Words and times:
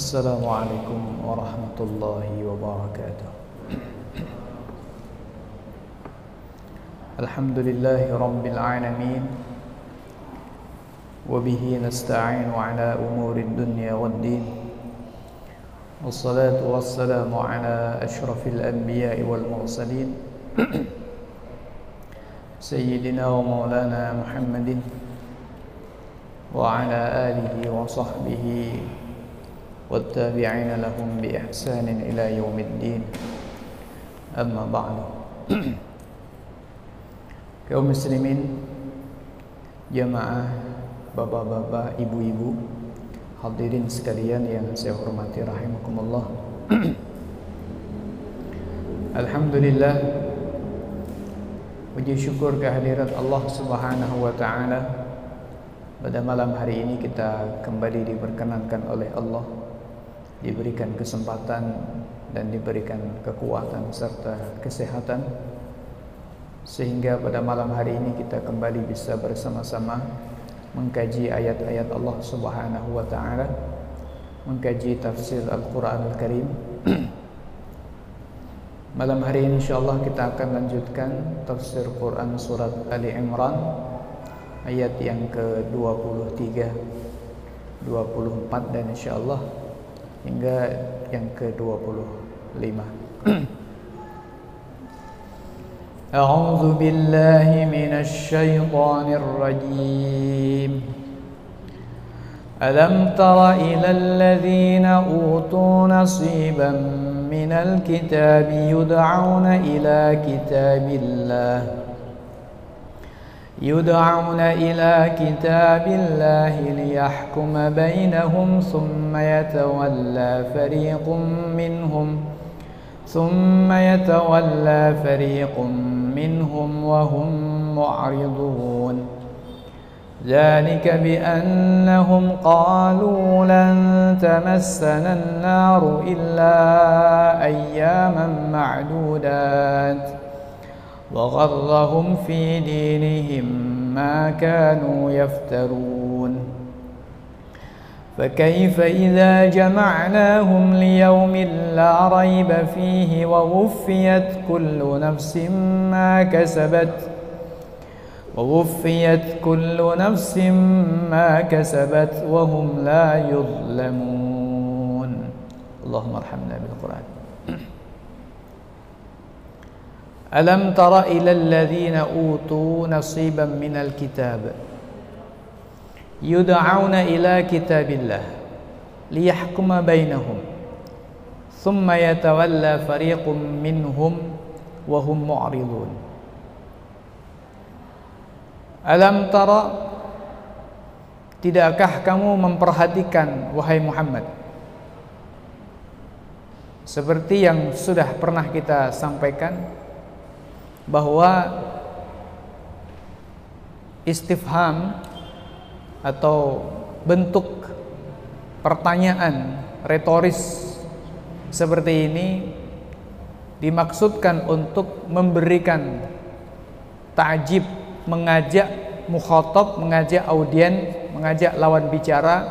السلام 0.00 0.40
عليكم 0.48 1.28
ورحمة 1.28 1.78
الله 1.80 2.28
وبركاته. 2.48 3.30
الحمد 7.20 7.58
لله 7.68 8.08
رب 8.08 8.44
العالمين 8.48 9.22
وبه 11.28 11.62
نستعين 11.84 12.48
على 12.48 12.96
أمور 12.96 13.36
الدنيا 13.44 13.92
والدين. 13.92 14.44
والصلاة 16.00 16.64
والسلام 16.64 17.28
على 17.36 18.00
أشرف 18.00 18.40
الأنبياء 18.56 19.20
والمرسلين. 19.20 20.16
سيدنا 22.56 23.24
ومولانا 23.28 24.16
محمد 24.16 24.80
وعلى 26.56 27.00
آله 27.28 27.52
وصحبه 27.68 28.44
والتابعين 29.89 30.71
لهم 30.81 31.09
بإحسان 31.21 31.87
إلى 32.09 32.37
يوم 32.41 32.57
الدين 32.59 33.01
أما 34.37 34.63
بعد 34.73 34.97
kaum 37.65 37.89
muslimin 37.89 38.61
jamaah 39.89 40.49
bapak-bapak 41.17 41.97
ibu-ibu 41.97 42.53
hadirin 43.41 43.89
sekalian 43.89 44.45
yang 44.45 44.69
saya 44.77 44.93
hormati 44.93 45.41
rahimakumullah 45.41 46.25
Alhamdulillah 49.17 49.95
puji 51.97 52.13
syukur 52.17 52.57
kehadirat 52.61 53.13
Allah 53.17 53.41
Subhanahu 53.49 54.15
wa 54.21 54.33
taala 54.37 54.81
pada 56.05 56.21
malam 56.21 56.53
hari 56.53 56.85
ini 56.85 57.01
kita 57.01 57.61
kembali 57.65 58.13
diperkenankan 58.13 58.81
oleh 58.93 59.09
Allah 59.17 59.58
diberikan 60.40 60.92
kesempatan 60.96 61.62
dan 62.32 62.44
diberikan 62.48 63.00
kekuatan 63.24 63.92
serta 63.92 64.60
kesehatan. 64.64 65.24
Sehingga 66.64 67.16
pada 67.18 67.40
malam 67.40 67.72
hari 67.72 67.96
ini 67.96 68.14
kita 68.20 68.44
kembali 68.44 68.84
bisa 68.88 69.16
bersama-sama 69.16 70.00
mengkaji 70.76 71.32
ayat-ayat 71.32 71.88
Allah 71.90 72.16
Subhanahu 72.22 72.94
wa 72.94 73.04
taala 73.10 73.48
mengkaji 74.46 75.02
tafsir 75.02 75.42
Al-Qur'an 75.50 76.14
Al-Karim. 76.14 76.46
Malam 78.98 79.22
hari 79.22 79.46
ini 79.46 79.62
insyaallah 79.62 80.02
kita 80.02 80.34
akan 80.34 80.48
lanjutkan 80.50 81.10
tafsir 81.46 81.86
Quran 81.94 82.34
surat 82.34 82.74
Ali 82.90 83.14
Imran 83.14 83.54
ayat 84.66 84.98
yang 84.98 85.30
ke-23 85.30 86.66
24 87.86 88.74
dan 88.74 88.84
insyaallah 88.90 89.40
hingga 90.24 90.58
yang 91.12 91.26
ke-25 91.36 92.78
أعوذ 96.10 96.74
بالله 96.74 97.70
من 97.70 97.92
الشيطان 98.02 99.06
الرجيم 99.14 100.82
ألم 102.62 103.14
تر 103.14 103.50
إلى 103.52 103.90
الذين 103.90 104.84
أوتوا 104.84 105.88
نصيبا 105.88 106.70
من 107.30 107.52
الكتاب 107.52 108.50
يدعون 108.50 109.46
إلى 109.46 110.18
كتاب 110.26 110.86
الله 111.02 111.89
يدعون 113.62 114.40
إلى 114.40 115.12
كتاب 115.18 115.86
الله 115.86 116.60
ليحكم 116.60 117.70
بينهم 117.70 118.60
ثم 118.60 119.16
يتولى 119.16 120.44
فريق 120.54 121.08
منهم 121.56 122.20
ثم 123.06 123.72
يتولى 123.72 124.94
فريق 125.04 125.60
منهم 126.16 126.84
وهم 126.84 127.30
معرضون. 127.76 129.06
ذلك 130.26 131.00
بأنهم 131.02 132.30
قالوا 132.44 133.44
لن 133.44 134.18
تمسنا 134.22 135.12
النار 135.12 136.02
إلا 136.06 136.54
أياما 137.44 138.28
معدودات. 138.52 140.19
وغرهم 141.14 142.16
في 142.26 142.60
دينهم 142.60 143.44
ما 143.94 144.30
كانوا 144.30 145.10
يفترون. 145.10 146.38
فكيف 148.18 148.80
إذا 148.80 149.46
جمعناهم 149.46 150.74
ليوم 150.74 151.36
لا 151.76 152.08
ريب 152.18 152.52
فيه 152.74 153.26
ووفيت 153.26 154.24
كل 154.48 155.00
نفس 155.00 155.36
ما 155.90 156.22
كسبت 156.22 156.94
ووفيت 158.36 159.24
كل 159.44 159.98
نفس 159.98 160.38
ما 161.10 161.40
كسبت 161.40 162.24
وهم 162.28 162.68
لا 162.84 163.28
يظلمون. 163.28 165.10
اللهم 165.86 166.14
ارحمنا 166.16 166.58
بالقرآن. 166.62 167.02
Alam 170.30 170.70
tara 170.78 171.10
ila 171.10 171.34
alladhina 171.34 172.06
utu 172.06 172.86
nasiban 172.86 173.58
minal 173.58 173.90
kitab? 173.98 174.70
إلى 176.20 177.16
ila 177.16 177.34
kitabillah 177.48 178.24
Liyahkuma 179.10 179.80
بينهم 179.80 180.38
Thumma 181.64 181.96
yatawalla 181.96 182.84
fariqum 182.84 183.36
minhum 183.36 184.36
Wahum 184.84 185.18
معرضون 185.24 185.90
Alam 188.84 189.32
tara 189.32 189.60
Tidakkah 191.40 192.04
kamu 192.04 192.36
memperhatikan 192.36 193.56
Wahai 193.56 193.80
Muhammad? 193.80 194.28
Seperti 196.84 197.48
yang 197.48 197.72
sudah 197.72 198.12
pernah 198.20 198.44
kita 198.52 198.92
sampaikan 198.92 199.56
bahwa 200.90 201.62
istifham 204.02 204.98
atau 206.02 206.66
bentuk 207.06 207.70
pertanyaan 208.60 209.62
retoris 209.86 210.74
seperti 211.54 212.10
ini 212.10 212.28
dimaksudkan 213.62 214.50
untuk 214.50 215.06
memberikan 215.06 216.02
ta'jib 217.14 217.62
mengajak 218.08 218.68
mukhatab, 219.10 219.76
mengajak 219.82 220.24
audien, 220.24 220.94
mengajak 221.12 221.52
lawan 221.58 221.90
bicara 221.92 222.46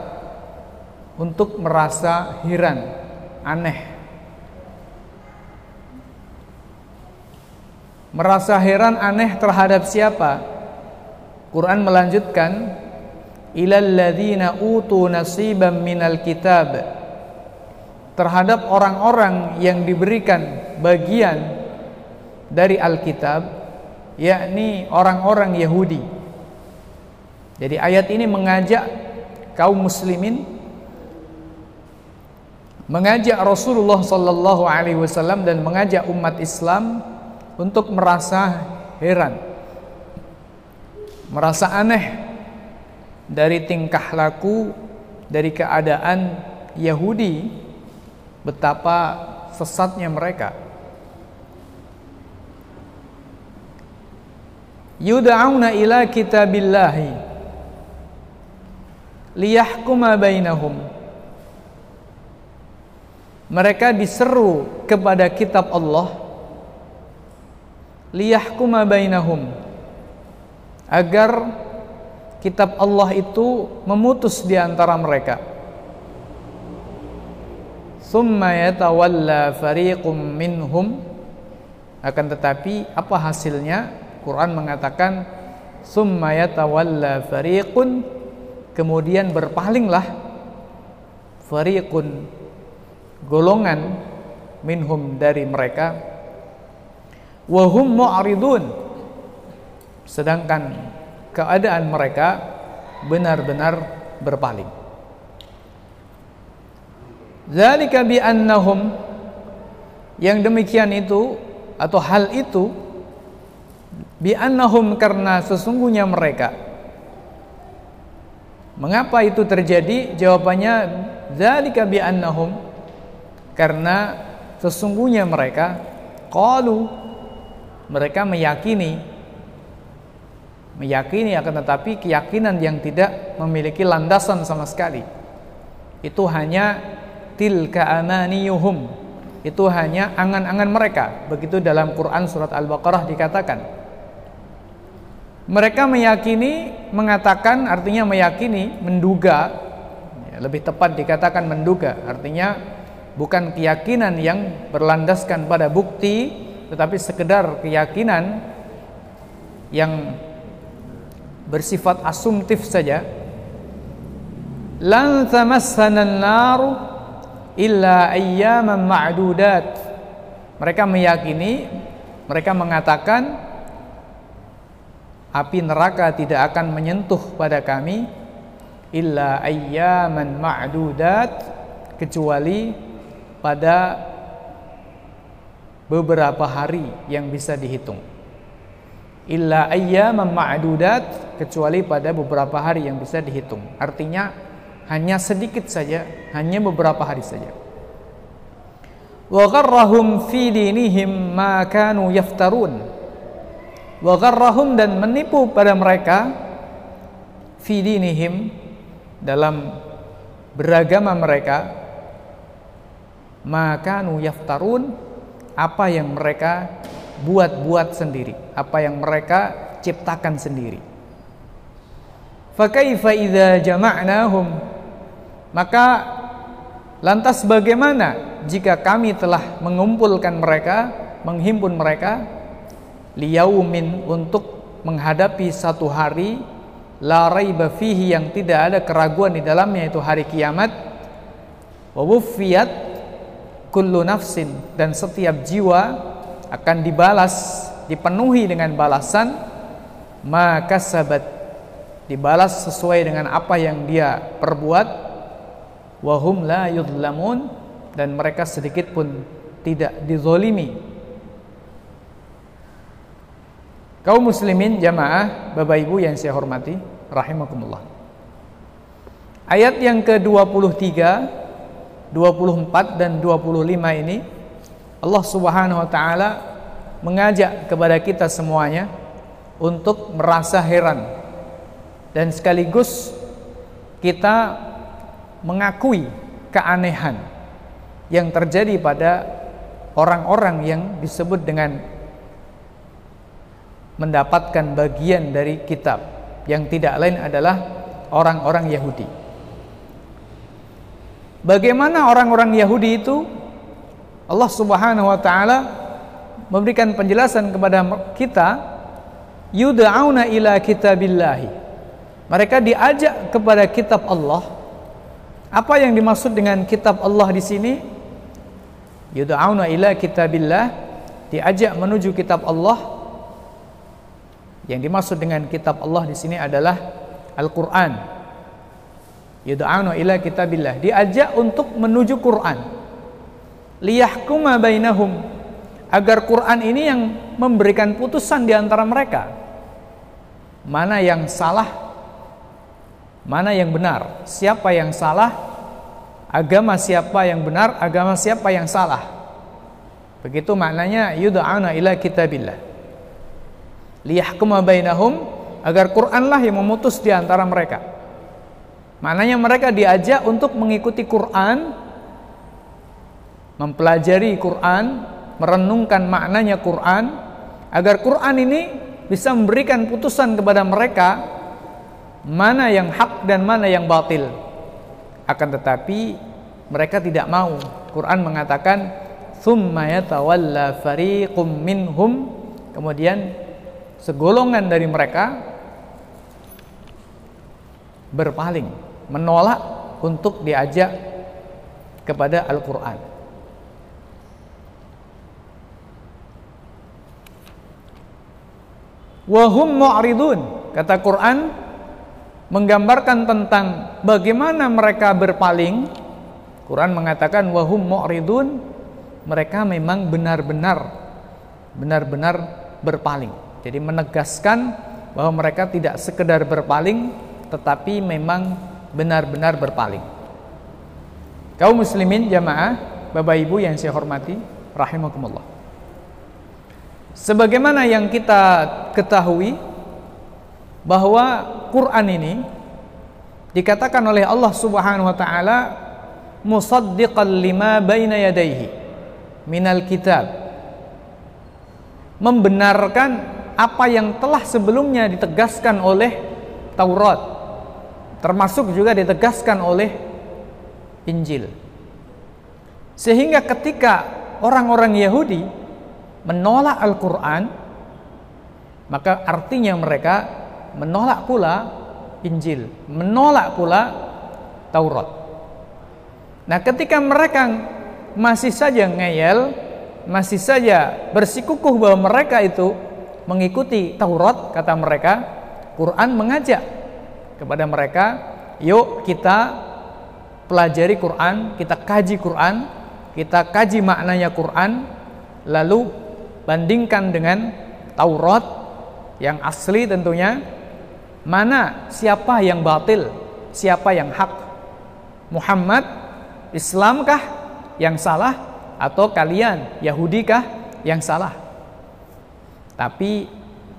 untuk 1.19 1.57
merasa 1.59 2.43
heran, 2.45 2.79
aneh. 3.43 3.98
Merasa 8.09 8.57
heran 8.57 8.97
aneh 8.97 9.37
terhadap 9.37 9.85
siapa? 9.85 10.41
Quran 11.53 11.85
melanjutkan 11.85 12.77
ilal 13.53 13.97
utu 14.61 15.09
nasiban 15.09 15.81
minal 15.81 16.21
kitab 16.21 16.73
terhadap 18.13 18.65
orang-orang 18.69 19.57
yang 19.63 19.85
diberikan 19.85 20.75
bagian 20.81 21.57
dari 22.49 22.81
Alkitab 22.81 23.41
yakni 24.19 24.89
orang-orang 24.89 25.55
Yahudi. 25.55 26.01
Jadi 27.61 27.75
ayat 27.77 28.09
ini 28.09 28.25
mengajak 28.25 28.83
kaum 29.55 29.79
muslimin 29.85 30.43
mengajak 32.89 33.37
Rasulullah 33.37 34.01
sallallahu 34.01 34.65
alaihi 34.65 34.97
wasallam 34.97 35.45
dan 35.45 35.61
mengajak 35.61 36.09
umat 36.09 36.41
Islam 36.41 37.05
untuk 37.59 37.91
merasa 37.91 38.63
heran. 39.03 39.35
Merasa 41.29 41.75
aneh 41.75 42.15
dari 43.27 43.67
tingkah 43.67 44.15
laku 44.15 44.71
dari 45.27 45.51
keadaan 45.51 46.39
Yahudi 46.79 47.51
betapa 48.47 49.19
sesatnya 49.53 50.07
mereka. 50.07 50.69
yud'auna 54.99 55.71
ila 55.71 56.03
kitabillahi 56.05 57.09
liyahkuma 59.33 60.19
bainahum 60.19 60.75
mereka 63.47 63.95
diseru 63.95 64.67
kepada 64.85 65.25
kitab 65.31 65.71
Allah 65.71 66.28
liyahkuma 68.13 68.85
bainahum. 68.85 69.49
Agar 70.89 71.53
kitab 72.41 72.79
Allah 72.81 73.13
itu 73.13 73.69
memutus 73.85 74.41
di 74.41 74.57
antara 74.57 74.97
mereka. 74.97 75.37
Thumma 78.09 78.57
yatawalla 78.57 79.53
fariqum 79.53 80.17
minhum. 80.17 81.05
Akan 82.01 82.25
tetapi 82.31 82.89
apa 82.97 83.15
hasilnya? 83.21 83.93
Quran 84.25 84.57
mengatakan 84.57 85.29
thumma 85.85 86.33
yatawalla 86.33 87.21
fariqun. 87.29 88.01
Kemudian 88.73 89.29
berpalinglah 89.29 90.07
fariqun 91.45 92.25
golongan 93.27 93.99
minhum 94.63 95.19
dari 95.19 95.43
mereka 95.43 96.08
wahum 97.49 97.97
mu'ridun. 97.97 98.69
Sedangkan 100.05 100.93
keadaan 101.33 101.89
mereka 101.89 102.27
benar-benar 103.09 103.81
berpaling. 104.21 104.69
Zalika 107.49 108.05
bi 108.05 108.21
annahum. 108.21 109.09
Yang 110.19 110.51
demikian 110.51 110.91
itu 110.91 111.39
atau 111.79 111.95
hal 112.03 112.29
itu 112.35 112.75
bi 114.19 114.35
annahum 114.35 114.99
karena 114.99 115.39
sesungguhnya 115.41 116.03
mereka. 116.03 116.51
Mengapa 118.75 119.23
itu 119.23 119.47
terjadi? 119.47 120.15
Jawabannya 120.19 120.73
zalika 121.39 121.87
bi 121.87 122.03
annahum. 122.03 122.51
Karena 123.55 124.15
sesungguhnya 124.59 125.23
mereka 125.23 125.79
qalu 126.31 127.08
mereka 127.89 128.23
meyakini 128.23 129.01
meyakini 130.79 131.35
akan 131.35 131.59
tetapi 131.59 131.99
keyakinan 131.99 132.55
yang 132.63 132.79
tidak 132.79 133.35
memiliki 133.35 133.83
landasan 133.83 134.47
sama 134.47 134.63
sekali. 134.63 135.03
Itu 135.99 136.23
hanya 136.31 136.79
tilka 137.35 137.83
amaniyuhum 137.99 138.99
itu 139.39 139.63
hanya 139.71 140.11
angan-angan 140.19 140.69
mereka. 140.69 141.05
Begitu 141.31 141.63
dalam 141.63 141.95
Quran 141.95 142.27
surat 142.27 142.51
Al-Baqarah 142.51 143.07
dikatakan. 143.07 143.59
Mereka 145.49 145.87
meyakini 145.89 146.75
mengatakan 146.91 147.65
artinya 147.65 148.03
meyakini 148.03 148.83
menduga. 148.83 149.49
Ya, 150.35 150.37
lebih 150.43 150.61
tepat 150.61 150.99
dikatakan 150.99 151.47
menduga. 151.47 152.03
Artinya 152.03 152.59
bukan 153.15 153.55
keyakinan 153.55 154.19
yang 154.19 154.69
berlandaskan 154.75 155.47
pada 155.47 155.71
bukti 155.71 156.48
tetapi 156.69 156.95
sekedar 157.01 157.65
keyakinan 157.65 158.39
yang 159.73 160.17
bersifat 161.49 162.01
asumtif 162.05 162.61
saja 162.61 163.01
lan 164.79 165.25
tamassana 165.27 166.05
an-nar 166.05 166.61
illa 167.59 168.15
ayyaman 168.15 168.79
ma'dudat. 168.87 169.67
Mereka 170.59 170.83
meyakini, 170.87 171.67
mereka 172.27 172.51
mengatakan 172.55 173.35
api 175.35 175.59
neraka 175.63 176.15
tidak 176.15 176.51
akan 176.51 176.71
menyentuh 176.71 177.19
pada 177.35 177.59
kami 177.59 178.07
illa 178.95 179.43
ayyaman 179.43 180.39
ma'dudat 180.39 181.31
kecuali 181.99 182.73
pada 183.39 184.08
beberapa 185.89 186.45
hari 186.45 186.85
yang 187.09 187.27
bisa 187.33 187.57
dihitung. 187.57 187.97
Illa 189.29 189.69
ayyaman 189.69 190.29
ma'dudat 190.29 191.37
kecuali 191.41 191.81
pada 191.81 192.13
beberapa 192.13 192.61
hari 192.61 192.85
yang 192.85 192.97
bisa 193.01 193.21
dihitung. 193.21 193.61
Artinya 193.81 194.33
hanya 194.89 195.17
sedikit 195.21 195.69
saja, 195.69 196.05
hanya 196.33 196.61
beberapa 196.61 197.01
hari 197.05 197.21
saja. 197.25 197.53
Wa 199.29 199.45
gharrahum 199.45 200.29
fi 200.29 200.49
dinihim 200.49 201.37
ma 201.37 201.61
kanu 201.69 202.09
yaftarun. 202.09 202.73
Wa 204.01 204.13
gharrahum 204.17 204.73
dan 204.73 204.97
menipu 204.97 205.45
pada 205.53 205.77
mereka 205.77 206.33
fi 207.61 207.85
dinihim 207.85 208.49
dalam 209.21 209.77
beragama 210.57 211.13
mereka 211.13 211.69
ma 213.45 213.77
kanu 213.77 214.17
yaftarun 214.17 215.08
apa 215.59 215.91
yang 215.91 216.15
mereka 216.15 216.71
buat-buat 217.27 217.91
sendiri, 217.91 218.31
apa 218.55 218.79
yang 218.79 219.03
mereka 219.03 219.39
ciptakan 219.83 220.39
sendiri. 220.39 220.79
Fakaifa 222.55 223.11
idza 223.11 223.59
jama'nahum? 223.59 224.47
Maka 225.51 225.85
lantas 227.03 227.43
bagaimana 227.43 228.39
jika 228.47 228.79
kami 228.79 229.19
telah 229.19 229.59
mengumpulkan 229.59 230.39
mereka, 230.39 230.95
menghimpun 231.27 231.75
mereka? 231.75 232.23
Liyaumin 233.19 234.07
untuk 234.07 234.79
menghadapi 234.87 235.51
satu 235.51 235.91
hari 235.91 236.39
la 237.03 237.27
raiba 237.27 237.67
fihi 237.67 238.15
yang 238.15 238.31
tidak 238.31 238.59
ada 238.71 238.79
keraguan 238.79 239.35
di 239.35 239.43
dalamnya 239.43 239.91
itu 239.91 239.99
hari 239.99 240.23
kiamat. 240.23 240.71
Wa 241.91 242.03
wuffiyat 242.05 242.88
kullu 243.69 244.01
nafsin 244.01 244.49
dan 244.75 244.93
setiap 244.93 245.45
jiwa 245.45 245.81
akan 246.49 246.77
dibalas 246.81 247.65
dipenuhi 247.85 248.49
dengan 248.49 248.73
balasan 248.73 249.33
maka 250.25 250.81
sabat 250.81 251.21
dibalas 252.09 252.65
sesuai 252.65 253.05
dengan 253.05 253.29
apa 253.29 253.55
yang 253.61 253.85
dia 253.85 254.17
perbuat 254.41 254.87
wahum 256.01 256.43
la 256.43 256.67
yudlamun 256.73 257.47
dan 257.93 258.17
mereka 258.17 258.43
sedikit 258.49 258.89
pun 258.91 259.23
tidak 259.61 259.93
dizolimi. 260.09 260.73
Kaum 264.01 264.25
muslimin 264.25 264.79
jamaah 264.79 265.53
bapak 265.53 265.85
ibu 265.85 265.99
yang 266.01 266.15
saya 266.15 266.33
hormati 266.33 266.73
rahimakumullah. 267.11 267.83
Ayat 269.49 269.77
yang 269.81 270.01
ke-23 270.01 270.97
24 272.09 272.97
dan 272.99 273.21
25 273.21 274.01
ini 274.05 274.17
Allah 274.99 275.23
Subhanahu 275.23 275.79
wa 275.79 275.89
taala 275.89 276.29
mengajak 276.99 277.71
kepada 277.71 277.95
kita 278.01 278.27
semuanya 278.27 278.91
untuk 279.61 280.11
merasa 280.15 280.59
heran 280.59 281.05
dan 282.11 282.33
sekaligus 282.33 283.13
kita 284.03 284.57
mengakui 285.45 286.07
keanehan 286.51 287.19
yang 288.09 288.33
terjadi 288.33 288.75
pada 288.81 289.11
orang-orang 289.93 290.57
yang 290.65 290.81
disebut 290.99 291.45
dengan 291.45 291.77
mendapatkan 293.99 294.65
bagian 294.73 295.35
dari 295.35 295.61
kitab 295.67 295.99
yang 296.47 296.65
tidak 296.71 296.95
lain 296.97 297.19
adalah 297.19 297.55
orang-orang 298.09 298.71
Yahudi. 298.71 299.05
Bagaimana 301.39 302.11
orang-orang 302.11 302.55
Yahudi 302.59 302.99
itu 302.99 303.23
Allah 304.27 304.49
Subhanahu 304.51 305.07
wa 305.07 305.19
taala 305.19 305.57
memberikan 306.51 306.91
penjelasan 306.93 307.55
kepada 307.55 307.85
kita 308.13 308.47
yud'auna 309.55 310.27
ila 310.29 310.59
kitabillahi. 310.59 311.49
Mereka 312.29 312.61
diajak 312.61 313.33
kepada 313.33 313.65
kitab 313.65 314.05
Allah 314.05 314.59
apa 315.49 315.81
yang 315.81 315.97
dimaksud 315.97 316.37
dengan 316.37 316.61
kitab 316.69 317.01
Allah 317.01 317.33
di 317.33 317.41
sini? 317.41 317.81
Yud'auna 319.17 319.65
ila 319.65 319.97
kitabillah, 319.97 320.65
diajak 321.33 321.73
menuju 321.73 322.13
kitab 322.13 322.45
Allah. 322.45 322.77
Yang 324.69 324.81
dimaksud 324.85 325.17
dengan 325.17 325.49
kitab 325.49 325.81
Allah 325.81 326.05
di 326.05 326.13
sini 326.13 326.37
adalah 326.37 326.77
Al-Qur'an. 327.33 328.18
Yud'auna 329.47 329.95
ila 329.95 330.19
kitabillah, 330.19 330.83
diajak 330.83 331.31
untuk 331.39 331.71
menuju 331.71 332.19
Quran. 332.19 332.57
Liyahkuma 333.79 334.59
bainahum 334.59 335.23
agar 335.87 336.27
Quran 336.27 336.59
ini 336.59 336.81
yang 336.85 337.01
memberikan 337.39 337.95
putusan 337.95 338.43
di 338.43 338.51
antara 338.51 338.83
mereka. 338.83 339.31
Mana 340.67 340.99
yang 340.99 341.23
salah, 341.31 341.95
mana 343.23 343.55
yang 343.55 343.71
benar, 343.71 344.27
siapa 344.27 344.75
yang 344.75 344.91
salah, 344.91 345.31
agama 346.27 346.75
siapa 346.75 347.23
yang 347.23 347.39
benar, 347.41 347.79
agama 347.79 348.19
siapa 348.19 348.51
yang 348.51 348.67
salah. 348.67 349.01
Begitu 350.19 350.51
maknanya 350.51 351.15
yud'ana 351.15 351.71
ila 351.79 351.95
kitabillah. 351.95 352.59
Liyahkuma 354.03 354.59
bainahum 354.59 355.23
agar 355.63 355.95
Quranlah 355.95 356.43
yang 356.43 356.59
memutus 356.59 356.99
di 356.99 357.07
antara 357.07 357.47
mereka. 357.47 357.98
Maknanya 358.99 359.39
mereka 359.39 359.71
diajak 359.71 360.27
untuk 360.27 360.55
mengikuti 360.59 361.07
Quran, 361.07 361.71
mempelajari 363.55 364.35
Quran, 364.35 365.07
merenungkan 365.39 366.03
maknanya 366.03 366.59
Quran, 366.59 367.15
agar 367.71 368.03
Quran 368.03 368.35
ini 368.43 368.61
bisa 369.07 369.31
memberikan 369.31 369.87
putusan 369.87 370.35
kepada 370.35 370.67
mereka 370.67 371.09
mana 372.27 372.67
yang 372.67 372.91
hak 372.91 373.23
dan 373.23 373.47
mana 373.47 373.71
yang 373.71 373.87
batil. 373.87 374.27
Akan 375.23 375.49
tetapi 375.49 376.19
mereka 376.67 376.99
tidak 376.99 377.25
mau. 377.31 377.55
Quran 377.95 378.19
mengatakan 378.21 378.91
yatawalla 379.39 380.83
fariqum 380.83 381.47
minhum 381.63 382.27
kemudian 382.75 383.33
segolongan 383.97 384.67
dari 384.67 384.85
mereka 384.85 385.39
berpaling, 388.09 388.67
menolak 389.09 389.59
untuk 389.99 390.45
diajak 390.45 390.89
kepada 392.05 392.45
Al-Qur'an. 392.47 392.97
Wahum 399.29 399.77
mu'ridun 399.77 400.39
kata 400.73 401.05
Quran 401.05 401.53
menggambarkan 402.49 403.29
tentang 403.29 403.65
bagaimana 404.01 404.65
mereka 404.65 405.13
berpaling 405.13 405.85
Quran 406.65 406.97
mengatakan 406.97 407.45
wahum 407.53 407.77
mu'ridun 407.77 408.57
mereka 409.29 409.61
memang 409.61 410.09
benar-benar 410.09 410.79
benar-benar 411.77 412.35
berpaling. 412.81 413.29
Jadi 413.61 413.77
menegaskan 413.77 414.73
bahwa 415.13 415.45
mereka 415.45 415.69
tidak 415.69 416.01
sekedar 416.01 416.41
berpaling 416.49 417.13
tetapi 417.53 418.01
memang 418.01 418.68
benar-benar 418.93 419.57
berpaling. 419.57 420.01
Kaum 421.59 421.75
muslimin 421.75 422.31
jamaah, 422.31 422.79
Bapak 423.11 423.35
Ibu 423.35 423.59
yang 423.59 423.75
saya 423.75 423.91
hormati, 423.91 424.39
rahimakumullah. 424.71 425.43
Sebagaimana 427.17 427.83
yang 427.83 428.07
kita 428.07 428.63
ketahui 428.95 429.59
bahwa 430.87 431.25
Quran 431.73 432.05
ini 432.07 432.33
dikatakan 433.51 433.99
oleh 434.05 434.23
Allah 434.23 434.53
Subhanahu 434.55 435.09
wa 435.09 435.17
taala 435.17 435.57
musaddiqan 436.45 437.27
lima 437.27 437.83
baina 437.83 438.15
yadayhi 438.15 438.71
minal 439.43 439.83
kitab 439.83 440.29
membenarkan 442.21 443.19
apa 443.59 443.85
yang 443.91 444.15
telah 444.23 444.39
sebelumnya 444.47 445.11
ditegaskan 445.11 445.83
oleh 445.83 446.15
Taurat 446.79 447.38
termasuk 448.19 448.71
juga 448.75 448.95
ditegaskan 448.95 449.57
oleh 449.63 449.89
Injil. 451.07 451.47
Sehingga 452.99 453.39
ketika 453.43 454.03
orang-orang 454.43 454.99
Yahudi 454.99 455.41
menolak 456.27 456.77
Al-Quran 456.83 457.43
maka 458.89 459.23
artinya 459.23 459.77
mereka 459.79 460.15
menolak 460.75 461.23
pula 461.29 461.55
Injil 462.25 462.67
menolak 462.91 463.55
pula 463.55 463.81
Taurat. 464.69 465.07
Nah, 466.45 466.59
ketika 466.61 466.97
mereka 467.01 467.45
masih 468.13 468.53
saja 468.53 468.85
ngeyel, 468.85 469.53
masih 470.05 470.37
saja 470.41 471.09
bersikukuh 471.13 471.73
bahwa 471.77 472.09
mereka 472.09 472.41
itu 472.41 472.73
mengikuti 473.25 473.97
Taurat, 473.97 474.53
kata 474.53 474.73
mereka, 474.77 475.13
Quran 475.77 476.17
mengajak 476.17 476.61
kepada 477.39 477.63
mereka, 477.63 478.05
yuk 478.59 479.07
kita 479.07 479.55
pelajari 480.51 480.99
Quran, 480.99 481.55
kita 481.55 481.79
kaji 481.79 482.19
Quran, 482.19 482.67
kita 483.15 483.47
kaji 483.47 483.79
maknanya 483.79 484.29
Quran, 484.35 484.83
lalu 485.47 485.87
bandingkan 486.43 487.15
dengan 487.15 487.55
Taurat 487.95 488.43
yang 489.19 489.39
asli 489.43 489.87
tentunya, 489.87 490.39
mana 491.23 491.91
siapa 491.91 492.39
yang 492.43 492.63
batil, 492.63 493.11
siapa 493.51 493.91
yang 493.91 494.11
hak. 494.11 494.31
Muhammad 495.29 495.85
Islamkah 496.55 497.21
yang 497.77 497.99
salah 498.01 498.33
atau 498.81 499.13
kalian 499.13 499.83
Yahudikah 499.83 500.41
yang 500.81 501.03
salah? 501.03 501.35
Tapi 502.73 503.27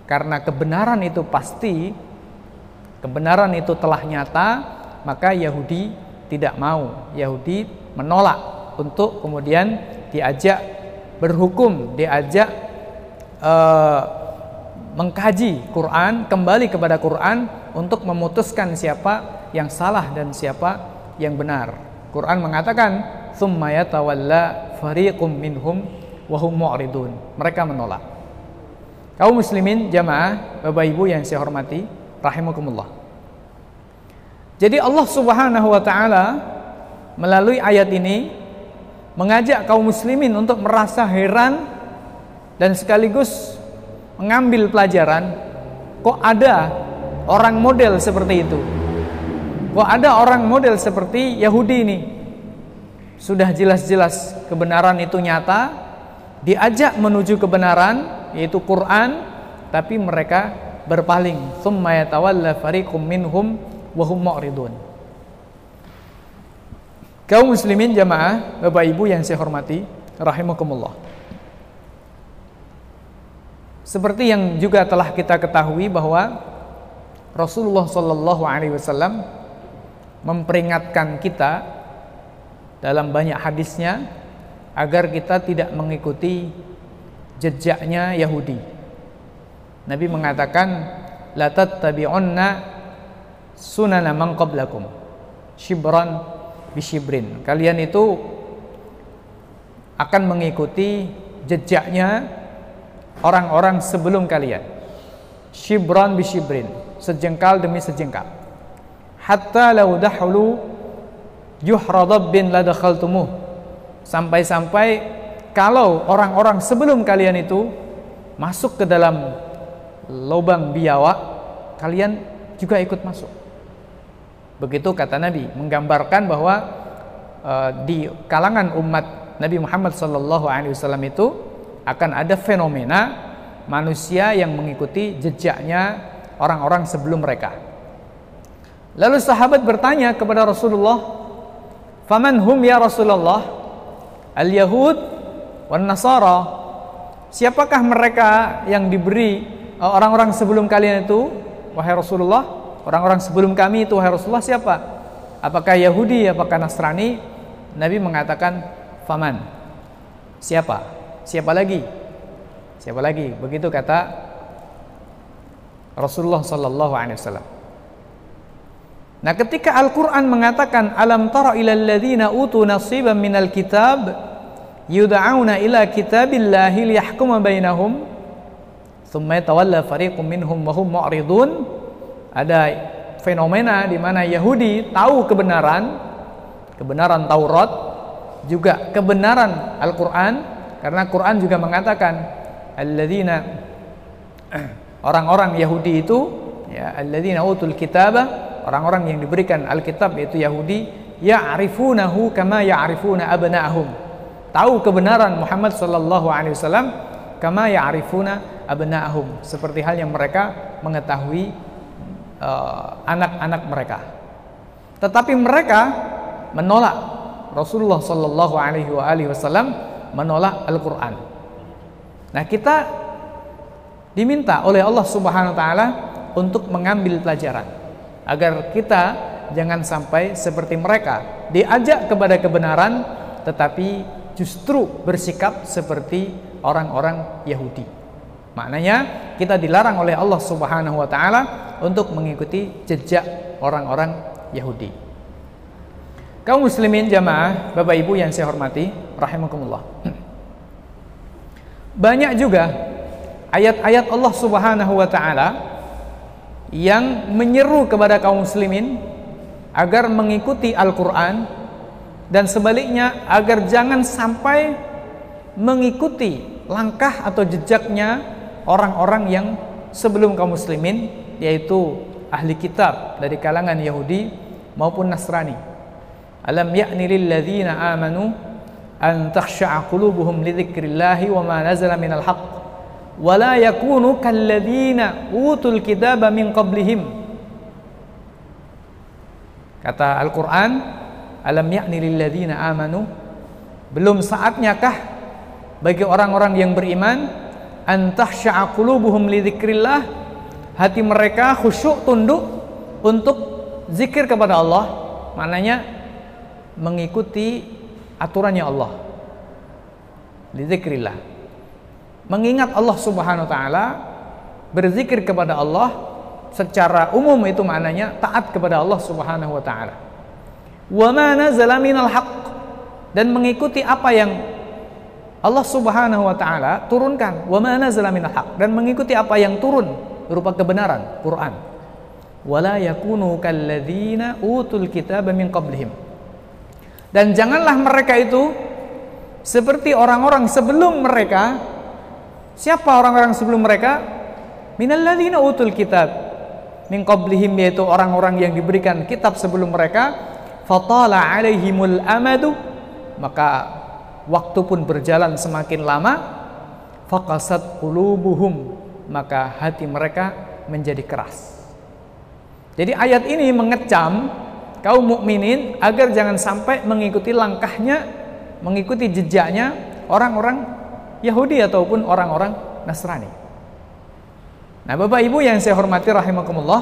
karena 0.05 0.45
kebenaran 0.45 1.01
itu 1.01 1.25
pasti, 1.27 1.91
kebenaran 3.01 3.53
itu 3.57 3.73
telah 3.77 4.01
nyata, 4.05 4.49
maka 5.05 5.33
Yahudi 5.33 5.93
tidak 6.31 6.55
mau. 6.57 7.11
Yahudi 7.17 7.67
menolak 7.99 8.39
untuk 8.79 9.25
kemudian 9.25 9.81
diajak 10.15 10.63
berhukum, 11.19 11.99
diajak 11.99 12.49
uh, 13.43 14.03
mengkaji 14.97 15.71
Quran, 15.75 16.27
kembali 16.31 16.67
kepada 16.73 16.97
Quran 16.97 17.47
untuk 17.75 18.07
memutuskan 18.07 18.75
siapa 18.75 19.49
yang 19.53 19.69
salah 19.69 20.11
dan 20.15 20.31
siapa 20.31 20.81
yang 21.19 21.37
benar. 21.37 21.75
Quran 22.11 22.43
mengatakan 22.43 22.91
thumma 23.39 23.71
yatawalla 23.71 24.75
fariqum 24.83 25.31
minhum 25.31 25.87
wa 26.27 26.39
hum 26.39 26.55
mu'ridun. 26.55 27.11
Mereka 27.39 27.63
menolak. 27.67 28.03
Kaum 29.21 29.37
muslimin 29.37 29.93
jamaah, 29.93 30.65
Bapak 30.65 30.85
Ibu 30.97 31.05
yang 31.13 31.23
saya 31.29 31.45
hormati, 31.45 31.85
rahimakumullah. 32.21 32.89
Jadi 34.61 34.77
Allah 34.77 35.07
Subhanahu 35.09 35.69
wa 35.73 35.81
taala 35.81 36.25
melalui 37.17 37.57
ayat 37.61 37.89
ini 37.93 38.29
mengajak 39.17 39.65
kaum 39.65 39.89
muslimin 39.89 40.33
untuk 40.37 40.61
merasa 40.61 41.05
heran 41.09 41.65
dan 42.61 42.77
sekaligus 42.77 43.57
mengambil 44.21 44.69
pelajaran 44.69 45.33
kok 46.05 46.21
ada 46.21 46.69
orang 47.25 47.57
model 47.57 47.97
seperti 47.97 48.45
itu 48.45 48.61
Kok 49.71 49.87
ada 49.87 50.19
orang 50.19 50.51
model 50.51 50.75
seperti 50.75 51.39
Yahudi 51.39 51.77
ini? 51.87 51.99
Sudah 53.23 53.55
jelas-jelas 53.55 54.35
kebenaran 54.51 54.99
itu 54.99 55.15
nyata, 55.23 55.71
diajak 56.43 56.99
menuju 56.99 57.39
kebenaran 57.39 58.03
yaitu 58.35 58.59
Quran, 58.67 59.23
tapi 59.71 59.95
mereka 59.95 60.70
berpaling. 60.91 61.63
Tsumma 61.63 62.03
yatawalla 62.03 62.59
fariqum 62.59 62.99
minhum 62.99 63.55
wa 63.95 64.05
hum 64.11 64.19
mu'ridun. 64.19 64.75
Kaum 67.31 67.55
muslimin 67.55 67.95
jamaah, 67.95 68.59
Bapak 68.59 68.91
Ibu 68.91 69.07
yang 69.07 69.23
saya 69.23 69.39
hormati, 69.39 69.87
rahimakumullah. 70.19 70.91
Seperti 73.87 74.35
yang 74.35 74.59
juga 74.59 74.83
telah 74.83 75.15
kita 75.15 75.39
ketahui 75.39 75.87
bahwa 75.87 76.43
Rasulullah 77.31 77.87
Shallallahu 77.87 78.43
alaihi 78.43 78.75
wasallam 78.75 79.23
memperingatkan 80.27 81.23
kita 81.23 81.63
dalam 82.83 83.15
banyak 83.15 83.39
hadisnya 83.39 84.11
agar 84.75 85.07
kita 85.07 85.39
tidak 85.43 85.71
mengikuti 85.71 86.51
jejaknya 87.39 88.19
Yahudi. 88.19 88.80
Nabi 89.91 90.07
mengatakan 90.07 90.69
la 91.35 91.51
tattabi'unna 91.51 92.49
sunana 93.59 94.15
man 94.15 94.39
qablakum 94.39 94.87
shibran 95.59 96.23
bishibrin. 96.79 97.43
Kalian 97.43 97.83
itu 97.83 98.15
akan 99.99 100.23
mengikuti 100.31 101.11
jejaknya 101.51 102.31
orang-orang 103.27 103.83
sebelum 103.83 104.31
kalian. 104.31 104.63
Shibran 105.51 106.15
bishibrin, 106.15 106.71
sejengkal 107.03 107.59
demi 107.59 107.83
sejengkal 107.83 108.41
hatta 109.31 109.77
law 109.77 110.01
dahulu 110.01 110.59
juhra 111.61 112.09
dabbin 112.09 112.49
ladakhaltumuh 112.49 113.29
sampai-sampai 114.03 114.89
kalau 115.53 116.03
orang-orang 116.09 116.59
sebelum 116.59 117.05
kalian 117.05 117.37
itu 117.39 117.69
masuk 118.41 118.81
ke 118.81 118.85
dalam 118.89 119.37
lubang 120.11 120.75
biawak 120.75 121.19
kalian 121.79 122.21
juga 122.59 122.83
ikut 122.83 123.01
masuk 123.07 123.31
begitu 124.61 124.93
kata 124.93 125.17
Nabi 125.17 125.49
menggambarkan 125.55 126.23
bahwa 126.29 126.55
uh, 127.41 127.71
di 127.89 128.11
kalangan 128.29 128.77
umat 128.77 129.39
Nabi 129.41 129.57
Muhammad 129.63 129.97
wasallam 129.97 131.01
itu 131.07 131.27
akan 131.89 132.11
ada 132.13 132.37
fenomena 132.37 133.31
manusia 133.65 134.37
yang 134.37 134.53
mengikuti 134.53 135.17
jejaknya 135.17 136.13
orang-orang 136.37 136.85
sebelum 136.85 137.25
mereka 137.25 137.71
Lalu 138.99 139.23
sahabat 139.23 139.63
bertanya 139.63 140.11
kepada 140.19 140.43
Rasulullah, 140.43 140.99
"Faman 142.11 142.43
hum 142.43 142.59
ya 142.67 142.83
Rasulullah?" 142.83 143.43
Al-Yahud 144.35 144.97
wan 145.71 145.87
Nasara. 145.87 146.59
Siapakah 147.31 147.79
mereka 147.87 148.31
yang 148.67 148.91
diberi 148.91 149.47
orang-orang 149.81 150.37
sebelum 150.37 150.69
kalian 150.69 151.09
itu? 151.09 151.33
Wahai 151.73 151.97
Rasulullah, 151.97 152.45
orang-orang 152.85 153.25
sebelum 153.25 153.57
kami 153.57 153.89
itu 153.89 153.97
wahai 153.97 154.13
Rasulullah 154.13 154.45
siapa? 154.45 154.77
Apakah 155.41 155.73
Yahudi, 155.81 156.29
apakah 156.29 156.61
Nasrani? 156.61 157.17
Nabi 157.73 157.97
mengatakan, 157.97 158.61
"Faman." 159.09 159.41
Siapa? 160.41 160.85
Siapa 161.25 161.53
lagi? 161.57 161.81
Siapa 162.81 163.01
lagi? 163.01 163.33
Begitu 163.37 163.69
kata 163.69 164.09
Rasulullah 165.97 166.41
sallallahu 166.41 166.95
alaihi 166.97 167.21
wasallam. 167.21 167.47
Nah, 169.21 169.37
ketika 169.37 169.77
Al-Qur'an 169.77 170.25
mengatakan 170.25 170.97
alam 170.97 171.29
tara 171.29 171.53
ilal 171.53 171.85
ladzina 171.85 172.33
utu 172.33 172.65
nasiban 172.65 173.21
minal 173.21 173.53
kitab 173.53 174.09
yud'auna 174.89 175.61
ila 175.61 175.85
kitabillahi 175.93 176.97
liyahkuma 176.97 177.37
bainahum 177.37 178.10
thumma 179.11 179.43
yatawalla 179.43 179.83
fariqum 179.85 180.25
minhum 180.25 180.63
wa 180.63 180.73
hum 180.73 180.87
mu'ridun. 180.89 181.51
Ada 182.31 182.59
fenomena 183.21 183.85
di 183.91 183.99
mana 183.99 184.23
Yahudi 184.25 184.95
tahu 184.95 185.27
kebenaran 185.27 185.99
kebenaran 186.81 187.29
Taurat 187.29 187.71
juga 188.49 188.89
kebenaran 188.95 189.77
Al-Qur'an 189.83 190.35
karena 190.81 191.03
Quran 191.13 191.37
juga 191.43 191.61
mengatakan 191.61 192.15
alladzina 192.79 193.37
orang-orang 195.09 195.61
Yahudi 195.61 196.01
itu 196.01 196.19
ya 196.73 196.97
alladzina 196.97 197.45
utul 197.45 197.77
kitaba 197.77 198.49
orang-orang 198.65 199.13
yang 199.13 199.19
diberikan 199.21 199.69
Alkitab 199.69 200.17
yaitu 200.17 200.41
Yahudi 200.41 200.89
ya'rifunahu 201.21 202.33
kama 202.33 202.65
ya'rifuna 202.65 203.29
abna'ahum. 203.29 203.89
Tahu 204.51 204.83
kebenaran 204.83 205.39
Muhammad 205.39 205.77
sallallahu 205.77 206.27
alaihi 206.27 206.57
wasallam 206.57 207.10
kama 207.41 207.73
ya'rifuna 207.73 208.65
abna'ahum. 208.69 209.43
Seperti 209.43 209.81
halnya 209.81 210.05
mereka 210.07 210.77
mengetahui 210.85 211.51
eh, 212.39 212.89
anak-anak 213.09 213.63
uh, 213.65 213.69
mereka. 213.69 213.99
Tetapi 215.01 215.33
mereka 215.35 215.81
menolak. 216.53 217.19
Rasulullah 217.51 217.99
sallallahu 217.99 218.55
alaihi 218.55 219.27
wasallam 219.27 219.75
menolak 220.15 220.71
Al-Qur'an. 220.71 221.15
Nah 222.31 222.45
kita 222.47 222.87
diminta 224.15 224.63
oleh 224.63 224.85
Allah 224.85 225.03
Subhanahu 225.03 225.51
wa 225.55 225.59
taala 225.59 225.87
untuk 226.39 226.71
mengambil 226.71 227.19
pelajaran 227.19 227.67
agar 228.23 228.71
kita 228.71 229.03
jangan 229.51 229.83
sampai 229.83 230.39
seperti 230.39 230.79
mereka 230.79 231.47
diajak 231.51 232.07
kepada 232.07 232.39
kebenaran 232.39 233.03
tetapi 233.43 234.07
justru 234.39 234.87
bersikap 235.03 235.67
seperti 235.67 236.50
orang-orang 236.61 237.45
Yahudi. 237.49 237.85
Maknanya 238.55 238.97
kita 239.39 239.57
dilarang 239.57 240.01
oleh 240.03 240.13
Allah 240.17 240.41
Subhanahu 240.43 240.99
wa 240.99 241.09
taala 241.09 241.41
untuk 241.81 242.13
mengikuti 242.13 242.69
jejak 242.85 243.57
orang-orang 243.63 244.11
Yahudi. 244.51 244.91
Kaum 246.43 246.67
muslimin 246.67 247.07
jamaah, 247.07 247.77
Bapak 247.77 247.95
Ibu 248.01 248.19
yang 248.19 248.35
saya 248.35 248.51
hormati, 248.51 248.91
rahimakumullah. 249.21 249.85
Banyak 252.05 252.33
juga 252.41 252.65
ayat-ayat 253.55 254.11
Allah 254.11 254.33
Subhanahu 254.35 254.93
wa 254.99 255.07
taala 255.07 255.49
yang 256.75 257.31
menyeru 257.35 257.87
kepada 257.87 258.19
kaum 258.19 258.43
muslimin 258.43 258.99
agar 259.75 260.11
mengikuti 260.11 260.75
Al-Quran 260.75 261.47
dan 262.31 262.47
sebaliknya 262.47 263.27
agar 263.27 263.67
jangan 263.67 264.07
sampai 264.07 264.90
mengikuti 265.59 266.63
langkah 266.71 267.27
atau 267.27 267.43
jejaknya 267.43 268.23
orang-orang 268.69 269.25
yang 269.31 269.47
sebelum 269.91 270.39
kaum 270.39 270.55
muslimin 270.55 271.11
yaitu 271.43 271.99
ahli 272.31 272.55
kitab 272.55 273.19
dari 273.19 273.41
kalangan 273.43 273.79
Yahudi 273.79 274.31
maupun 274.79 275.11
Nasrani. 275.11 275.57
Alam 276.47 276.73
ya'ni 276.73 277.05
lil 277.05 277.27
ladzina 277.27 277.93
amanu 277.93 278.33
an 279.01 279.35
takhsha'a 279.35 279.91
qulubuhum 279.91 280.41
li 280.41 280.55
dzikrillahi 280.57 281.29
wa 281.29 281.43
ma 281.45 281.59
nazala 281.65 281.99
minal 282.01 282.25
haqq 282.25 282.61
wala 283.21 283.61
yakunu 283.61 284.17
kalladzina 284.21 285.29
utul 285.33 285.85
kitaba 285.85 286.33
min 286.33 286.57
qablihim 286.57 287.05
kata 289.85 290.17
Al-Qur'an 290.25 290.71
alam 291.45 291.69
ya'ni 291.69 291.97
lil 292.01 292.17
ladzina 292.17 292.65
amanu 292.73 293.05
belum 293.93 294.25
saatnya 294.25 294.77
kah 294.81 295.20
bagi 295.81 296.05
orang-orang 296.05 296.57
yang 296.61 296.73
beriman 296.77 297.29
an 297.89 298.13
tahsya'a 298.13 298.77
qulubuhum 298.77 299.27
li 299.27 299.41
dzikrillah 299.41 300.01
hati 300.77 301.01
mereka 301.01 301.57
khusyuk 301.61 302.05
tunduk 302.05 302.43
untuk 303.01 303.37
zikir 303.89 304.29
kepada 304.29 304.61
Allah 304.61 304.85
maknanya 305.35 305.83
mengikuti 306.77 307.65
aturannya 308.21 308.65
Allah 308.65 308.91
li 310.53 310.65
dzikrillah 310.69 311.31
mengingat 312.31 312.71
Allah 312.71 312.97
Subhanahu 312.97 313.45
wa 313.45 313.51
taala, 313.51 313.85
berzikir 314.71 315.27
kepada 315.27 315.59
Allah 315.59 315.91
secara 316.55 317.11
umum 317.11 317.43
itu 317.51 317.67
maknanya 317.67 318.15
taat 318.23 318.55
kepada 318.55 318.79
Allah 318.79 319.03
Subhanahu 319.03 319.59
wa 319.59 319.63
taala. 319.63 319.99
Wa 320.87 321.11
ma 321.11 321.35
nazala 321.35 321.83
minal 321.83 322.07
haqq 322.07 322.43
dan 323.19 323.35
mengikuti 323.35 323.83
apa 323.83 324.15
yang 324.15 324.31
Allah 325.41 325.65
Subhanahu 325.65 326.29
wa 326.29 326.37
taala 326.37 326.85
turunkan, 326.87 327.49
wa 327.49 327.59
ma 327.65 327.81
nazala 327.81 328.13
minal 328.13 328.33
haqq 328.33 328.61
dan 328.61 328.77
mengikuti 328.77 329.17
apa 329.17 329.41
yang 329.41 329.57
turun 329.57 329.89
berupa 330.29 330.53
kebenaran, 330.53 331.25
Quran. 331.25 331.53
Wala 332.45 332.81
yakunu 332.81 333.41
kalladzina 333.41 334.41
utul 334.41 334.89
kitaba 334.93 335.33
min 335.33 335.49
qablihim. 335.49 335.89
Dan 337.11 337.33
janganlah 337.33 337.77
mereka 337.81 338.17
itu 338.21 338.53
seperti 339.41 339.97
orang-orang 339.97 340.47
sebelum 340.47 341.05
mereka 341.05 341.59
Siapa 342.61 343.01
orang-orang 343.01 343.33
sebelum 343.33 343.65
mereka? 343.65 344.05
Minalladzina 344.77 345.41
utul 345.41 345.73
kitab. 345.73 346.13
Min 346.93 347.09
qablihim 347.09 347.57
yaitu 347.57 347.81
orang-orang 347.81 348.37
yang 348.37 348.53
diberikan 348.53 349.09
kitab 349.09 349.41
sebelum 349.41 349.73
mereka. 349.73 350.13
Fatala 350.69 351.25
alaihimul 351.41 352.05
amadu. 352.05 352.53
Maka 353.17 353.80
waktu 354.27 354.61
pun 354.67 354.85
berjalan 354.85 355.39
semakin 355.39 355.81
lama. 355.87 356.13
Faqasat 357.07 357.79
qulubuhum. 357.81 358.77
Maka 359.11 359.51
hati 359.59 359.87
mereka 359.87 360.33
menjadi 360.71 361.03
keras. 361.03 361.61
Jadi 362.79 362.95
ayat 362.95 363.27
ini 363.27 363.51
mengecam 363.51 364.31
kaum 364.81 365.05
mukminin 365.05 365.77
agar 365.83 366.15
jangan 366.15 366.39
sampai 366.41 366.87
mengikuti 366.87 367.35
langkahnya, 367.35 368.07
mengikuti 368.65 369.11
jejaknya 369.11 369.75
orang-orang 370.09 370.65
Yahudi 371.21 371.61
ataupun 371.61 372.07
orang-orang 372.07 372.57
Nasrani. 372.89 373.29
Nah, 374.89 374.95
Bapak 374.97 375.21
Ibu 375.21 375.45
yang 375.45 375.61
saya 375.61 375.77
hormati 375.77 376.09
rahimakumullah, 376.09 376.81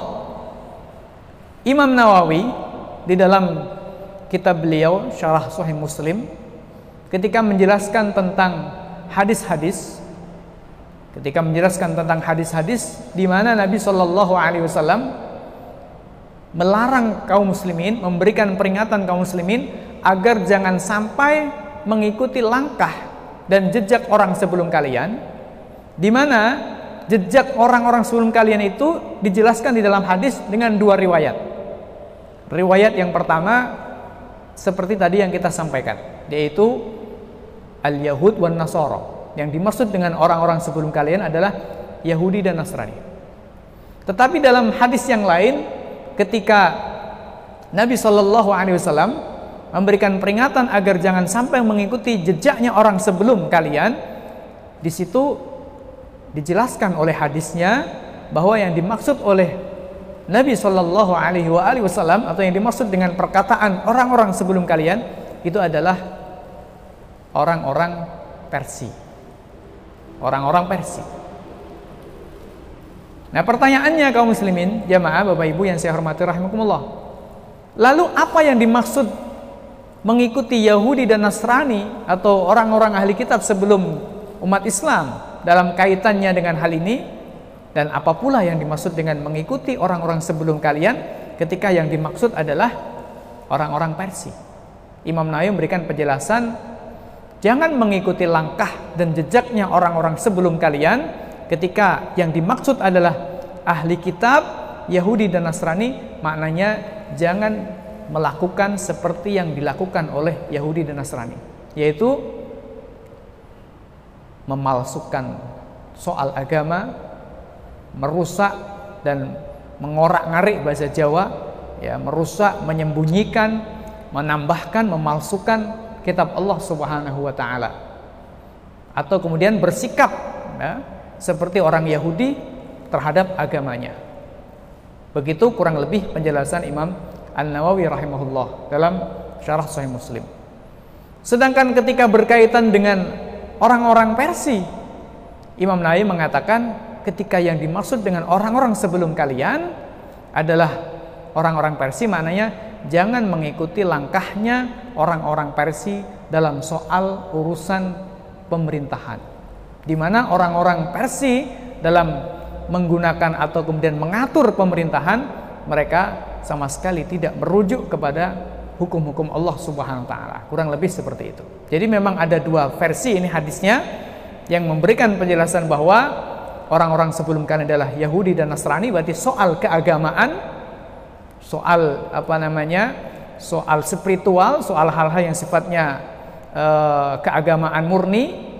Imam 1.66 1.90
Nawawi 1.90 2.46
di 3.04 3.18
dalam 3.18 3.66
kitab 4.30 4.62
beliau 4.62 5.10
Syarah 5.10 5.50
Sahih 5.50 5.74
Muslim 5.74 6.24
ketika 7.08 7.40
menjelaskan 7.40 8.12
tentang 8.12 8.72
hadis-hadis 9.08 9.98
ketika 11.18 11.42
menjelaskan 11.42 11.98
tentang 11.98 12.22
hadis-hadis 12.22 13.00
di 13.16 13.26
mana 13.26 13.58
Nabi 13.58 13.80
Shallallahu 13.80 14.38
alaihi 14.38 14.62
wasallam 14.62 15.10
melarang 16.54 17.26
kaum 17.28 17.50
muslimin, 17.50 18.00
memberikan 18.00 18.54
peringatan 18.54 19.04
kaum 19.04 19.26
muslimin 19.26 19.68
agar 20.00 20.46
jangan 20.46 20.78
sampai 20.78 21.50
mengikuti 21.84 22.38
langkah 22.38 22.92
dan 23.50 23.74
jejak 23.74 24.06
orang 24.12 24.36
sebelum 24.38 24.70
kalian 24.70 25.18
di 25.98 26.08
mana 26.12 26.40
jejak 27.10 27.56
orang-orang 27.58 28.04
sebelum 28.06 28.30
kalian 28.30 28.62
itu 28.62 29.18
dijelaskan 29.24 29.74
di 29.74 29.82
dalam 29.82 30.04
hadis 30.04 30.38
dengan 30.46 30.76
dua 30.76 30.94
riwayat. 30.94 31.36
Riwayat 32.48 32.94
yang 32.94 33.10
pertama 33.10 33.87
seperti 34.58 34.98
tadi 34.98 35.22
yang 35.22 35.30
kita 35.30 35.54
sampaikan, 35.54 36.26
yaitu 36.26 36.82
al-Yahud 37.86 38.42
wan 38.42 38.58
Nasara. 38.58 38.98
Yang 39.38 39.54
dimaksud 39.54 39.86
dengan 39.94 40.18
orang-orang 40.18 40.58
sebelum 40.58 40.90
kalian 40.90 41.30
adalah 41.30 41.54
Yahudi 42.02 42.42
dan 42.42 42.58
Nasrani. 42.58 42.94
Tetapi 44.02 44.42
dalam 44.42 44.74
hadis 44.74 45.06
yang 45.06 45.22
lain 45.22 45.62
ketika 46.18 46.74
Nabi 47.70 47.94
Shallallahu 47.94 48.50
alaihi 48.50 48.74
wasallam 48.74 49.14
memberikan 49.70 50.16
peringatan 50.18 50.72
agar 50.72 50.98
jangan 50.98 51.28
sampai 51.28 51.60
mengikuti 51.60 52.18
jejaknya 52.24 52.72
orang 52.74 52.96
sebelum 52.98 53.52
kalian 53.52 53.94
di 54.80 54.88
situ 54.88 55.36
dijelaskan 56.32 56.96
oleh 56.96 57.12
hadisnya 57.12 57.84
bahwa 58.32 58.56
yang 58.56 58.72
dimaksud 58.72 59.20
oleh 59.20 59.67
Nabi 60.28 60.52
Shallallahu 60.52 61.16
Alaihi 61.16 61.48
Wasallam 61.80 62.28
atau 62.28 62.44
yang 62.44 62.52
dimaksud 62.52 62.92
dengan 62.92 63.16
perkataan 63.16 63.88
orang-orang 63.88 64.36
sebelum 64.36 64.68
kalian 64.68 65.00
itu 65.40 65.56
adalah 65.56 65.96
orang-orang 67.32 68.04
Persia, 68.52 68.92
orang-orang 70.20 70.68
Persia. 70.68 71.04
Nah 73.32 73.40
pertanyaannya 73.40 74.08
kaum 74.12 74.28
muslimin, 74.32 74.84
jamaah 74.84 75.32
bapak 75.32 75.48
ibu 75.48 75.64
yang 75.64 75.80
saya 75.80 75.96
hormati 75.96 76.24
rahimakumullah. 76.24 77.08
Lalu 77.80 78.04
apa 78.12 78.40
yang 78.44 78.60
dimaksud 78.60 79.08
mengikuti 80.04 80.64
Yahudi 80.64 81.08
dan 81.08 81.24
Nasrani 81.24 82.04
atau 82.04 82.44
orang-orang 82.48 82.92
ahli 82.96 83.16
kitab 83.16 83.40
sebelum 83.40 84.00
umat 84.44 84.62
Islam 84.68 85.24
dalam 85.40 85.72
kaitannya 85.72 86.36
dengan 86.36 86.56
hal 86.60 86.72
ini 86.72 87.17
dan 87.76 87.92
apa 87.92 88.16
pula 88.16 88.40
yang 88.44 88.56
dimaksud 88.56 88.96
dengan 88.96 89.20
mengikuti 89.20 89.76
orang-orang 89.76 90.24
sebelum 90.24 90.58
kalian 90.58 90.96
ketika 91.36 91.70
yang 91.70 91.86
dimaksud 91.86 92.34
adalah 92.34 92.72
orang-orang 93.48 93.94
Persia. 93.94 94.34
Imam 95.06 95.28
Nawawi 95.30 95.54
memberikan 95.54 95.86
penjelasan 95.86 96.52
jangan 97.38 97.70
mengikuti 97.78 98.26
langkah 98.26 98.68
dan 98.98 99.14
jejaknya 99.14 99.70
orang-orang 99.70 100.18
sebelum 100.18 100.58
kalian 100.58 101.06
ketika 101.46 102.12
yang 102.18 102.34
dimaksud 102.34 102.82
adalah 102.82 103.14
ahli 103.62 103.96
kitab 104.02 104.42
Yahudi 104.90 105.30
dan 105.30 105.46
Nasrani 105.46 106.20
maknanya 106.20 106.82
jangan 107.14 107.78
melakukan 108.10 108.80
seperti 108.80 109.38
yang 109.38 109.54
dilakukan 109.54 110.10
oleh 110.10 110.48
Yahudi 110.50 110.82
dan 110.82 110.98
Nasrani 110.98 111.36
yaitu 111.78 112.18
memalsukan 114.48 115.38
soal 115.94 116.32
agama 116.34 117.07
merusak 117.96 118.52
dan 119.06 119.38
mengorak-ngarik 119.78 120.66
bahasa 120.66 120.90
Jawa 120.90 121.30
ya 121.78 121.94
merusak 121.96 122.66
menyembunyikan 122.66 123.62
menambahkan 124.10 124.84
memalsukan 124.88 125.60
kitab 126.02 126.34
Allah 126.34 126.58
Subhanahu 126.58 127.28
wa 127.28 127.34
taala 127.34 127.70
atau 128.96 129.22
kemudian 129.22 129.62
bersikap 129.62 130.10
ya, 130.58 130.82
seperti 131.22 131.62
orang 131.62 131.86
Yahudi 131.86 132.34
terhadap 132.90 133.38
agamanya 133.38 133.94
begitu 135.14 135.54
kurang 135.54 135.78
lebih 135.78 136.10
penjelasan 136.10 136.66
Imam 136.66 136.92
An-Nawawi 137.38 137.86
rahimahullah 137.86 138.66
dalam 138.66 138.98
syarah 139.46 139.70
Sahih 139.70 139.86
Muslim. 139.86 140.26
Sedangkan 141.22 141.70
ketika 141.70 142.10
berkaitan 142.10 142.74
dengan 142.74 143.06
orang-orang 143.62 144.18
Persia, 144.18 144.66
Imam 145.54 145.78
Nawawi 145.78 146.02
mengatakan 146.02 146.87
ketika 147.08 147.40
yang 147.40 147.56
dimaksud 147.56 148.04
dengan 148.04 148.28
orang-orang 148.28 148.76
sebelum 148.76 149.16
kalian 149.16 149.72
adalah 150.36 150.68
orang-orang 151.32 151.80
Persia 151.80 152.04
maknanya 152.04 152.52
jangan 152.92 153.24
mengikuti 153.24 153.80
langkahnya 153.80 154.92
orang-orang 154.92 155.56
Persia 155.56 156.04
dalam 156.28 156.60
soal 156.60 157.32
urusan 157.32 157.96
pemerintahan. 158.52 159.16
Di 159.88 159.96
mana 159.96 160.28
orang-orang 160.28 160.92
Persia 160.92 161.48
dalam 161.80 162.12
menggunakan 162.68 163.40
atau 163.40 163.64
kemudian 163.64 163.96
mengatur 163.96 164.52
pemerintahan 164.52 165.24
mereka 165.64 166.02
sama 166.44 166.68
sekali 166.68 167.08
tidak 167.08 167.32
merujuk 167.40 167.88
kepada 167.88 168.36
hukum-hukum 168.76 169.32
Allah 169.32 169.56
Subhanahu 169.56 170.04
wa 170.04 170.10
taala. 170.12 170.38
Kurang 170.52 170.68
lebih 170.68 170.92
seperti 170.92 171.32
itu. 171.32 171.44
Jadi 171.72 171.88
memang 171.88 172.20
ada 172.20 172.36
dua 172.36 172.68
versi 172.76 173.16
ini 173.16 173.26
hadisnya 173.26 173.80
yang 174.52 174.68
memberikan 174.68 175.16
penjelasan 175.16 175.68
bahwa 175.68 176.28
orang-orang 176.68 177.10
sebelum 177.12 177.44
kalian 177.44 177.68
adalah 177.68 177.92
Yahudi 177.96 178.36
dan 178.36 178.52
Nasrani 178.52 178.92
berarti 178.92 179.12
soal 179.16 179.56
keagamaan, 179.60 180.36
soal 181.42 182.12
apa 182.12 182.34
namanya? 182.36 183.08
soal 183.38 183.86
spiritual, 183.86 184.66
soal 184.66 184.90
hal-hal 184.90 185.30
yang 185.30 185.36
sifatnya 185.38 186.02
uh, 186.50 187.22
keagamaan 187.22 187.86
murni. 187.86 188.50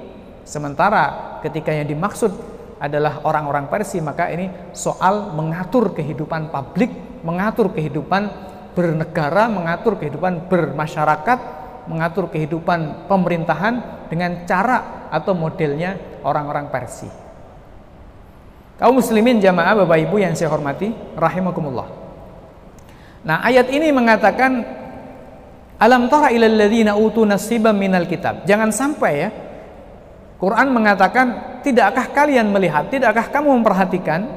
Sementara 0.46 1.34
ketika 1.42 1.74
yang 1.74 1.90
dimaksud 1.90 2.30
adalah 2.78 3.26
orang-orang 3.26 3.66
Persia, 3.66 3.98
maka 3.98 4.30
ini 4.30 4.48
soal 4.70 5.34
mengatur 5.34 5.90
kehidupan 5.98 6.54
publik 6.54 6.94
mengatur 7.22 7.74
kehidupan 7.74 8.30
bernegara, 8.74 9.50
mengatur 9.50 9.98
kehidupan 9.98 10.46
bermasyarakat, 10.46 11.38
mengatur 11.90 12.30
kehidupan 12.30 13.10
pemerintahan 13.10 14.06
dengan 14.06 14.46
cara 14.46 15.08
atau 15.10 15.34
modelnya 15.34 15.98
orang-orang 16.22 16.70
Persia. 16.70 17.27
Kaum 18.78 19.02
muslimin 19.02 19.42
jamaah 19.42 19.84
Bapak 19.84 19.98
Ibu 20.06 20.22
yang 20.22 20.38
saya 20.38 20.54
hormati, 20.54 20.94
rahimakumullah. 21.18 21.90
Nah, 23.26 23.42
ayat 23.42 23.74
ini 23.74 23.90
mengatakan 23.90 24.62
alam 25.82 26.06
tara 26.06 26.30
ilal 26.30 26.54
ladzina 26.54 26.94
utu 26.94 27.26
nasiban 27.26 27.74
minal 27.74 28.06
kitab. 28.06 28.46
Jangan 28.46 28.70
sampai 28.70 29.12
ya 29.18 29.30
Quran 30.38 30.70
mengatakan, 30.70 31.58
"Tidakkah 31.66 32.14
kalian 32.14 32.54
melihat, 32.54 32.86
tidakkah 32.86 33.26
kamu 33.34 33.58
memperhatikan 33.58 34.30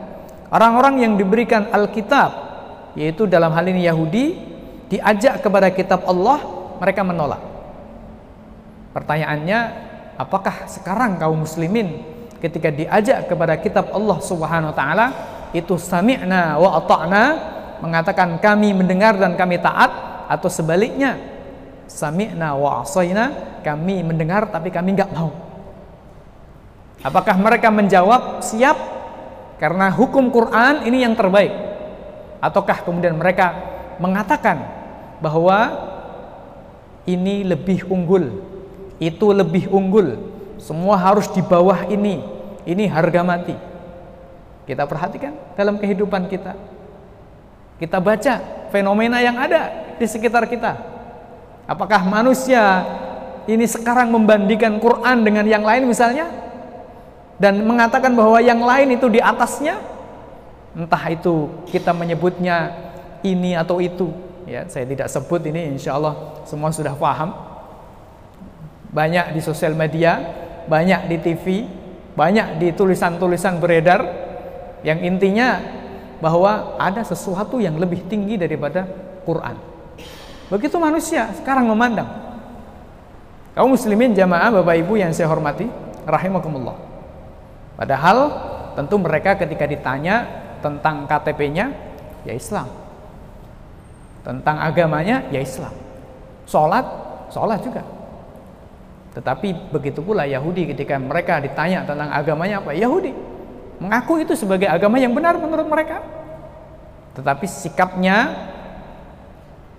orang-orang 0.51 1.05
yang 1.05 1.13
diberikan 1.15 1.71
Alkitab 1.71 2.51
yaitu 2.93 3.23
dalam 3.25 3.55
hal 3.55 3.65
ini 3.71 3.87
Yahudi 3.87 4.35
diajak 4.91 5.39
kepada 5.39 5.71
kitab 5.71 6.03
Allah 6.03 6.43
mereka 6.77 7.01
menolak 7.07 7.39
pertanyaannya 8.91 9.59
apakah 10.19 10.67
sekarang 10.67 11.15
kaum 11.15 11.47
muslimin 11.47 12.03
ketika 12.41 12.73
diajak 12.73 13.29
kepada 13.29 13.53
kitab 13.61 13.93
Allah 13.93 14.17
Subhanahu 14.19 14.73
wa 14.73 14.77
taala 14.77 15.07
itu 15.53 15.77
sami'na 15.77 16.57
wa 16.57 16.81
ata'na 16.81 17.23
mengatakan 17.85 18.41
kami 18.41 18.73
mendengar 18.73 19.15
dan 19.15 19.37
kami 19.37 19.61
taat 19.61 19.91
atau 20.25 20.49
sebaliknya 20.49 21.21
sami'na 21.85 22.57
wa 22.57 22.81
asaina 22.81 23.59
kami 23.61 24.01
mendengar 24.01 24.49
tapi 24.49 24.73
kami 24.73 24.97
enggak 24.97 25.11
mau. 25.13 25.29
Apakah 27.01 27.33
mereka 27.37 27.73
menjawab 27.73 28.45
siap 28.45 28.77
karena 29.57 29.89
hukum 29.89 30.29
Quran 30.29 30.85
ini 30.85 31.01
yang 31.01 31.17
terbaik? 31.17 31.53
Ataukah 32.41 32.81
kemudian 32.85 33.17
mereka 33.17 33.53
mengatakan 34.01 34.65
bahwa 35.21 35.89
ini 37.05 37.41
lebih 37.45 37.89
unggul, 37.89 38.41
itu 39.01 39.27
lebih 39.33 39.69
unggul, 39.73 40.17
semua 40.61 40.93
harus 40.93 41.25
di 41.33 41.41
bawah 41.41 41.89
ini, 41.89 42.21
ini 42.69 42.85
harga 42.85 43.25
mati. 43.25 43.57
Kita 44.69 44.85
perhatikan 44.85 45.33
dalam 45.57 45.81
kehidupan 45.81 46.29
kita. 46.29 46.53
Kita 47.81 47.97
baca 47.97 48.69
fenomena 48.69 49.17
yang 49.17 49.41
ada 49.41 49.97
di 49.97 50.05
sekitar 50.05 50.45
kita. 50.45 50.77
Apakah 51.65 52.05
manusia 52.05 52.85
ini 53.49 53.65
sekarang 53.65 54.13
membandingkan 54.13 54.77
Quran 54.77 55.25
dengan 55.25 55.49
yang 55.49 55.65
lain 55.65 55.89
misalnya 55.89 56.29
dan 57.41 57.57
mengatakan 57.65 58.13
bahwa 58.13 58.37
yang 58.37 58.61
lain 58.61 58.93
itu 58.93 59.09
di 59.09 59.17
atasnya 59.17 59.81
entah 60.77 61.03
itu 61.09 61.49
kita 61.73 61.89
menyebutnya 61.89 62.69
ini 63.25 63.57
atau 63.57 63.81
itu 63.81 64.13
ya 64.45 64.69
saya 64.69 64.85
tidak 64.85 65.09
sebut 65.09 65.41
ini 65.49 65.73
insya 65.73 65.97
Allah 65.97 66.45
semua 66.45 66.69
sudah 66.69 66.93
paham 66.93 67.33
banyak 68.93 69.33
di 69.33 69.41
sosial 69.41 69.73
media 69.73 70.21
banyak 70.69 71.09
di 71.09 71.17
TV 71.21 71.45
banyak 72.11 72.59
di 72.59 72.75
tulisan-tulisan 72.75 73.57
beredar 73.63 74.03
yang 74.83 74.99
intinya 74.99 75.61
bahwa 76.19 76.75
ada 76.77 77.01
sesuatu 77.01 77.57
yang 77.57 77.79
lebih 77.79 78.05
tinggi 78.05 78.35
daripada 78.35 78.85
Quran. 79.23 79.55
Begitu 80.51 80.75
manusia 80.75 81.31
sekarang 81.39 81.65
memandang. 81.71 82.09
Kaum 83.55 83.71
muslimin 83.71 84.15
jamaah 84.15 84.51
bapak 84.61 84.75
ibu 84.83 84.99
yang 84.99 85.11
saya 85.15 85.31
hormati 85.31 85.67
rahimakumullah. 86.07 86.75
Padahal 87.79 88.17
tentu 88.75 88.95
mereka 88.99 89.35
ketika 89.39 89.65
ditanya 89.67 90.27
tentang 90.59 91.07
KTP-nya 91.07 91.71
ya 92.27 92.33
Islam. 92.35 92.67
Tentang 94.21 94.61
agamanya 94.61 95.25
ya 95.31 95.39
Islam. 95.41 95.73
Sholat 96.45 96.85
sholat 97.31 97.63
juga 97.63 97.81
tetapi 99.11 99.71
begitu 99.75 99.99
pula 99.99 100.23
Yahudi 100.23 100.71
ketika 100.71 100.95
mereka 100.95 101.43
ditanya 101.43 101.83
tentang 101.83 102.09
agamanya 102.11 102.63
apa 102.63 102.71
Yahudi 102.71 103.11
mengaku 103.81 104.23
itu 104.23 104.33
sebagai 104.37 104.71
agama 104.71 105.01
yang 105.01 105.11
benar 105.11 105.35
menurut 105.35 105.67
mereka 105.67 105.99
tetapi 107.17 107.43
sikapnya 107.43 108.47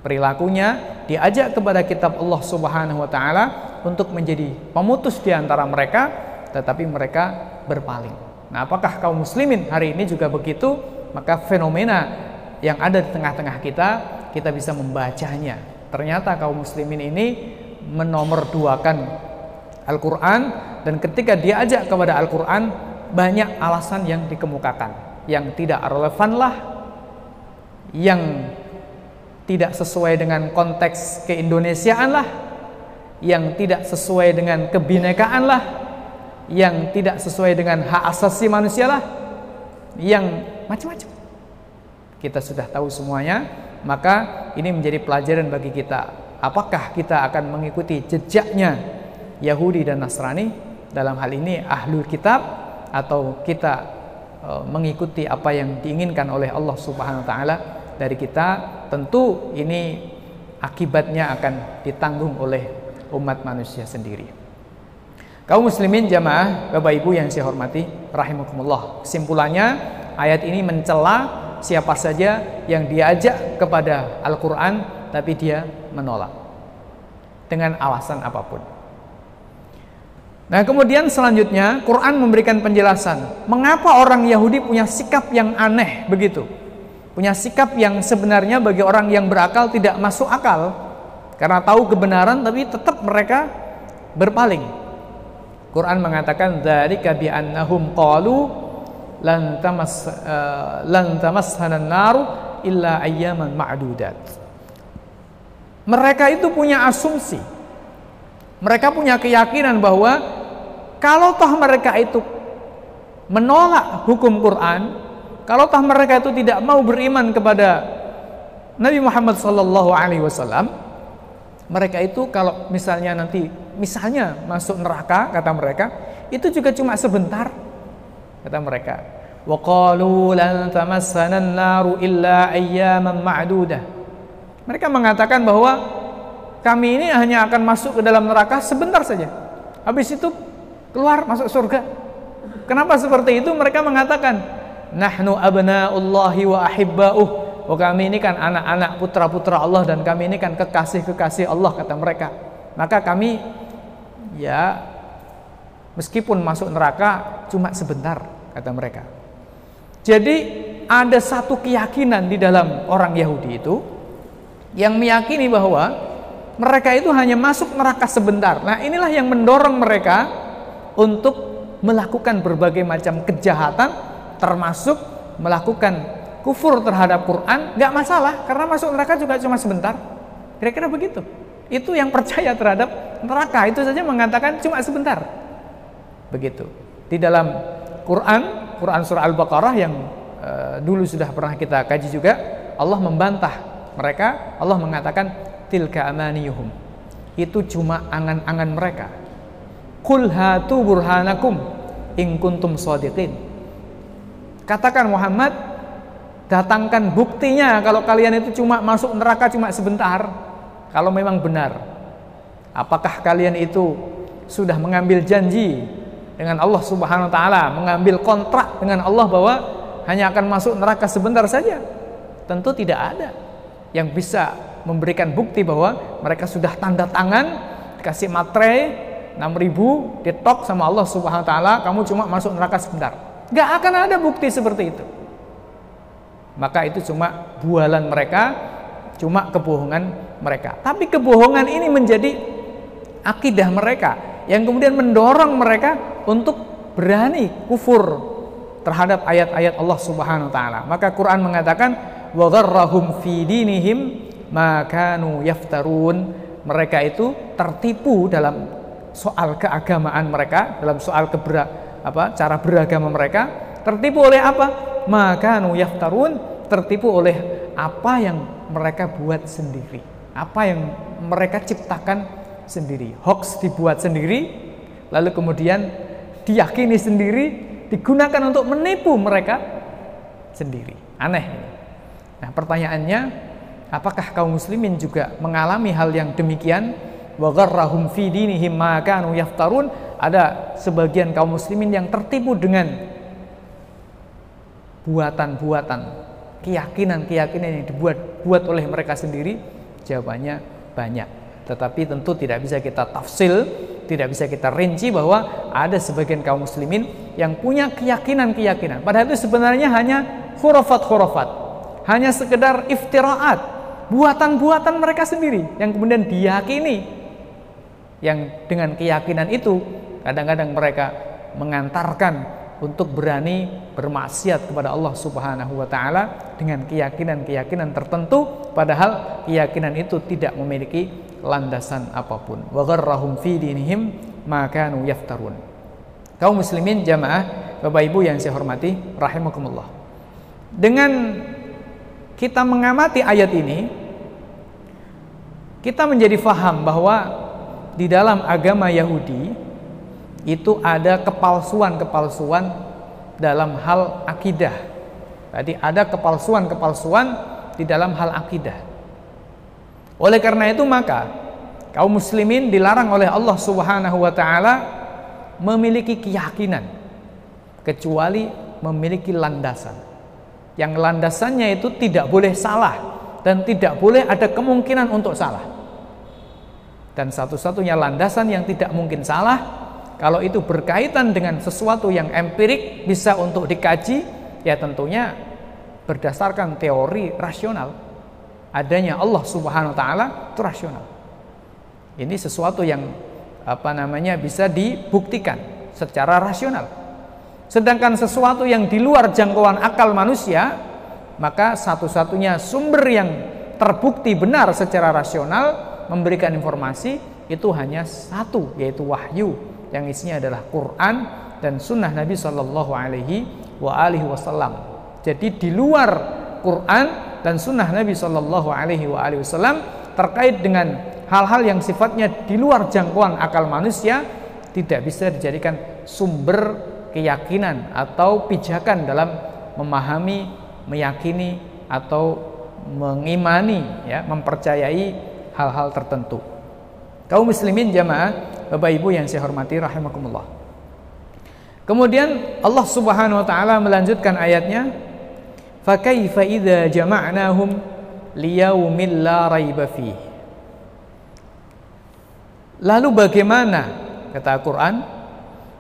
perilakunya 0.05 1.01
diajak 1.09 1.57
kepada 1.57 1.81
kitab 1.87 2.21
Allah 2.21 2.43
Subhanahu 2.45 3.01
wa 3.01 3.09
taala 3.09 3.45
untuk 3.89 4.13
menjadi 4.13 4.53
pemutus 4.77 5.17
di 5.23 5.33
antara 5.33 5.65
mereka 5.65 6.13
tetapi 6.53 6.85
mereka 6.85 7.33
berpaling 7.65 8.33
Nah, 8.53 8.69
apakah 8.69 9.01
kaum 9.01 9.25
muslimin 9.25 9.73
hari 9.73 9.97
ini 9.97 10.05
juga 10.05 10.29
begitu? 10.29 10.77
Maka 11.17 11.41
fenomena 11.49 12.13
yang 12.61 12.77
ada 12.77 13.01
di 13.01 13.09
tengah-tengah 13.09 13.57
kita, 13.65 13.89
kita 14.37 14.53
bisa 14.53 14.77
membacanya. 14.77 15.57
Ternyata 15.89 16.37
kaum 16.37 16.61
muslimin 16.61 17.01
ini 17.01 17.27
menomorduakan 17.91 18.97
Al-Quran 19.87 20.41
dan 20.87 20.95
ketika 21.03 21.35
diajak 21.35 21.91
kepada 21.91 22.19
Al-Quran 22.19 22.71
banyak 23.13 23.61
alasan 23.61 24.09
yang 24.09 24.27
dikemukakan. 24.27 25.13
Yang 25.31 25.55
tidak 25.55 25.87
relevan 25.87 26.31
lah 26.35 26.55
yang 27.95 28.51
tidak 29.47 29.77
sesuai 29.77 30.19
dengan 30.19 30.51
konteks 30.51 31.29
keindonesiaan 31.29 32.11
lah 32.11 32.27
yang 33.23 33.55
tidak 33.55 33.87
sesuai 33.87 34.35
dengan 34.35 34.67
kebinekaan 34.73 35.43
lah 35.47 35.63
yang 36.51 36.91
tidak 36.91 37.23
sesuai 37.23 37.55
dengan 37.55 37.87
hak 37.87 38.03
asasi 38.11 38.51
manusia 38.51 38.91
lah 38.91 39.03
yang 39.95 40.43
macam-macam. 40.67 41.07
Kita 42.19 42.43
sudah 42.43 42.67
tahu 42.67 42.91
semuanya 42.91 43.47
maka 43.87 44.51
ini 44.59 44.75
menjadi 44.75 44.99
pelajaran 45.03 45.47
bagi 45.53 45.71
kita 45.71 46.22
apakah 46.43 46.91
kita 46.91 47.23
akan 47.31 47.55
mengikuti 47.55 48.03
jejaknya 48.03 48.75
Yahudi 49.39 49.87
dan 49.87 50.03
Nasrani 50.03 50.51
dalam 50.91 51.15
hal 51.17 51.31
ini 51.31 51.63
ahlul 51.63 52.05
kitab 52.05 52.43
atau 52.91 53.41
kita 53.47 53.73
uh, 54.43 54.63
mengikuti 54.67 55.25
apa 55.25 55.55
yang 55.55 55.81
diinginkan 55.81 56.27
oleh 56.29 56.51
Allah 56.51 56.77
Subhanahu 56.77 57.23
wa 57.25 57.29
taala 57.29 57.57
dari 57.97 58.19
kita, 58.19 58.49
tentu 58.91 59.55
ini 59.55 60.11
akibatnya 60.59 61.33
akan 61.39 61.83
ditanggung 61.87 62.37
oleh 62.37 62.69
umat 63.15 63.47
manusia 63.47 63.87
sendiri. 63.87 64.27
Kaum 65.47 65.67
muslimin 65.67 66.07
jamaah, 66.07 66.71
Bapak 66.71 67.03
Ibu 67.03 67.19
yang 67.19 67.27
saya 67.29 67.47
hormati, 67.47 67.83
rahimakumullah. 68.15 69.03
Kesimpulannya, 69.03 69.67
ayat 70.15 70.47
ini 70.47 70.63
mencela 70.63 71.43
siapa 71.63 71.95
saja 71.99 72.63
yang 72.71 72.87
diajak 72.87 73.59
kepada 73.59 74.23
Al-Qur'an 74.23 75.03
tapi 75.11 75.37
dia 75.37 75.67
menolak 75.93 76.33
dengan 77.53 77.77
alasan 77.77 78.25
apa 78.25 78.41
pun. 78.43 78.61
Nah, 80.53 80.61
kemudian 80.69 81.09
selanjutnya 81.09 81.81
Quran 81.85 82.21
memberikan 82.21 82.61
penjelasan 82.61 83.49
mengapa 83.49 84.05
orang 84.05 84.29
Yahudi 84.29 84.61
punya 84.61 84.85
sikap 84.85 85.33
yang 85.33 85.57
aneh 85.57 86.05
begitu. 86.13 86.45
Punya 87.17 87.33
sikap 87.37 87.77
yang 87.77 88.01
sebenarnya 88.01 88.61
bagi 88.61 88.81
orang 88.85 89.09
yang 89.13 89.29
berakal 89.29 89.69
tidak 89.69 89.97
masuk 90.01 90.29
akal 90.29 90.73
karena 91.37 91.61
tahu 91.65 91.89
kebenaran 91.89 92.41
tapi 92.45 92.69
tetap 92.69 93.01
mereka 93.01 93.49
berpaling. 94.17 94.65
Quran 95.73 96.05
mengatakan 96.05 96.61
dzalika 96.61 97.17
bi 97.17 97.33
annahum 97.33 97.97
qalu 97.97 98.53
lan 99.25 99.57
tamas 99.65 100.05
uh, 100.05 100.85
lan 100.85 101.17
tamassanan 101.17 101.85
naru 101.89 102.23
illa 102.61 103.01
ayyaman 103.01 103.57
ma'dudat. 103.57 104.42
Mereka 105.83 106.31
itu 106.31 106.47
punya 106.55 106.87
asumsi. 106.87 107.39
Mereka 108.63 108.95
punya 108.95 109.19
keyakinan 109.19 109.83
bahwa 109.83 110.23
kalau 111.03 111.35
toh 111.35 111.51
mereka 111.59 111.99
itu 111.99 112.23
menolak 113.27 114.07
hukum 114.07 114.39
Quran, 114.39 114.95
kalau 115.43 115.67
toh 115.67 115.83
mereka 115.83 116.23
itu 116.23 116.31
tidak 116.43 116.63
mau 116.63 116.79
beriman 116.87 117.35
kepada 117.35 117.83
Nabi 118.79 119.03
Muhammad 119.03 119.35
wasallam, 120.23 120.71
mereka 121.67 121.99
itu 121.99 122.31
kalau 122.31 122.71
misalnya 122.71 123.19
nanti 123.19 123.51
misalnya 123.75 124.39
masuk 124.47 124.79
neraka 124.79 125.35
kata 125.35 125.51
mereka, 125.51 125.87
itu 126.31 126.49
juga 126.49 126.71
cuma 126.71 126.95
sebentar 126.95 127.51
kata 128.47 128.59
mereka 128.63 128.95
wa 129.43 129.59
qalu 129.59 130.39
lan 130.39 130.71
tamassana 130.71 131.43
an-naru 131.43 131.99
illa 132.01 132.49
ayyaman 132.55 133.21
ma'dudah 133.21 133.83
mereka 134.67 134.87
mengatakan 134.91 135.43
bahwa 135.43 135.73
kami 136.63 137.03
ini 137.03 137.07
hanya 137.11 137.47
akan 137.47 137.63
masuk 137.67 137.99
ke 137.99 138.03
dalam 138.03 138.27
neraka 138.27 138.63
sebentar 138.63 139.03
saja 139.03 139.29
habis 139.83 140.11
itu 140.15 140.31
keluar 140.95 141.27
masuk 141.27 141.51
surga 141.51 141.83
kenapa 142.71 142.99
seperti 142.99 143.43
itu 143.43 143.51
mereka 143.53 143.83
mengatakan 143.83 144.39
nahnu 144.95 145.35
abna'ullahi 145.39 146.43
wa 146.47 146.59
ahibba'uh 146.67 147.29
Oh 147.63 147.79
kami 147.79 148.11
ini 148.11 148.19
kan 148.19 148.35
anak-anak 148.35 148.99
putra-putra 148.99 149.63
Allah 149.63 149.87
dan 149.87 150.03
kami 150.03 150.27
ini 150.27 150.35
kan 150.35 150.59
kekasih-kekasih 150.59 151.47
Allah 151.47 151.71
kata 151.71 151.95
mereka. 151.95 152.35
Maka 152.75 152.99
kami 152.99 153.39
ya 154.35 154.83
Meskipun 155.93 156.41
masuk 156.41 156.73
neraka 156.73 157.45
cuma 157.53 157.69
sebentar 157.77 158.25
kata 158.57 158.71
mereka. 158.73 159.05
Jadi 160.01 160.37
ada 160.89 161.21
satu 161.21 161.61
keyakinan 161.61 162.33
di 162.33 162.41
dalam 162.41 162.89
orang 162.89 163.13
Yahudi 163.13 163.61
itu 163.61 163.75
yang 164.73 164.97
meyakini 164.97 165.49
bahwa 165.49 166.13
mereka 166.57 166.93
itu 166.97 167.09
hanya 167.13 167.37
masuk 167.37 167.73
neraka 167.77 168.05
sebentar. 168.09 168.61
Nah, 168.61 168.81
inilah 168.85 169.09
yang 169.09 169.29
mendorong 169.29 169.81
mereka 169.81 170.29
untuk 170.97 171.35
melakukan 171.83 172.45
berbagai 172.45 172.85
macam 172.87 173.27
kejahatan 173.27 173.91
termasuk 174.39 174.95
melakukan 175.41 176.23
kufur 176.47 176.83
terhadap 176.83 177.27
Quran 177.27 177.75
nggak 177.79 177.93
masalah 177.95 178.47
karena 178.47 178.65
masuk 178.69 178.89
neraka 178.95 179.15
juga 179.19 179.39
cuma 179.41 179.57
sebentar. 179.59 179.95
Kira-kira 180.63 180.87
begitu. 180.87 181.21
Itu 181.73 181.97
yang 181.97 182.13
percaya 182.13 182.53
terhadap 182.53 183.23
neraka 183.25 183.67
itu 183.67 183.81
saja 183.83 184.03
mengatakan 184.05 184.61
cuma 184.61 184.79
sebentar. 184.85 185.25
Begitu. 186.31 186.69
Di 187.09 187.17
dalam 187.19 187.51
Quran, 188.07 188.41
Quran 188.79 189.03
surah 189.03 189.25
Al-Baqarah 189.27 189.75
yang 189.75 189.95
uh, 190.39 190.77
dulu 190.83 191.03
sudah 191.07 191.31
pernah 191.31 191.55
kita 191.59 191.87
kaji 191.87 192.09
juga, 192.13 192.33
Allah 192.77 192.99
membantah 192.99 193.72
mereka, 193.97 194.57
Allah 194.57 194.77
mengatakan 194.81 195.27
tilka 195.69 196.09
amaniyuhum. 196.09 196.69
Itu 197.37 197.65
cuma 197.65 198.09
angan-angan 198.13 198.71
mereka. 198.77 199.07
Qul 200.05 200.29
hatu 200.29 200.85
burhanakum 200.85 201.57
in 202.21 202.37
kuntum. 202.37 202.77
Katakan 204.69 205.09
Muhammad, 205.09 205.53
datangkan 206.53 207.13
buktinya 207.17 207.81
kalau 207.81 208.05
kalian 208.05 208.45
itu 208.45 208.61
cuma 208.61 208.85
masuk 208.85 209.17
neraka 209.17 209.49
cuma 209.49 209.73
sebentar. 209.73 210.29
Kalau 210.93 211.09
memang 211.09 211.41
benar. 211.41 211.73
Apakah 212.73 213.25
kalian 213.25 213.57
itu 213.57 213.97
sudah 214.49 214.77
mengambil 214.77 215.25
janji 215.25 215.85
dengan 216.37 216.61
Allah 216.61 216.81
Subhanahu 216.85 217.29
wa 217.29 217.33
taala, 217.33 217.63
mengambil 217.73 218.21
kontrak 218.21 218.81
dengan 218.81 219.05
Allah 219.05 219.25
bahwa 219.29 219.55
hanya 220.09 220.29
akan 220.33 220.45
masuk 220.49 220.77
neraka 220.77 221.09
sebentar 221.09 221.45
saja. 221.49 221.81
Tentu 222.45 222.73
tidak 222.77 223.17
ada 223.17 223.42
yang 223.93 224.11
bisa 224.11 224.57
memberikan 224.83 225.31
bukti 225.31 225.63
bahwa 225.63 226.21
mereka 226.25 226.49
sudah 226.49 226.75
tanda 226.75 227.07
tangan 227.07 227.47
dikasih 228.03 228.29
materai 228.29 228.81
6000 229.39 230.27
ditok 230.27 230.69
sama 230.69 230.89
Allah 230.91 231.07
Subhanahu 231.09 231.45
wa 231.45 231.49
taala, 231.49 231.73
kamu 231.81 232.01
cuma 232.05 232.25
masuk 232.29 232.53
neraka 232.53 232.77
sebentar. 232.77 233.13
Gak 233.53 233.69
akan 233.81 233.95
ada 234.09 234.17
bukti 234.21 234.49
seperti 234.49 234.93
itu. 234.93 235.05
Maka 236.57 236.85
itu 236.85 237.01
cuma 237.13 237.57
bualan 237.65 238.13
mereka, 238.13 238.53
cuma 239.17 239.49
kebohongan 239.49 240.03
mereka. 240.45 240.77
Tapi 240.85 241.09
kebohongan 241.09 241.65
ini 241.65 241.89
menjadi 241.89 242.31
akidah 243.25 243.69
mereka 243.73 244.45
yang 244.51 244.67
kemudian 244.67 244.93
mendorong 244.93 245.57
mereka 245.57 245.97
untuk 246.29 246.59
berani 246.93 247.49
kufur 247.71 248.33
terhadap 248.83 249.25
ayat-ayat 249.25 249.79
Allah 249.79 249.99
Subhanahu 250.03 250.51
wa 250.51 250.55
taala. 250.55 250.81
Maka 250.85 251.15
Quran 251.15 251.41
mengatakan 251.41 251.91
wa 252.33 252.47
gharrahum 252.49 253.21
fi 253.21 253.45
dinihim 253.45 253.99
ma 254.53 254.85
yaftarun. 255.45 256.41
Mereka 256.63 256.99
itu 257.03 257.35
tertipu 257.59 258.31
dalam 258.31 258.71
soal 259.11 259.59
keagamaan 259.59 260.31
mereka, 260.31 260.79
dalam 260.79 261.03
soal 261.03 261.27
kebera, 261.27 261.67
apa 262.07 262.39
cara 262.39 262.55
beragama 262.63 263.11
mereka, 263.11 263.51
tertipu 263.83 264.23
oleh 264.23 264.39
apa? 264.39 264.67
Maka 265.11 265.59
yaftarun, 265.59 266.39
tertipu 266.71 267.11
oleh 267.11 267.35
apa 267.75 268.13
yang 268.23 268.39
mereka 268.71 269.11
buat 269.11 269.43
sendiri, 269.51 269.99
apa 270.39 270.61
yang 270.71 270.81
mereka 271.19 271.67
ciptakan 271.67 272.31
sendiri. 272.71 273.19
Hoax 273.27 273.59
dibuat 273.59 273.99
sendiri, 273.99 274.55
lalu 275.11 275.35
kemudian 275.35 275.91
diyakini 276.47 276.95
sendiri, 276.95 277.45
digunakan 277.91 278.55
untuk 278.55 278.71
menipu 278.71 279.19
mereka 279.19 279.59
sendiri. 280.55 280.95
Aneh. 281.19 281.72
Nah, 282.43 282.51
pertanyaannya, 282.51 283.21
apakah 283.95 284.35
kaum 284.35 284.59
muslimin 284.59 284.99
juga 284.99 285.39
mengalami 285.39 285.95
hal 285.95 286.11
yang 286.11 286.35
demikian? 286.35 286.99
Wa 287.39 287.55
fi 288.11 288.25
dinihim 288.29 288.75
ma. 288.75 288.99
Ada 290.23 290.75
sebagian 290.79 291.31
kaum 291.31 291.55
muslimin 291.55 291.95
yang 291.95 292.07
tertipu 292.11 292.59
dengan 292.59 292.91
buatan-buatan, 295.07 296.01
keyakinan-keyakinan 296.63 297.71
yang 297.83 297.85
dibuat 297.87 298.43
buat 298.43 298.63
oleh 298.67 298.87
mereka 298.87 299.15
sendiri. 299.15 299.59
Jawabannya 300.03 300.59
banyak. 300.99 301.29
Tetapi 301.63 302.11
tentu 302.11 302.35
tidak 302.35 302.59
bisa 302.63 302.83
kita 302.83 303.07
tafsil, 303.07 303.67
tidak 304.11 304.35
bisa 304.35 304.51
kita 304.51 304.71
rinci 304.75 305.15
bahwa 305.15 305.71
ada 305.71 305.95
sebagian 305.99 306.43
kaum 306.43 306.67
muslimin 306.67 307.07
yang 307.39 307.55
punya 307.55 307.87
keyakinan-keyakinan. 307.95 309.07
Padahal 309.07 309.31
itu 309.31 309.47
sebenarnya 309.47 309.89
hanya 309.95 310.19
khurafat-khurafat. 310.59 311.62
Hanya 312.09 312.35
sekedar 312.35 312.91
iftiraat, 312.91 313.61
buatan-buatan 314.11 314.99
mereka 314.99 315.23
sendiri 315.23 315.65
yang 315.79 315.95
kemudian 315.95 316.27
diyakini. 316.27 317.23
Yang 318.23 318.39
dengan 318.71 318.95
keyakinan 318.95 319.51
itu 319.51 319.83
kadang-kadang 320.23 320.71
mereka 320.75 321.07
mengantarkan 321.59 322.63
untuk 322.83 323.15
berani 323.15 323.71
bermaksiat 323.95 324.71
kepada 324.71 324.91
Allah 324.91 325.15
Subhanahu 325.15 325.79
wa 325.79 325.87
taala 325.87 326.55
dengan 326.59 326.83
keyakinan-keyakinan 326.87 327.95
tertentu 327.95 328.71
padahal 328.75 329.43
keyakinan 329.47 329.95
itu 329.95 330.19
tidak 330.27 330.55
memiliki 330.59 331.11
landasan 331.43 332.11
apa 332.15 332.39
pun. 332.43 332.63
Wa 332.71 332.87
fi 333.43 333.59
dinihim 333.59 334.15
ma 334.47 334.67
kanu 334.71 335.03
yaftarun. 335.07 335.55
Kaum 336.39 336.59
muslimin 336.59 337.07
jamaah, 337.07 337.79
Bapak 337.83 338.03
Ibu 338.03 338.27
yang 338.27 338.39
saya 338.43 338.55
hormati, 338.55 338.99
rahimakumullah. 339.15 339.87
Dengan 340.75 341.39
kita 342.37 342.67
mengamati 342.67 343.21
ayat 343.23 343.51
ini, 343.53 343.89
kita 345.83 346.07
menjadi 346.07 346.39
faham 346.39 346.87
bahwa 346.87 347.17
di 347.99 348.07
dalam 348.09 348.41
agama 348.47 348.89
Yahudi 348.89 349.53
itu 350.47 350.79
ada 350.83 351.21
kepalsuan-kepalsuan 351.23 352.65
dalam 353.39 353.79
hal 353.83 354.27
akidah. 354.27 354.75
Tadi 355.53 355.77
ada 355.77 356.09
kepalsuan-kepalsuan 356.09 357.27
di 357.77 357.85
dalam 357.85 358.17
hal 358.17 358.31
akidah. 358.33 358.79
Oleh 360.23 360.39
karena 360.39 360.71
itu 360.71 360.87
maka 360.87 361.29
kaum 361.93 362.17
muslimin 362.17 362.71
dilarang 362.73 363.11
oleh 363.11 363.29
Allah 363.29 363.57
Subhanahu 363.59 364.23
wa 364.23 364.33
taala 364.33 364.75
memiliki 365.61 366.19
keyakinan 366.19 366.87
kecuali 367.83 368.49
memiliki 368.81 369.35
landasan. 369.35 370.12
Yang 370.83 370.99
landasannya 370.99 371.79
itu 371.79 371.95
tidak 371.95 372.27
boleh 372.27 372.59
salah 372.59 372.99
dan 373.47 373.63
tidak 373.63 374.03
boleh 374.03 374.27
ada 374.27 374.51
kemungkinan 374.51 375.15
untuk 375.15 375.39
salah. 375.39 375.63
Dan 377.15 377.31
satu-satunya 377.31 377.95
landasan 377.95 378.51
yang 378.51 378.67
tidak 378.67 378.91
mungkin 378.91 379.23
salah 379.23 379.63
kalau 380.19 380.43
itu 380.43 380.59
berkaitan 380.59 381.31
dengan 381.31 381.63
sesuatu 381.63 382.11
yang 382.11 382.35
empirik 382.35 383.07
bisa 383.07 383.39
untuk 383.39 383.71
dikaji 383.71 384.27
ya 384.67 384.75
tentunya 384.75 385.39
berdasarkan 386.03 386.83
teori 386.83 387.31
rasional 387.39 387.95
adanya 388.75 389.23
Allah 389.23 389.45
Subhanahu 389.47 389.95
wa 389.95 389.99
taala 389.99 390.27
itu 390.51 390.61
rasional. 390.67 391.05
Ini 392.19 392.35
sesuatu 392.35 392.83
yang 392.83 393.07
apa 393.63 393.95
namanya 393.95 394.35
bisa 394.35 394.67
dibuktikan 394.67 395.61
secara 395.95 396.43
rasional. 396.43 397.02
Sedangkan 397.73 398.21
sesuatu 398.21 398.69
yang 398.69 398.85
di 398.85 399.01
luar 399.01 399.33
jangkauan 399.33 399.81
akal 399.81 400.13
manusia, 400.13 400.77
maka 401.41 401.73
satu-satunya 401.73 402.61
sumber 402.61 403.01
yang 403.09 403.29
terbukti 403.81 404.37
benar 404.37 404.69
secara 404.77 405.09
rasional 405.09 405.73
memberikan 406.13 406.53
informasi 406.53 407.17
itu 407.49 407.69
hanya 407.73 408.05
satu 408.05 408.77
yaitu 408.77 409.09
wahyu 409.09 409.57
yang 409.89 410.05
isinya 410.05 410.37
adalah 410.37 410.61
Quran 410.69 411.15
dan 411.65 411.81
sunnah 411.81 412.13
Nabi 412.13 412.37
Shallallahu 412.37 412.93
Alaihi 412.93 413.49
Wasallam. 413.81 414.73
Jadi 415.25 415.57
di 415.57 415.73
luar 415.73 416.11
Quran 416.61 417.41
dan 417.41 417.57
sunnah 417.57 417.89
Nabi 417.89 418.13
Shallallahu 418.13 418.69
Alaihi 418.69 419.09
Wasallam 419.09 419.81
terkait 420.13 420.61
dengan 420.61 420.93
hal-hal 421.25 421.65
yang 421.65 421.81
sifatnya 421.81 422.29
di 422.45 422.61
luar 422.61 422.93
jangkauan 422.93 423.41
akal 423.41 423.65
manusia 423.65 424.21
tidak 424.77 425.09
bisa 425.09 425.33
dijadikan 425.33 426.05
sumber 426.05 426.92
keyakinan 427.13 427.93
atau 427.93 428.49
pijakan 428.49 429.05
dalam 429.07 429.29
memahami, 429.77 430.49
meyakini 430.89 431.61
atau 431.87 432.41
mengimani 432.89 433.85
ya, 434.09 434.27
mempercayai 434.27 435.15
hal-hal 435.55 435.89
tertentu. 435.95 436.43
Kaum 437.31 437.49
muslimin 437.49 437.95
jamaah, 437.95 438.35
Bapak 438.73 438.91
Ibu 438.93 439.13
yang 439.15 439.29
saya 439.29 439.45
hormati 439.45 439.79
rahimakumullah. 439.79 440.45
Kemudian 441.89 442.61
Allah 442.63 442.87
Subhanahu 442.87 443.43
wa 443.43 443.47
taala 443.47 443.77
melanjutkan 443.83 444.37
ayatnya, 444.39 444.93
"Fa 445.83 445.99
kaifa 445.99 446.45
idza 446.47 446.89
jama'nahum 446.89 447.75
liyaumin 448.37 449.25
la 449.25 449.51
raiba 449.51 449.89
fih." 449.91 450.15
Lalu 452.83 453.09
bagaimana 453.15 453.83
kata 454.35 454.59
Al-Qur'an? 454.59 454.95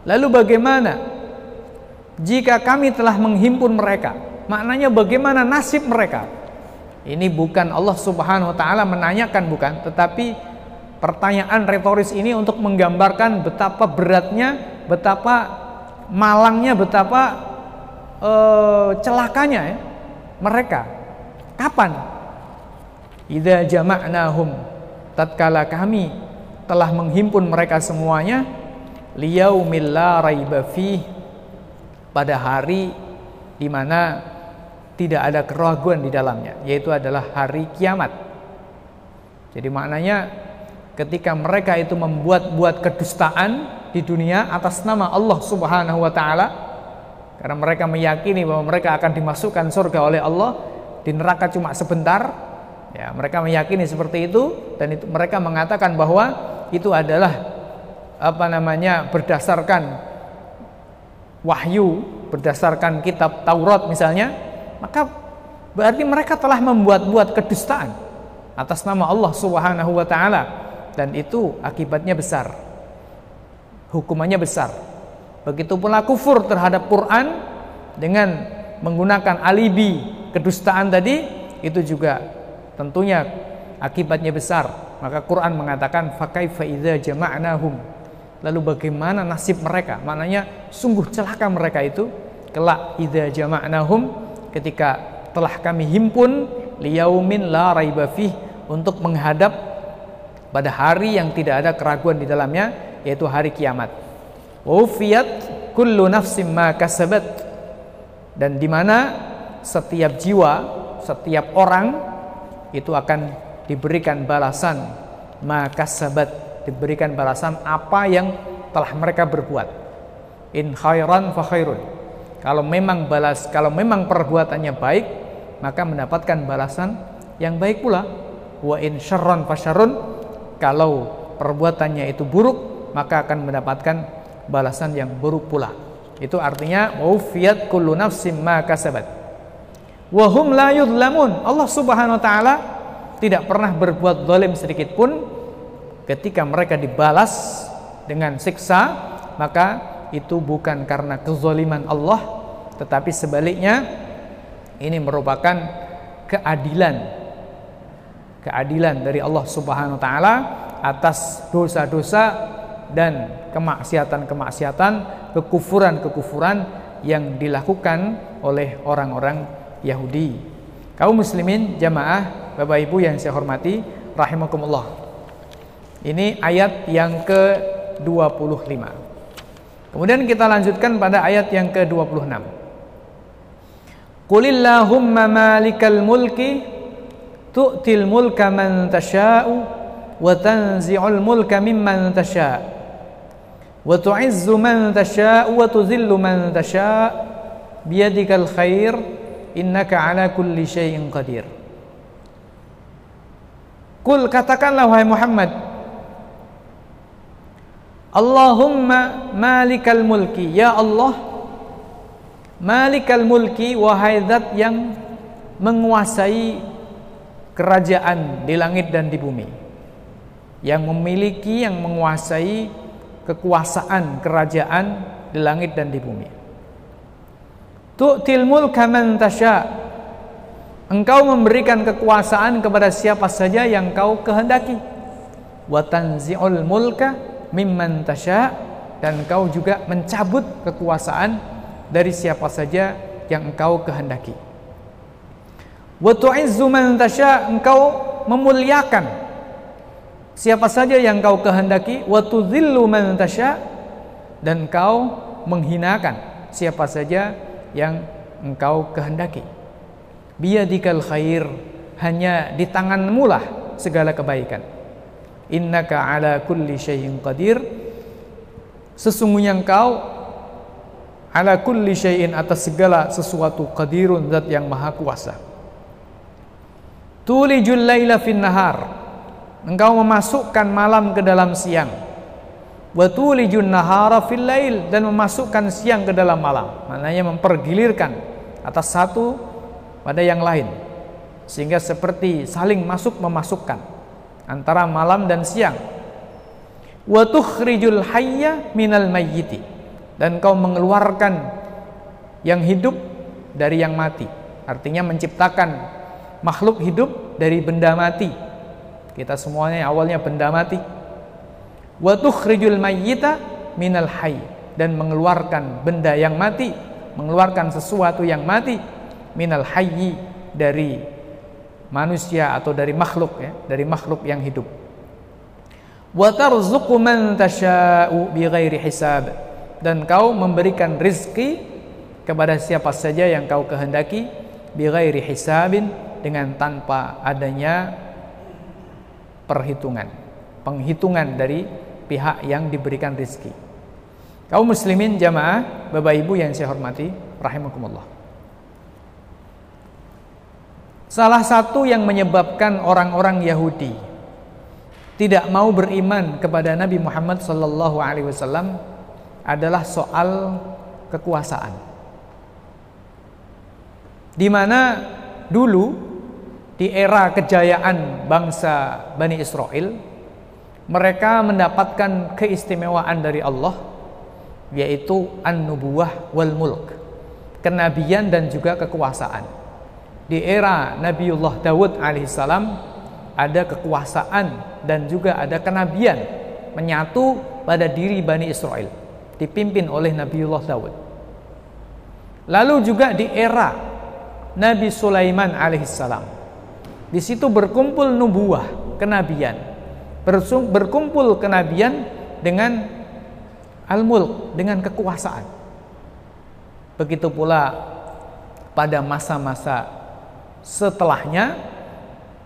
Lalu 0.07 0.27
bagaimana 0.31 1.12
jika 2.21 2.61
kami 2.61 2.93
telah 2.93 3.17
menghimpun 3.17 3.73
mereka? 3.73 4.13
Maknanya 4.51 4.93
bagaimana 4.93 5.47
nasib 5.47 5.87
mereka? 5.89 6.29
Ini 7.03 7.33
bukan 7.33 7.73
Allah 7.73 7.97
Subhanahu 7.99 8.55
wa 8.55 8.57
taala 8.57 8.87
menanyakan 8.87 9.49
bukan, 9.51 9.73
tetapi 9.87 10.39
pertanyaan 11.03 11.67
retoris 11.67 12.15
ini 12.15 12.31
untuk 12.31 12.63
menggambarkan 12.63 13.43
betapa 13.43 13.91
beratnya, 13.91 14.55
betapa 14.87 15.35
malangnya, 16.13 16.79
betapa 16.79 17.23
uh, 18.23 18.91
celakanya 19.03 19.61
ya, 19.75 19.77
mereka. 20.39 20.87
Kapan? 21.59 21.91
Idza 23.27 23.67
jama'nahum 23.67 24.53
tatkala 25.19 25.67
kami 25.67 26.13
telah 26.71 26.91
menghimpun 26.95 27.51
mereka 27.51 27.83
semuanya 27.83 28.47
liyaumil 29.19 29.91
la 29.91 30.23
raiba 30.23 30.63
pada 32.13 32.37
hari 32.37 32.93
di 33.57 33.69
mana 33.69 34.21
tidak 34.97 35.23
ada 35.25 35.41
keraguan 35.43 36.05
di 36.05 36.13
dalamnya, 36.13 36.61
yaitu 36.69 36.93
adalah 36.93 37.33
hari 37.33 37.67
kiamat. 37.75 38.13
Jadi 39.53 39.69
maknanya 39.69 40.29
ketika 40.97 41.33
mereka 41.33 41.77
itu 41.81 41.97
membuat-buat 41.97 42.85
kedustaan 42.85 43.51
di 43.93 44.01
dunia 44.05 44.49
atas 44.53 44.85
nama 44.85 45.13
Allah 45.13 45.39
Subhanahu 45.41 46.01
wa 46.01 46.13
taala 46.13 46.47
karena 47.41 47.57
mereka 47.59 47.85
meyakini 47.89 48.45
bahwa 48.45 48.71
mereka 48.71 48.97
akan 48.97 49.13
dimasukkan 49.13 49.67
surga 49.73 49.99
oleh 50.01 50.21
Allah 50.21 50.57
di 51.05 51.11
neraka 51.13 51.51
cuma 51.53 51.75
sebentar 51.77 52.33
ya 52.93 53.13
mereka 53.13 53.41
meyakini 53.45 53.85
seperti 53.85 54.31
itu 54.31 54.77
dan 54.77 54.97
itu 54.97 55.05
mereka 55.09 55.41
mengatakan 55.41 55.97
bahwa 55.97 56.33
itu 56.73 56.93
adalah 56.93 57.33
apa 58.17 58.47
namanya 58.49 59.11
berdasarkan 59.11 60.12
wahyu 61.43 62.03
berdasarkan 62.31 63.03
kitab 63.03 63.43
Taurat 63.43 63.87
misalnya 63.91 64.33
maka 64.79 65.07
berarti 65.77 66.03
mereka 66.03 66.35
telah 66.39 66.59
membuat-buat 66.59 67.35
kedustaan 67.37 67.93
atas 68.59 68.85
nama 68.85 69.09
Allah 69.09 69.33
Subhanahu 69.35 69.93
wa 69.97 70.07
taala 70.07 70.43
dan 70.93 71.13
itu 71.17 71.57
akibatnya 71.65 72.13
besar. 72.13 72.53
Hukumannya 73.93 74.41
besar. 74.41 74.73
Begitu 75.45 75.77
pula 75.77 76.01
kufur 76.05 76.45
terhadap 76.47 76.89
Quran 76.89 77.43
dengan 77.97 78.29
menggunakan 78.81 79.43
alibi 79.43 80.01
kedustaan 80.33 80.89
tadi 80.89 81.25
itu 81.61 81.81
juga 81.85 82.21
tentunya 82.77 83.25
akibatnya 83.83 84.33
besar. 84.33 84.97
Maka 85.03 85.25
Quran 85.27 85.59
mengatakan 85.59 86.15
fakaifa 86.17 86.63
idza 86.63 87.13
jama'nahum. 87.13 87.75
Lalu 88.43 88.75
bagaimana 88.75 89.23
nasib 89.23 89.63
mereka? 89.63 90.03
Maknanya 90.03 90.71
sungguh 90.75 91.07
celaka 91.15 91.47
mereka 91.47 91.79
itu 91.83 92.11
kelak 92.51 92.99
idza 92.99 93.31
jama'nahum 93.31 94.11
ketika 94.51 94.99
telah 95.33 95.63
kami 95.63 95.89
himpun 95.89 96.51
liyaumin 96.83 97.49
la 97.49 97.73
raiba 97.73 98.11
fih 98.11 98.35
untuk 98.67 98.99
menghadap 99.01 99.55
pada 100.53 100.69
hari 100.69 101.17
yang 101.17 101.33
tidak 101.33 101.65
ada 101.65 101.71
keraguan 101.73 102.21
di 102.21 102.27
dalamnya 102.29 102.99
yaitu 103.07 103.25
hari 103.25 103.55
kiamat. 103.55 103.89
Wufiyat 104.67 105.27
kullu 105.73 106.07
nafsim 106.11 106.51
ma 106.53 106.75
kasabat 106.77 107.25
dan 108.37 108.61
di 108.61 108.69
mana 108.69 109.31
setiap 109.63 110.19
jiwa, 110.21 110.53
setiap 111.03 111.55
orang 111.57 111.95
itu 112.75 112.93
akan 112.93 113.33
diberikan 113.67 114.27
balasan 114.27 114.83
ma 115.43 115.67
kasabat, 115.73 116.31
diberikan 116.65 117.15
balasan 117.15 117.59
apa 117.63 118.07
yang 118.11 118.33
telah 118.71 118.93
mereka 118.97 119.29
berbuat. 119.29 119.69
In 120.53 120.77
khairan 120.77 121.33
fa 121.33 121.43
khairun 121.45 122.03
kalau 122.43 122.67
memang 122.67 123.07
balas, 123.07 123.47
kalau 123.55 123.71
memang 123.71 124.11
perbuatannya 124.11 124.75
baik, 124.75 125.05
maka 125.63 125.87
mendapatkan 125.87 126.43
balasan 126.43 126.99
yang 127.39 127.55
baik 127.55 127.87
pula. 127.87 128.03
Wa 128.59 128.83
in 128.83 128.99
syarron 128.99 129.47
fasyarun, 129.47 129.95
kalau 130.59 131.07
perbuatannya 131.39 132.11
itu 132.11 132.27
buruk, 132.27 132.91
maka 132.99 133.23
akan 133.23 133.47
mendapatkan 133.47 133.97
balasan 134.51 134.91
yang 134.99 135.07
buruk 135.23 135.47
pula. 135.47 135.71
Itu 136.19 136.43
artinya 136.43 136.99
wafiyat 136.99 137.71
kullu 137.71 137.95
nafsim 137.95 138.43
ma 138.43 138.59
kasabat. 138.67 139.07
Wa 140.11 140.27
hum 140.27 140.51
la 140.51 140.75
yudlamun. 140.75 141.47
Allah 141.47 141.69
Subhanahu 141.71 142.19
wa 142.19 142.23
taala 142.23 142.55
tidak 143.23 143.47
pernah 143.47 143.71
berbuat 143.71 144.27
zalim 144.27 144.59
sedikit 144.59 144.99
pun 144.99 145.31
ketika 146.13 146.45
mereka 146.45 146.77
dibalas 146.77 147.65
dengan 148.05 148.37
siksa, 148.37 148.81
maka 149.41 149.81
itu 150.13 150.37
bukan 150.37 150.85
karena 150.85 151.17
kezaliman 151.17 151.89
Allah 151.89 152.21
tetapi 152.77 153.09
sebaliknya 153.09 153.85
ini 154.77 155.01
merupakan 155.01 155.57
keadilan 156.29 157.23
keadilan 158.43 159.07
dari 159.07 159.23
Allah 159.23 159.45
Subhanahu 159.47 159.97
wa 159.97 160.03
taala 160.03 160.35
atas 160.83 161.47
dosa-dosa 161.55 162.51
dan 162.93 163.31
kemaksiatan-kemaksiatan, 163.55 164.93
kekufuran-kekufuran 165.33 166.67
yang 167.07 167.39
dilakukan 167.39 168.19
oleh 168.43 168.83
orang-orang 168.83 169.47
Yahudi. 169.87 170.37
Kaum 170.99 171.23
muslimin 171.23 171.79
jamaah 171.79 172.55
Bapak 172.59 172.79
Ibu 172.85 173.01
yang 173.01 173.17
saya 173.17 173.33
hormati 173.33 173.81
rahimakumullah. 174.19 175.02
Ini 176.03 176.43
ayat 176.43 176.91
yang 176.91 177.23
ke-25. 177.23 178.83
Kemudian 179.95 180.27
kita 180.27 180.51
lanjutkan 180.51 180.99
pada 180.99 181.23
ayat 181.23 181.47
yang 181.55 181.71
ke-26. 181.71 182.43
Qulillahumma 184.27 185.31
malikal 185.31 186.03
mulki 186.03 186.65
tu'til 187.55 188.09
mulka 188.09 188.49
man 188.51 188.91
tasha'u 188.91 189.55
wa 190.19 190.33
tanzi'ul 190.35 191.21
mulka 191.21 191.61
mimman 191.61 192.11
tasha' 192.17 192.59
wa 193.85 193.95
tu'izzu 193.95 194.57
man 194.57 194.91
tasha'u 194.97 195.55
wa 195.55 195.69
tuzillu 195.69 196.17
man 196.17 196.51
tasha' 196.51 197.13
biyadikal 197.87 198.49
khair 198.49 198.97
innaka 199.53 200.01
ala 200.01 200.33
kulli 200.33 200.65
syai'in 200.65 201.13
qadir. 201.13 201.45
Kul 204.03 204.27
katakanlah 204.27 204.91
wahai 204.91 205.07
Muhammad 205.07 205.72
Allahumma 208.13 209.33
malikal 209.33 210.05
mulki. 210.05 210.53
Ya 210.53 210.77
Allah 210.77 211.17
malikal 212.61 213.25
mulki 213.25 213.73
wahai 213.73 214.21
zat 214.29 214.53
yang 214.53 214.93
menguasai 215.57 216.61
kerajaan 217.57 218.45
di 218.45 218.55
langit 218.61 218.93
dan 218.93 219.09
di 219.09 219.17
bumi. 219.17 219.49
Yang 220.61 220.83
memiliki 220.93 221.65
yang 221.65 221.81
menguasai 221.81 222.69
kekuasaan 223.25 224.21
kerajaan 224.21 224.87
di 225.33 225.41
langit 225.41 225.73
dan 225.73 225.89
di 225.89 225.97
bumi. 225.97 226.29
Tu'til 227.97 228.45
mulka 228.45 228.85
man 228.85 229.17
tasha. 229.17 229.81
Engkau 230.93 231.25
memberikan 231.25 231.81
kekuasaan 231.89 232.61
kepada 232.61 232.93
siapa 232.93 233.25
saja 233.33 233.65
yang 233.65 233.97
kau 233.97 234.21
kehendaki. 234.21 234.77
Wa 235.65 235.81
tanzi'ul 235.81 236.61
mulka 236.69 237.32
mimman 237.53 238.03
tasha 238.03 238.53
dan 238.99 239.23
engkau 239.23 239.47
juga 239.53 239.85
mencabut 239.87 240.43
kekuasaan 240.65 241.39
dari 241.93 242.11
siapa 242.11 242.49
saja 242.49 242.97
yang 243.29 243.53
engkau 243.53 243.85
kehendaki. 243.85 244.33
Wa 246.03 246.17
tu'izzu 246.17 246.67
man 246.67 246.99
tasha 246.99 247.47
engkau 247.47 248.11
memuliakan 248.27 249.05
siapa 250.35 250.67
saja 250.67 250.99
yang 250.99 251.21
kau 251.23 251.39
kehendaki. 251.45 252.03
Wa 252.09 252.25
tudhillu 252.25 252.89
man 252.89 253.15
tasha 253.15 253.61
dan 254.43 254.67
engkau 254.67 255.21
menghinakan 255.47 256.49
siapa 256.51 256.89
saja 256.89 257.37
yang 257.77 258.03
engkau 258.43 258.91
kehendaki. 258.97 259.45
Biyadikal 260.41 261.05
khair 261.05 261.47
hanya 262.03 262.51
di 262.57 262.67
tanganmu 262.67 263.25
lah 263.31 263.45
segala 263.79 264.11
kebaikan 264.11 264.82
innaka 265.53 266.01
ala 266.01 266.41
kulli 266.43 266.81
syai'in 266.81 267.21
qadir. 267.21 267.61
Sesungguhnya 268.97 269.53
engkau 269.53 270.01
ala 271.31 271.61
kulli 271.61 271.93
syai'in 271.93 272.33
atas 272.33 272.65
segala 272.65 273.13
sesuatu 273.13 273.69
qadirun 273.77 274.33
zat 274.33 274.49
yang 274.49 274.65
maha 274.67 274.91
kuasa. 274.97 275.37
Tulijul 277.29 277.85
laila 277.85 278.19
fin 278.19 278.41
nahar. 278.41 278.99
Engkau 279.63 279.95
memasukkan 280.03 280.67
malam 280.67 281.15
ke 281.15 281.23
dalam 281.23 281.55
siang. 281.55 281.93
Wa 282.93 283.07
tulijun 283.07 283.71
nahara 283.71 284.27
fil 284.27 284.43
lail 284.43 284.91
dan 284.91 285.07
memasukkan 285.07 285.71
siang 285.71 286.03
ke 286.03 286.11
dalam 286.11 286.43
malam. 286.43 286.91
Maknanya 286.91 287.23
mempergilirkan 287.31 288.11
atas 288.67 288.91
satu 288.91 289.39
pada 290.03 290.19
yang 290.19 290.43
lain. 290.43 290.67
Sehingga 291.47 291.79
seperti 291.79 292.45
saling 292.45 292.83
masuk 292.83 293.23
memasukkan 293.23 294.02
antara 294.47 294.87
malam 294.89 295.27
dan 295.31 295.47
siang. 295.47 295.77
Wa 297.07 297.27
tukhrijul 297.27 298.03
hayya 298.03 298.75
minal 298.77 299.11
mayyiti. 299.11 299.61
Dan 300.19 300.39
kau 300.39 300.55
mengeluarkan 300.55 301.35
yang 302.47 302.63
hidup 302.63 302.95
dari 303.57 303.83
yang 303.83 303.99
mati. 303.99 304.29
Artinya 304.69 305.03
menciptakan 305.03 305.71
makhluk 306.47 306.79
hidup 306.79 307.39
dari 307.43 307.59
benda 307.59 307.99
mati. 307.99 308.31
Kita 309.19 309.35
semuanya 309.35 309.91
awalnya 309.91 310.23
benda 310.23 310.49
mati. 310.55 310.79
Wa 311.99 312.15
tukhrijul 312.19 312.79
mayyita 312.79 313.39
minal 313.75 314.07
hayy. 314.07 314.39
Dan 314.73 314.97
mengeluarkan 314.97 315.85
benda 315.85 316.17
yang 316.17 316.41
mati 316.41 316.73
mengeluarkan 317.17 317.73
sesuatu 317.73 318.25
yang 318.25 318.45
mati 318.45 318.81
minal 319.37 319.65
hayyi 319.65 320.17
dari 320.53 321.01
manusia 321.93 322.57
atau 322.57 322.73
dari 322.73 322.97
makhluk 322.97 323.37
ya, 323.39 323.53
dari 323.69 323.85
makhluk 323.85 324.25
yang 324.25 324.41
hidup. 324.41 324.65
Wa 326.17 326.33
tarzuqu 326.33 326.97
man 326.97 327.37
tasha'u 327.37 328.33
bighairi 328.33 328.81
hisab 328.81 329.33
dan 329.85 330.09
kau 330.09 330.33
memberikan 330.33 330.97
rizki 330.97 331.61
kepada 332.25 332.57
siapa 332.57 332.91
saja 332.97 333.29
yang 333.29 333.45
kau 333.45 333.69
kehendaki 333.69 334.29
bighairi 334.73 335.21
hisabin 335.21 335.93
dengan 336.25 336.57
tanpa 336.57 337.21
adanya 337.21 337.93
perhitungan, 339.45 340.09
penghitungan 340.65 341.37
dari 341.37 341.69
pihak 342.09 342.45
yang 342.45 342.73
diberikan 342.73 343.13
rizki. 343.13 343.53
Kaum 344.53 344.69
muslimin 344.69 345.17
jamaah, 345.17 345.89
Bapak 345.97 346.13
Ibu 346.13 346.37
yang 346.37 346.53
saya 346.53 346.69
hormati, 346.69 347.09
rahimakumullah. 347.41 348.12
Salah 351.13 351.45
satu 351.45 351.85
yang 351.85 352.09
menyebabkan 352.09 352.81
orang-orang 352.81 353.45
Yahudi 353.45 353.93
tidak 355.21 355.45
mau 355.53 355.69
beriman 355.69 356.41
kepada 356.41 356.73
Nabi 356.73 356.97
Muhammad 356.97 357.45
sallallahu 357.45 358.01
alaihi 358.01 358.33
wasallam 358.33 358.81
adalah 359.45 359.85
soal 359.85 360.57
kekuasaan. 361.13 361.77
Di 364.33 364.49
mana 364.49 365.05
dulu 365.53 365.93
di 366.81 366.89
era 366.89 367.29
kejayaan 367.37 368.25
bangsa 368.25 369.05
Bani 369.13 369.37
Israel 369.37 369.93
mereka 370.89 371.45
mendapatkan 371.45 372.41
keistimewaan 372.41 373.21
dari 373.21 373.45
Allah 373.45 373.77
yaitu 374.73 375.29
an-nubuwah 375.45 376.33
wal 376.33 376.57
mulk, 376.57 376.97
kenabian 377.61 378.33
dan 378.33 378.49
juga 378.49 378.81
kekuasaan 378.81 379.61
di 380.33 380.41
era 380.41 380.97
Nabiullah 380.97 381.61
Dawud 381.61 382.01
alaihissalam 382.01 382.65
ada 383.37 383.69
kekuasaan 383.69 384.81
dan 384.81 385.05
juga 385.05 385.37
ada 385.37 385.61
kenabian 385.61 386.17
menyatu 386.73 387.37
pada 387.69 387.85
diri 387.85 388.25
Bani 388.25 388.49
Israel 388.49 388.89
dipimpin 389.37 389.93
oleh 389.93 390.17
Nabiullah 390.17 390.65
Dawud. 390.65 390.95
Lalu 392.49 392.75
juga 392.81 393.13
di 393.13 393.29
era 393.29 393.77
Nabi 394.57 394.89
Sulaiman 394.89 395.53
alaihissalam 395.53 396.25
di 397.13 397.21
situ 397.21 397.53
berkumpul 397.53 398.09
nubuah 398.17 398.97
kenabian 398.97 399.61
berkumpul 400.73 401.37
kenabian 401.45 402.09
dengan 402.41 402.89
al-mulk 403.85 404.57
dengan 404.57 404.81
kekuasaan. 404.81 405.45
Begitu 406.97 407.29
pula 407.29 407.69
pada 408.73 409.05
masa-masa 409.05 410.02
setelahnya 410.63 411.59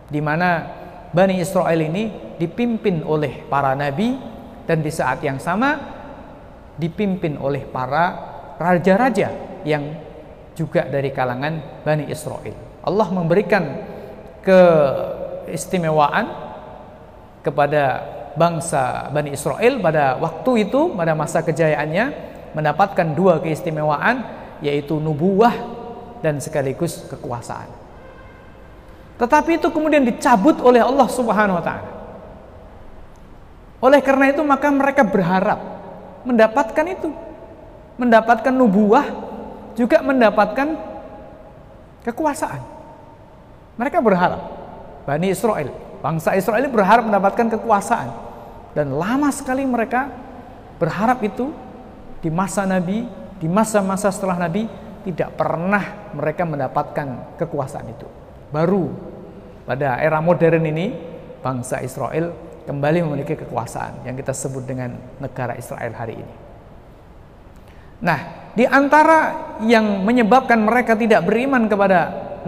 di 0.08 0.20
mana 0.24 0.64
Bani 1.12 1.38
Israel 1.40 1.80
ini 1.80 2.36
dipimpin 2.36 3.00
oleh 3.06 3.46
para 3.48 3.72
nabi 3.72 4.16
dan 4.66 4.82
di 4.82 4.90
saat 4.92 5.22
yang 5.22 5.40
sama 5.40 5.78
dipimpin 6.76 7.40
oleh 7.40 7.64
para 7.64 8.04
raja-raja 8.60 9.32
yang 9.64 9.96
juga 10.56 10.88
dari 10.88 11.12
kalangan 11.12 11.84
Bani 11.84 12.08
Israel. 12.08 12.56
Allah 12.84 13.08
memberikan 13.12 13.64
keistimewaan 14.44 16.26
kepada 17.40 17.84
bangsa 18.36 19.08
Bani 19.12 19.32
Israel 19.32 19.80
pada 19.80 20.20
waktu 20.20 20.68
itu 20.68 20.92
pada 20.92 21.16
masa 21.16 21.40
kejayaannya 21.40 22.04
mendapatkan 22.52 23.16
dua 23.16 23.40
keistimewaan 23.40 24.24
yaitu 24.64 24.96
nubuah 24.96 25.52
dan 26.24 26.40
sekaligus 26.40 27.04
kekuasaan. 27.08 27.85
Tetapi 29.16 29.56
itu 29.56 29.68
kemudian 29.72 30.04
dicabut 30.04 30.60
oleh 30.60 30.84
Allah 30.84 31.08
Subhanahu 31.08 31.56
wa 31.56 31.64
taala. 31.64 31.88
Oleh 33.80 34.00
karena 34.04 34.32
itu 34.32 34.44
maka 34.44 34.68
mereka 34.68 35.02
berharap 35.04 35.60
mendapatkan 36.28 36.86
itu. 36.88 37.08
Mendapatkan 37.96 38.52
nubuah 38.52 39.08
juga 39.72 40.04
mendapatkan 40.04 40.76
kekuasaan. 42.04 42.60
Mereka 43.80 44.04
berharap 44.04 44.40
Bani 45.08 45.32
Israel, 45.32 45.72
bangsa 46.04 46.36
Israel 46.36 46.68
berharap 46.68 47.08
mendapatkan 47.08 47.56
kekuasaan 47.56 48.08
dan 48.76 48.92
lama 48.92 49.32
sekali 49.32 49.64
mereka 49.64 50.12
berharap 50.76 51.24
itu 51.24 51.54
di 52.20 52.28
masa 52.28 52.68
Nabi, 52.68 53.08
di 53.40 53.48
masa-masa 53.48 54.12
setelah 54.12 54.36
Nabi 54.36 54.68
tidak 55.08 55.38
pernah 55.38 56.12
mereka 56.12 56.42
mendapatkan 56.44 57.38
kekuasaan 57.38 57.86
itu 57.88 58.25
baru 58.56 58.88
pada 59.68 60.00
era 60.00 60.16
modern 60.24 60.64
ini 60.64 60.96
bangsa 61.44 61.84
Israel 61.84 62.32
kembali 62.64 63.04
memiliki 63.04 63.36
kekuasaan 63.36 64.08
yang 64.08 64.16
kita 64.16 64.32
sebut 64.32 64.64
dengan 64.64 64.96
negara 65.20 65.52
Israel 65.60 65.92
hari 65.92 66.16
ini. 66.16 66.34
Nah, 68.00 68.52
di 68.56 68.64
antara 68.64 69.52
yang 69.64 70.04
menyebabkan 70.04 70.64
mereka 70.64 70.96
tidak 70.96 71.28
beriman 71.28 71.68
kepada 71.68 71.98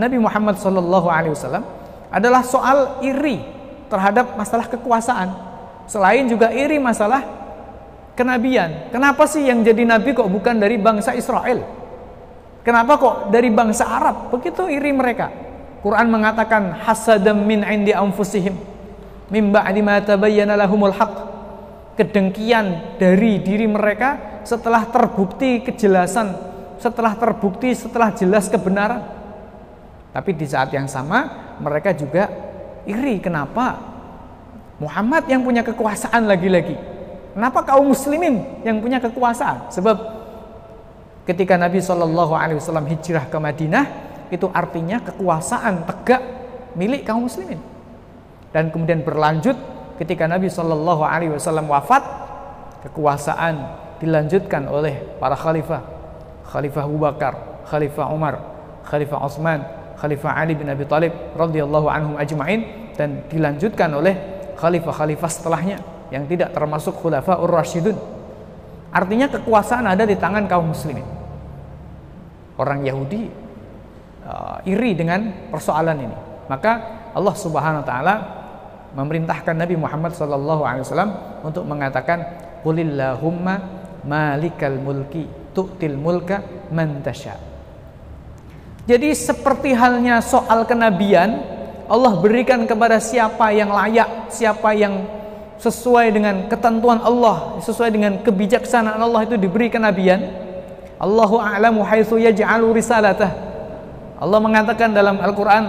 Nabi 0.00 0.16
Muhammad 0.16 0.56
SAW 0.56 1.61
adalah 2.09 2.42
soal 2.44 3.00
iri 3.04 3.44
terhadap 3.92 4.36
masalah 4.36 4.68
kekuasaan. 4.68 5.28
Selain 5.88 6.28
juga 6.28 6.52
iri 6.52 6.76
masalah 6.76 7.24
kenabian. 8.12 8.92
Kenapa 8.92 9.24
sih 9.24 9.48
yang 9.48 9.64
jadi 9.64 9.88
nabi 9.88 10.12
kok 10.12 10.28
bukan 10.28 10.61
dari 10.61 10.76
bangsa 10.76 11.16
Israel? 11.16 11.64
Kenapa 12.61 13.00
kok 13.00 13.16
dari 13.32 13.48
bangsa 13.48 13.88
Arab? 13.88 14.28
Begitu 14.28 14.68
iri 14.68 14.92
mereka. 14.92 15.47
Quran 15.81 16.11
mengatakan 16.11 16.74
hasadam 16.83 17.43
min 17.47 17.62
indi 17.62 17.95
anfusihim. 17.95 18.57
mimba 19.29 19.61
ba'di 19.61 19.81
ma 19.85 20.01
tabayyana 20.01 20.57
lahumul 20.57 20.95
haq. 20.95 21.29
Kedengkian 22.01 22.97
dari 22.97 23.43
diri 23.43 23.66
mereka 23.68 24.41
setelah 24.47 24.87
terbukti 24.89 25.61
kejelasan 25.61 26.49
setelah 26.79 27.18
terbukti 27.18 27.74
setelah 27.74 28.14
jelas 28.14 28.47
kebenaran. 28.47 29.03
Tapi 30.14 30.31
di 30.35 30.47
saat 30.47 30.72
yang 30.72 30.87
sama 30.89 31.55
mereka 31.59 31.93
juga 31.93 32.31
iri 32.87 33.20
kenapa 33.20 33.76
Muhammad 34.79 35.26
yang 35.26 35.43
punya 35.43 35.66
kekuasaan 35.66 36.24
lagi-lagi? 36.31 36.79
Kenapa 37.35 37.66
kaum 37.66 37.91
muslimin 37.93 38.62
yang 38.62 38.79
punya 38.79 39.03
kekuasaan? 39.03 39.70
Sebab 39.74 39.97
ketika 41.26 41.59
Nabi 41.59 41.83
Shallallahu 41.83 42.35
Alaihi 42.35 42.59
Wasallam 42.59 42.87
hijrah 42.89 43.26
ke 43.26 43.37
Madinah 43.37 44.07
itu 44.29 44.47
artinya 44.53 45.01
kekuasaan 45.03 45.89
tegak 45.89 46.22
milik 46.76 47.05
kaum 47.05 47.26
muslimin. 47.26 47.61
Dan 48.53 48.72
kemudian 48.72 49.05
berlanjut 49.05 49.57
ketika 50.01 50.24
Nabi 50.24 50.49
Shallallahu 50.49 51.03
Alaihi 51.05 51.33
Wasallam 51.37 51.68
wafat 51.68 52.01
kekuasaan 52.89 53.55
dilanjutkan 53.99 54.64
oleh 54.70 55.18
para 55.20 55.37
khalifah. 55.37 55.99
Khalifah 56.49 56.83
Abu 56.89 56.97
Bakar 56.97 57.35
Khalifah 57.68 58.07
Umar 58.09 58.35
Khalifah 58.89 59.20
Utsman 59.20 59.61
Khalifah 60.01 60.33
Ali 60.33 60.57
bin 60.57 60.70
Abi 60.72 60.89
Thalib 60.89 61.12
radhiyallahu 61.37 61.87
anhum 61.93 62.14
ajma'in 62.16 62.93
dan 62.97 63.29
dilanjutkan 63.29 63.93
oleh 63.93 64.16
khalifah-khalifah 64.57 65.29
setelahnya 65.29 65.79
yang 66.09 66.24
tidak 66.24 66.57
termasuk 66.57 66.97
khulafa 66.97 67.37
ur-rasyidun 67.45 67.99
artinya 68.89 69.29
kekuasaan 69.29 69.85
ada 69.85 70.09
di 70.09 70.16
tangan 70.16 70.49
kaum 70.49 70.72
muslimin. 70.72 71.05
Orang 72.57 72.83
Yahudi 72.83 73.29
uh, 74.29 74.61
iri 74.68 74.93
dengan 74.93 75.49
persoalan 75.49 75.97
ini. 75.97 76.16
Maka 76.53 76.72
Allah 77.16 77.35
Subhanahu 77.35 77.81
wa 77.83 77.89
taala 77.89 78.14
memerintahkan 78.93 79.57
Nabi 79.57 79.76
Muhammad 79.76 80.12
sallallahu 80.16 80.62
alaihi 80.64 80.85
wasallam 80.85 81.12
untuk 81.45 81.64
mengatakan 81.64 82.24
qulillahumma 82.64 83.55
malikal 84.05 84.76
mulki 84.76 85.29
tu'til 85.53 85.97
mulka 85.97 86.45
man 86.72 87.01
tasha. 87.05 87.37
Jadi 88.89 89.12
seperti 89.12 89.76
halnya 89.76 90.24
soal 90.24 90.64
kenabian 90.64 91.45
Allah 91.89 92.16
berikan 92.20 92.64
kepada 92.64 92.97
siapa 93.01 93.53
yang 93.53 93.68
layak 93.68 94.33
siapa 94.33 94.72
yang 94.72 95.05
sesuai 95.61 96.14
dengan 96.14 96.49
ketentuan 96.49 97.01
Allah 97.05 97.61
sesuai 97.61 97.93
dengan 97.93 98.16
kebijaksanaan 98.24 99.01
Allah 99.01 99.29
itu 99.29 99.37
diberi 99.37 99.68
kenabian. 99.68 100.49
Allahu 100.99 101.39
a'lamu 101.39 101.85
haitsu 101.85 102.18
yaj'alu 102.18 102.74
risalatah 102.74 103.47
Allah 104.19 104.39
mengatakan 104.43 104.91
dalam 104.91 105.23
Al-Qur'an 105.23 105.64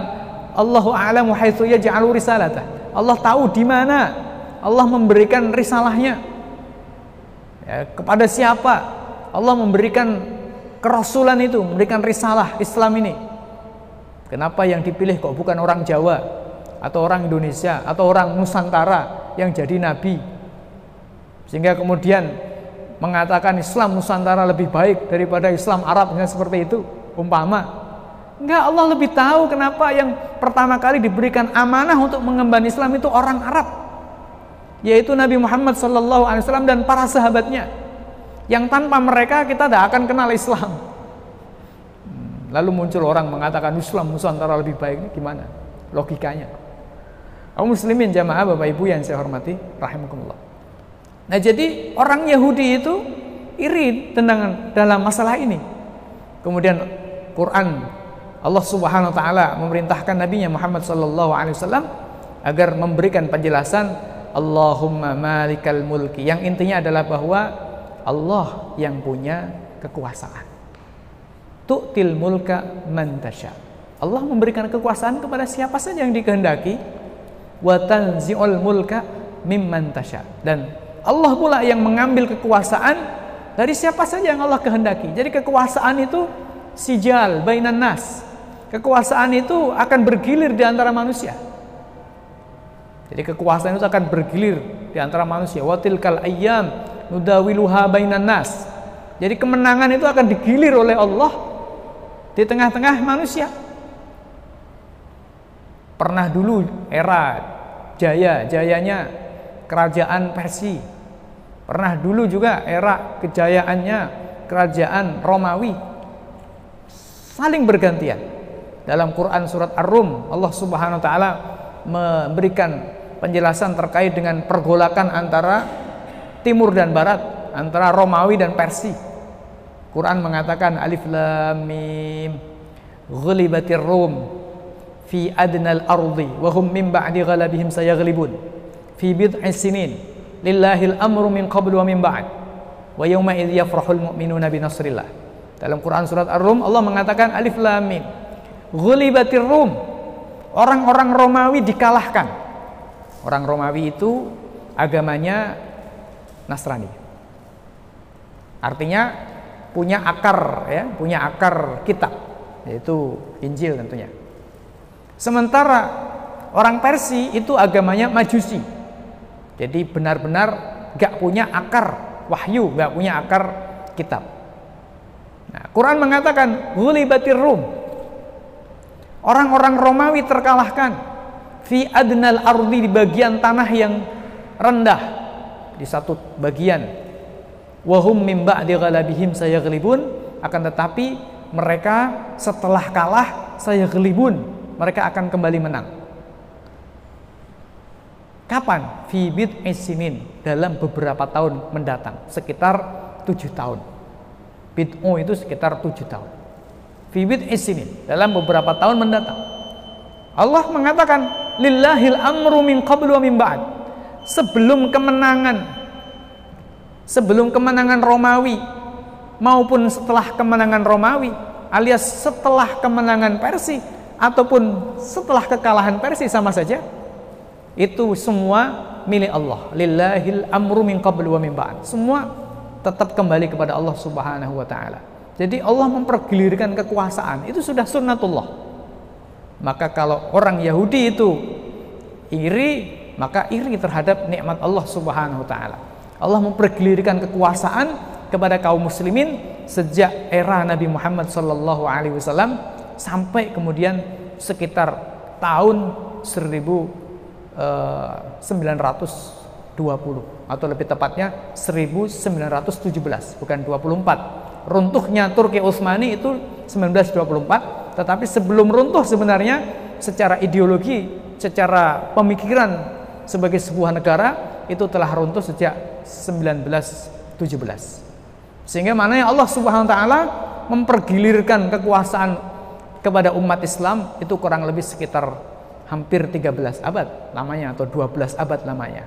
Allahu 0.58 0.90
a'lamu 0.90 1.30
haitsu 1.32 1.62
yaj'alu 1.66 2.18
risalatah. 2.18 2.90
Allah 2.90 3.16
tahu 3.18 3.50
di 3.54 3.62
mana. 3.62 4.28
Allah 4.60 4.84
memberikan 4.84 5.54
risalahnya. 5.54 6.20
Ya, 7.64 7.86
kepada 7.94 8.26
siapa? 8.26 8.74
Allah 9.30 9.54
memberikan 9.54 10.20
kerasulan 10.82 11.38
itu 11.38 11.62
memberikan 11.62 12.02
risalah 12.02 12.58
Islam 12.58 12.92
ini. 12.98 13.14
Kenapa 14.26 14.66
yang 14.66 14.82
dipilih 14.82 15.22
kok 15.22 15.32
bukan 15.32 15.56
orang 15.58 15.86
Jawa 15.86 16.18
atau 16.82 17.06
orang 17.06 17.30
Indonesia 17.30 17.82
atau 17.86 18.10
orang 18.10 18.34
Nusantara 18.34 19.32
yang 19.38 19.54
jadi 19.54 19.78
nabi? 19.78 20.18
Sehingga 21.46 21.78
kemudian 21.78 22.26
mengatakan 22.98 23.56
Islam 23.56 23.96
Nusantara 23.96 24.44
lebih 24.44 24.68
baik 24.68 25.08
daripada 25.08 25.48
Islam 25.48 25.86
Arab 25.86 26.12
seperti 26.26 26.68
itu 26.68 26.84
umpama 27.16 27.79
Enggak, 28.40 28.62
Allah 28.72 28.84
lebih 28.96 29.12
tahu 29.12 29.52
kenapa 29.52 29.92
yang 29.92 30.16
pertama 30.40 30.80
kali 30.80 30.96
diberikan 30.96 31.52
amanah 31.52 31.92
untuk 32.00 32.24
mengemban 32.24 32.64
Islam 32.64 32.96
itu 32.96 33.04
orang 33.04 33.44
Arab. 33.44 33.68
Yaitu 34.80 35.12
Nabi 35.12 35.36
Muhammad 35.36 35.76
wasallam 35.76 36.64
dan 36.64 36.88
para 36.88 37.04
sahabatnya. 37.04 37.68
Yang 38.48 38.72
tanpa 38.72 38.96
mereka 38.96 39.44
kita 39.44 39.68
tidak 39.68 39.92
akan 39.92 40.08
kenal 40.08 40.32
Islam. 40.32 40.72
Hmm, 42.08 42.48
lalu 42.48 42.70
muncul 42.72 43.04
orang 43.04 43.28
mengatakan 43.28 43.76
Islam 43.76 44.08
Nusantara 44.08 44.56
lebih 44.56 44.80
baik 44.80 45.12
gimana? 45.12 45.44
Logikanya. 45.92 46.48
Kaum 47.52 47.76
muslimin 47.76 48.08
jamaah 48.08 48.56
Bapak 48.56 48.72
Ibu 48.72 48.88
yang 48.88 49.04
saya 49.04 49.20
hormati 49.20 49.52
rahimakumullah. 49.76 50.38
Nah, 51.28 51.36
jadi 51.36 51.92
orang 51.92 52.24
Yahudi 52.24 52.80
itu 52.80 53.04
iri 53.60 54.16
tentang 54.16 54.72
dalam 54.72 55.04
masalah 55.04 55.36
ini. 55.36 55.60
Kemudian 56.40 56.80
Quran 57.36 57.99
Allah 58.40 58.64
Subhanahu 58.64 59.12
wa 59.12 59.16
taala 59.16 59.46
memerintahkan 59.60 60.16
nabinya 60.16 60.48
Muhammad 60.48 60.80
sallallahu 60.80 61.32
alaihi 61.36 61.52
wasallam 61.52 61.84
agar 62.40 62.72
memberikan 62.72 63.28
penjelasan 63.28 63.92
Allahumma 64.32 65.12
malikal 65.12 65.84
mulki 65.84 66.24
yang 66.24 66.40
intinya 66.40 66.80
adalah 66.80 67.04
bahwa 67.04 67.40
Allah 68.00 68.72
yang 68.80 69.02
punya 69.04 69.52
kekuasaan. 69.84 70.46
Tu'til 71.68 72.16
mulka 72.16 72.86
man 72.88 73.20
tasha. 73.20 73.52
Allah 74.00 74.24
memberikan 74.24 74.64
kekuasaan 74.72 75.20
kepada 75.20 75.44
siapa 75.44 75.76
saja 75.76 76.00
yang 76.00 76.14
dikehendaki 76.16 76.80
wa 77.60 77.76
tanzi'ul 77.76 78.56
mulka 78.56 79.04
mimman 79.44 79.92
tasha. 79.92 80.24
Dan 80.40 80.72
Allah 81.04 81.32
pula 81.36 81.60
yang 81.60 81.84
mengambil 81.84 82.24
kekuasaan 82.32 82.96
dari 83.52 83.76
siapa 83.76 84.08
saja 84.08 84.32
yang 84.32 84.40
Allah 84.40 84.62
kehendaki. 84.62 85.12
Jadi 85.12 85.28
kekuasaan 85.28 86.08
itu 86.08 86.24
sijal 86.72 87.44
bainan 87.44 87.76
nas 87.76 88.29
Kekuasaan 88.70 89.34
itu 89.34 89.74
akan 89.74 90.00
bergilir 90.06 90.54
di 90.54 90.62
antara 90.62 90.94
manusia. 90.94 91.34
Jadi 93.10 93.26
kekuasaan 93.34 93.74
itu 93.74 93.82
akan 93.82 94.06
bergilir 94.06 94.62
di 94.94 94.98
antara 95.02 95.26
manusia. 95.26 95.66
Watil 95.66 95.98
kal 95.98 96.22
ayyam 96.22 96.70
nudawiluha 97.10 97.90
bainan 97.90 98.22
nas. 98.22 98.70
Jadi 99.18 99.34
kemenangan 99.34 99.90
itu 99.90 100.06
akan 100.06 100.24
digilir 100.30 100.78
oleh 100.78 100.94
Allah 100.94 101.34
di 102.38 102.46
tengah-tengah 102.46 103.02
manusia. 103.02 103.50
Pernah 105.98 106.30
dulu 106.30 106.64
era 106.88 107.36
jaya-jayanya 107.98 108.98
kerajaan 109.66 110.30
Persia. 110.32 110.80
Pernah 111.66 111.98
dulu 111.98 112.24
juga 112.30 112.62
era 112.62 113.18
kejayaannya 113.18 113.98
kerajaan 114.46 115.20
Romawi. 115.20 115.74
Saling 117.34 117.66
bergantian. 117.66 118.39
Dalam 118.88 119.12
Quran 119.12 119.44
surat 119.44 119.76
Ar-Rum 119.76 120.32
Allah 120.32 120.52
Subhanahu 120.52 120.98
wa 120.98 121.04
taala 121.04 121.30
memberikan 121.84 122.70
penjelasan 123.20 123.76
terkait 123.76 124.16
dengan 124.16 124.40
pergolakan 124.48 125.12
antara 125.12 125.68
timur 126.40 126.72
dan 126.72 126.90
barat, 126.96 127.52
antara 127.52 127.92
Romawi 127.92 128.40
dan 128.40 128.56
Persia. 128.56 128.96
Quran 129.90 130.22
mengatakan 130.22 130.78
alif 130.78 131.02
lam 131.04 131.66
mim 131.66 132.38
ghulibatir 133.10 133.82
rum 133.82 134.38
fi 135.10 135.34
adnal 135.34 135.82
ardi 135.82 136.30
wa 136.38 136.46
hum 136.54 136.70
min 136.70 136.94
ba'di 136.94 137.26
ghalabihim 137.26 137.74
sayaghlibun 137.74 138.38
fi 138.94 139.10
bid'i 139.10 139.50
sinin 139.50 139.98
lillahil 140.46 140.94
amru 141.02 141.26
min 141.26 141.50
qablu 141.50 141.82
wa 141.82 141.84
min 141.84 141.98
ba'd 141.98 142.22
wa 142.94 143.02
yawma 143.02 143.34
idh 143.34 143.50
yafrahul 143.50 144.14
mu'minuna 144.14 144.46
bi 144.46 144.62
nasrillah. 144.62 145.08
Dalam 145.58 145.82
Quran 145.82 146.06
surat 146.08 146.30
Ar-Rum 146.30 146.64
Allah 146.64 146.80
mengatakan 146.80 147.34
alif 147.34 147.58
lam 147.58 147.82
mim 147.84 148.00
Ghulibatir 148.70 149.42
Rum. 149.42 149.74
Orang-orang 150.50 151.14
Romawi 151.14 151.62
dikalahkan. 151.62 152.26
Orang 153.22 153.46
Romawi 153.46 153.94
itu 153.94 154.30
agamanya 154.74 155.54
Nasrani. 156.50 156.88
Artinya 158.60 159.14
punya 159.70 160.02
akar 160.02 160.66
ya, 160.68 160.84
punya 160.98 161.22
akar 161.22 161.86
kitab 161.86 162.12
yaitu 162.68 163.16
Injil 163.40 163.78
tentunya. 163.78 164.08
Sementara 165.16 165.80
orang 166.52 166.80
Persia 166.82 167.32
itu 167.32 167.56
agamanya 167.56 168.10
Majusi. 168.10 168.60
Jadi 169.60 169.84
benar-benar 169.84 170.48
gak 170.96 171.20
punya 171.20 171.48
akar 171.52 171.86
wahyu, 172.32 172.72
gak 172.72 172.96
punya 172.96 173.20
akar 173.20 173.42
kitab. 173.96 174.24
Nah, 175.50 175.68
Quran 175.74 176.00
mengatakan 176.00 176.78
ghulibatir 176.78 177.36
Rum, 177.36 177.60
Orang-orang 179.20 179.76
Romawi 179.76 180.24
terkalahkan 180.24 180.96
fi 181.68 181.84
adnal 181.92 182.40
ardi 182.40 182.88
di 182.88 182.90
bagian 182.90 183.36
tanah 183.38 183.68
yang 183.68 184.00
rendah 184.56 185.00
di 185.76 185.84
satu 185.84 186.16
bagian. 186.40 186.84
Wahum 187.84 188.20
mim 188.20 188.44
ba'di 188.44 188.76
ghalabihim 188.76 189.32
sayaglibun 189.36 190.04
akan 190.40 190.60
tetapi 190.72 191.06
mereka 191.52 191.96
setelah 192.40 192.88
kalah 192.92 193.28
saya 193.60 193.84
gelibun 193.88 194.40
mereka 194.80 195.04
akan 195.12 195.28
kembali 195.28 195.58
menang. 195.60 195.86
Kapan? 198.48 199.06
Fi 199.12 199.30
bid'i 199.30 199.70
sinin 199.76 200.26
dalam 200.42 200.80
beberapa 200.80 201.22
tahun 201.28 201.70
mendatang, 201.70 202.26
sekitar 202.26 202.82
tujuh 203.28 203.52
tahun. 203.54 203.78
Bid'u 204.74 205.20
itu 205.20 205.36
sekitar 205.36 205.78
tujuh 205.84 206.08
tahun. 206.08 206.39
Fibit 207.10 207.50
isini 207.50 208.06
dalam 208.06 208.30
beberapa 208.34 208.70
tahun 208.78 209.02
mendatang. 209.02 209.38
Allah 210.38 210.64
mengatakan 210.70 211.20
lillahil 211.58 212.14
amru 212.14 212.62
min 212.62 212.86
qablu 212.86 213.18
wa 213.18 213.20
min 213.22 213.34
ba'd. 213.34 213.60
Sebelum 214.24 214.94
kemenangan 214.94 215.80
sebelum 217.10 217.50
kemenangan 217.50 217.98
Romawi 217.98 218.54
maupun 219.42 219.90
setelah 219.90 220.30
kemenangan 220.38 220.86
Romawi 220.86 221.34
alias 221.74 222.22
setelah 222.22 222.78
kemenangan 222.78 223.42
Persia 223.42 223.82
ataupun 224.14 224.94
setelah 225.02 225.42
kekalahan 225.42 225.98
Persia 225.98 226.30
sama 226.30 226.54
saja 226.54 226.78
itu 227.74 228.14
semua 228.14 228.86
milik 229.10 229.34
Allah 229.34 229.74
lillahil 229.74 230.46
amru 230.54 230.86
min 230.86 231.02
qablu 231.02 231.34
wa 231.34 231.40
min 231.42 231.50
ba'd 231.50 231.82
semua 231.82 232.30
tetap 232.86 233.18
kembali 233.18 233.50
kepada 233.50 233.74
Allah 233.74 233.98
Subhanahu 233.98 234.62
wa 234.62 234.66
taala 234.68 235.09
jadi 235.40 235.64
Allah 235.64 235.88
mempergilirkan 235.88 236.76
kekuasaan. 236.76 237.48
Itu 237.48 237.64
sudah 237.64 237.88
sunnatullah. 237.88 238.44
Maka 239.64 239.88
kalau 239.88 240.28
orang 240.36 240.60
Yahudi 240.60 241.16
itu 241.16 241.40
iri 242.28 243.00
maka 243.16 243.48
iri 243.48 243.72
terhadap 243.80 244.28
nikmat 244.28 244.60
Allah 244.60 244.84
Subhanahu 244.84 245.40
wa 245.40 245.48
taala. 245.48 245.80
Allah 246.20 246.40
mempergilirkan 246.44 247.24
kekuasaan 247.24 247.88
kepada 248.28 248.60
kaum 248.60 248.84
muslimin 248.84 249.40
sejak 249.64 250.28
era 250.28 250.60
Nabi 250.60 250.84
Muhammad 250.84 251.32
sallallahu 251.32 251.88
alaihi 251.88 252.20
wasallam 252.20 252.60
sampai 253.00 253.56
kemudian 253.56 254.04
sekitar 254.36 254.92
tahun 255.40 255.96
1920 256.20 257.56
eh, 257.56 258.16
atau 260.52 260.66
lebih 260.68 260.84
tepatnya 260.84 261.56
1917 261.56 263.40
bukan 263.40 263.58
24 263.64 264.49
runtuhnya 264.68 265.32
Turki 265.32 265.60
Utsmani 265.60 266.16
itu 266.16 266.36
1924 266.68 267.96
tetapi 267.96 268.24
sebelum 268.24 268.68
runtuh 268.70 269.04
sebenarnya 269.04 269.62
secara 270.00 270.40
ideologi 270.40 271.08
secara 271.40 272.12
pemikiran 272.16 272.70
sebagai 273.24 273.60
sebuah 273.60 273.96
negara 273.96 274.28
itu 274.68 274.84
telah 274.88 275.08
runtuh 275.12 275.42
sejak 275.42 276.04
1917 276.06 277.40
sehingga 278.68 278.94
mana 278.94 279.18
yang 279.24 279.28
Allah 279.34 279.48
Subhanahu 279.48 279.86
wa 279.88 279.90
taala 279.90 280.20
mempergilirkan 280.70 281.66
kekuasaan 281.74 282.38
kepada 283.02 283.34
umat 283.34 283.60
Islam 283.64 284.14
itu 284.22 284.36
kurang 284.38 284.62
lebih 284.68 284.84
sekitar 284.84 285.26
hampir 285.90 286.30
13 286.30 286.84
abad 286.86 287.34
lamanya 287.34 287.74
atau 287.74 287.88
12 287.90 288.38
abad 288.38 288.60
lamanya. 288.62 289.04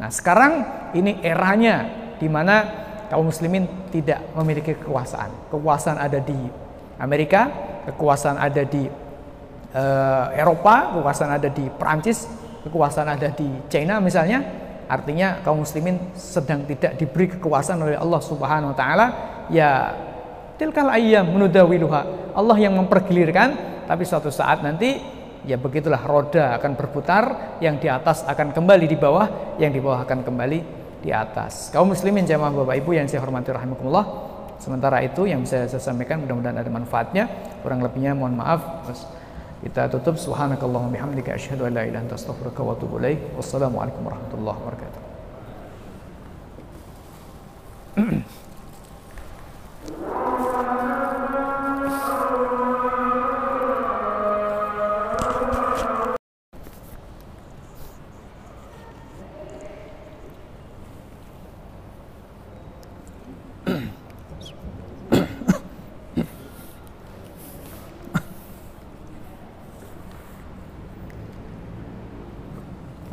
Nah, 0.00 0.08
sekarang 0.08 0.52
ini 0.96 1.20
eranya 1.20 1.84
di 2.16 2.30
mana 2.30 2.87
kaum 3.08 3.28
muslimin 3.28 3.68
tidak 3.92 4.22
memiliki 4.36 4.76
kekuasaan. 4.78 5.52
Kekuasaan 5.52 5.98
ada 5.98 6.20
di 6.20 6.36
Amerika, 7.00 7.48
kekuasaan 7.88 8.36
ada 8.36 8.62
di 8.64 8.88
uh, 9.72 10.26
Eropa, 10.32 10.94
kekuasaan 10.96 11.30
ada 11.40 11.48
di 11.48 11.66
Perancis, 11.72 12.28
kekuasaan 12.64 13.08
ada 13.16 13.28
di 13.32 13.48
China 13.72 13.98
misalnya 13.98 14.68
Artinya 14.88 15.44
kaum 15.44 15.60
muslimin 15.60 16.00
sedang 16.16 16.64
tidak 16.64 16.96
diberi 16.96 17.28
kekuasaan 17.36 17.76
oleh 17.84 18.00
Allah 18.00 18.24
Subhanahu 18.24 18.72
wa 18.72 18.76
taala. 18.76 19.06
Ya 19.52 19.92
tilkal 20.56 20.88
ayyam 20.88 21.28
menudawiluha. 21.28 22.32
Allah 22.32 22.56
yang 22.56 22.72
mempergilirkan 22.72 23.52
tapi 23.84 24.08
suatu 24.08 24.32
saat 24.32 24.64
nanti 24.64 24.96
ya 25.44 25.60
begitulah 25.60 26.00
roda 26.08 26.56
akan 26.56 26.72
berputar, 26.72 27.24
yang 27.60 27.76
di 27.76 27.92
atas 27.92 28.24
akan 28.24 28.56
kembali 28.56 28.88
di 28.88 28.96
bawah, 28.96 29.60
yang 29.60 29.76
di 29.76 29.80
bawah 29.80 30.08
akan 30.08 30.24
kembali 30.24 30.77
di 31.02 31.10
atas. 31.14 31.70
Kaum 31.70 31.94
muslimin 31.94 32.26
jamaah 32.26 32.50
Bapak 32.50 32.76
Ibu 32.82 32.90
yang 32.94 33.06
saya 33.06 33.22
hormati 33.22 33.54
rahimakumullah. 33.54 34.06
Sementara 34.58 34.98
itu 35.06 35.22
yang 35.30 35.46
bisa 35.46 35.70
saya 35.70 35.78
sampaikan 35.78 36.18
mudah-mudahan 36.26 36.58
ada 36.58 36.70
manfaatnya. 36.70 37.30
Kurang 37.62 37.78
lebihnya 37.82 38.14
mohon 38.18 38.34
maaf. 38.34 38.90
Kita 39.62 39.90
tutup 39.90 40.18
subhanakallahumma 40.18 40.94
bihamdika 40.94 41.34
asyhadu 41.34 41.66
an 41.66 41.74
la 41.74 41.82
ilaha 41.86 41.90
illa 41.90 41.98
anta 42.06 42.14
astaghfiruka 42.18 42.62
wa 42.62 42.74
atubu 42.74 42.98
ilaik. 43.02 43.38
Wassalamualaikum 43.38 44.02
warahmatullahi 44.06 44.58
wabarakatuh. 44.58 45.02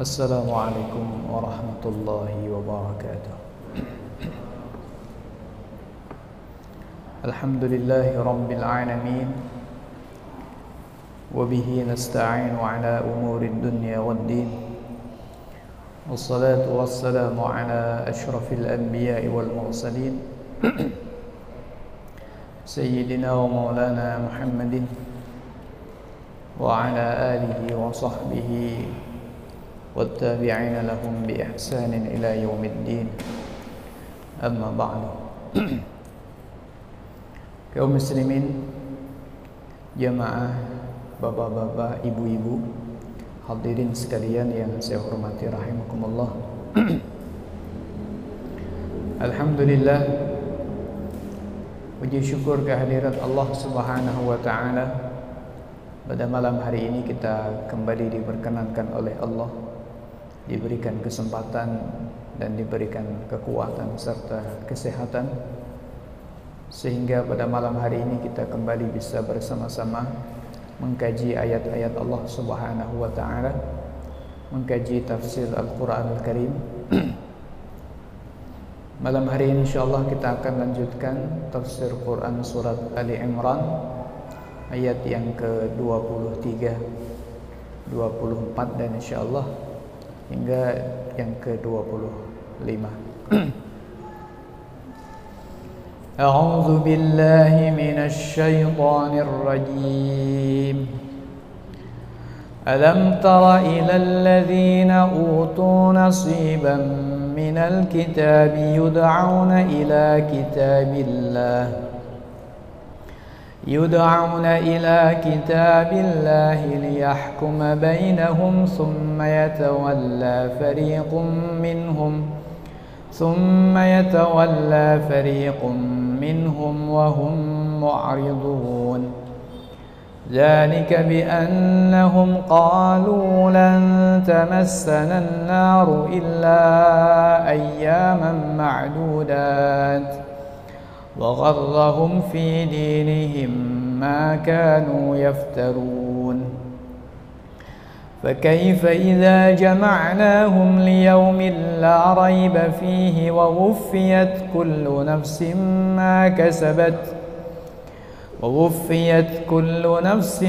السلام 0.06 0.46
عليكم 0.54 1.34
ورحمة 1.34 1.84
الله 1.86 2.34
وبركاته. 2.54 3.36
الحمد 7.26 7.64
لله 7.74 8.14
رب 8.14 8.50
العالمين 8.54 9.28
وبه 11.34 11.70
نستعين 11.90 12.54
على 12.54 13.02
أمور 13.02 13.42
الدنيا 13.50 13.98
والدين 13.98 14.50
والصلاة 16.06 16.70
والسلام 16.70 17.34
على 17.42 18.06
أشرف 18.06 18.46
الأنبياء 18.54 19.26
والمرسلين. 19.26 20.22
سيدنا 22.70 23.30
ومولانا 23.34 24.22
محمد 24.22 24.86
وعلى 26.62 27.06
آله 27.34 27.62
وصحبه 27.74 28.52
والتابعين 29.97 30.77
لهم 30.87 31.15
بإحسان 31.27 31.93
إلى 32.15 32.43
يوم 32.47 32.63
الدين 32.65 33.07
أما 34.39 34.69
بعد 34.79 35.03
kaum 37.71 37.95
muslimin 37.95 38.67
jamaah 39.95 40.55
bapak-bapak 41.23 42.03
ibu-ibu 42.03 42.59
hadirin 43.47 43.95
sekalian 43.95 44.51
yang 44.51 44.75
saya 44.83 44.99
hormati 44.99 45.47
rahimakumullah 45.47 46.31
Alhamdulillah 49.23 50.01
puji 52.03 52.19
syukur 52.25 52.63
kehadirat 52.67 53.19
Allah 53.23 53.49
Subhanahu 53.55 54.23
wa 54.27 54.39
taala 54.43 54.87
pada 56.11 56.27
malam 56.27 56.59
hari 56.59 56.91
ini 56.91 57.07
kita 57.07 57.71
kembali 57.71 58.19
diperkenankan 58.19 58.87
oleh 58.99 59.15
Allah 59.23 59.64
diberikan 60.46 60.98
kesempatan 61.02 61.82
dan 62.38 62.54
diberikan 62.54 63.06
kekuatan 63.32 63.98
serta 63.98 64.66
kesehatan. 64.70 65.30
Sehingga 66.70 67.24
pada 67.24 67.48
malam 67.48 67.78
hari 67.80 68.02
ini 68.02 68.20
kita 68.26 68.50
kembali 68.50 68.92
bisa 68.92 69.22
bersama-sama 69.24 70.04
mengkaji 70.82 71.38
ayat-ayat 71.40 71.96
Allah 71.96 72.22
Subhanahu 72.28 73.00
wa 73.00 73.12
taala 73.16 73.56
mengkaji 74.52 75.08
tafsir 75.08 75.48
Al-Qur'an 75.56 76.20
Al-Karim. 76.20 76.52
Malam 79.06 79.28
hari 79.28 79.52
ini 79.52 79.68
insyaallah 79.68 80.08
kita 80.08 80.40
akan 80.40 80.54
lanjutkan 80.56 81.16
tafsir 81.52 81.92
Quran 82.08 82.40
surat 82.40 82.80
Ali 82.96 83.20
Imran 83.20 83.60
ayat 84.72 85.04
yang 85.04 85.36
ke-23 85.36 86.72
24 87.92 88.80
dan 88.80 88.90
insyaallah 88.96 89.46
hingga 90.32 90.64
yang 91.18 91.32
ke-25 91.42 92.84
أعوذ 96.16 96.80
بالله 96.80 97.76
من 97.76 97.98
الشيطان 98.08 99.12
الرجيم 99.20 100.78
ألم 102.68 103.20
تر 103.20 103.58
إلى 103.58 103.96
الذين 103.96 104.92
أوتوا 104.92 105.94
نصيبا 105.94 106.76
من 107.36 107.58
الكتاب 107.58 108.54
يدعون 108.56 109.52
إلى 109.52 110.24
كتاب 110.32 110.92
الله 111.08 111.95
يدعون 113.68 114.46
إلى 114.46 115.18
كتاب 115.26 115.90
الله 115.92 116.66
ليحكم 116.66 117.76
بينهم 117.76 118.66
ثم 118.66 119.22
يتولى 119.22 120.50
فريق 120.60 121.14
منهم 121.62 122.26
ثم 123.12 123.78
يتولى 123.78 125.00
فريق 125.10 125.66
منهم 126.22 126.90
وهم 126.90 127.36
معرضون. 127.82 129.12
ذلك 130.32 131.06
بأنهم 131.10 132.38
قالوا 132.50 133.52
لن 133.52 134.24
تمسنا 134.28 135.18
النار 135.20 136.08
إلا 136.14 136.60
أياما 137.50 138.34
معدودات. 138.58 140.25
وغرهم 141.20 142.22
في 142.32 142.66
دينهم 142.66 143.52
ما 144.00 144.36
كانوا 144.36 145.16
يفترون. 145.16 146.44
فكيف 148.24 148.86
إذا 148.86 149.52
جمعناهم 149.52 150.80
ليوم 150.80 151.42
لا 151.82 152.14
ريب 152.26 152.72
فيه 152.80 153.32
ووفيت 153.32 154.30
كل 154.54 155.06
نفس 155.06 155.42
ما 155.96 156.28
كسبت 156.28 157.16
ووفيت 158.42 159.30
كل 159.50 160.04
نفس 160.04 160.44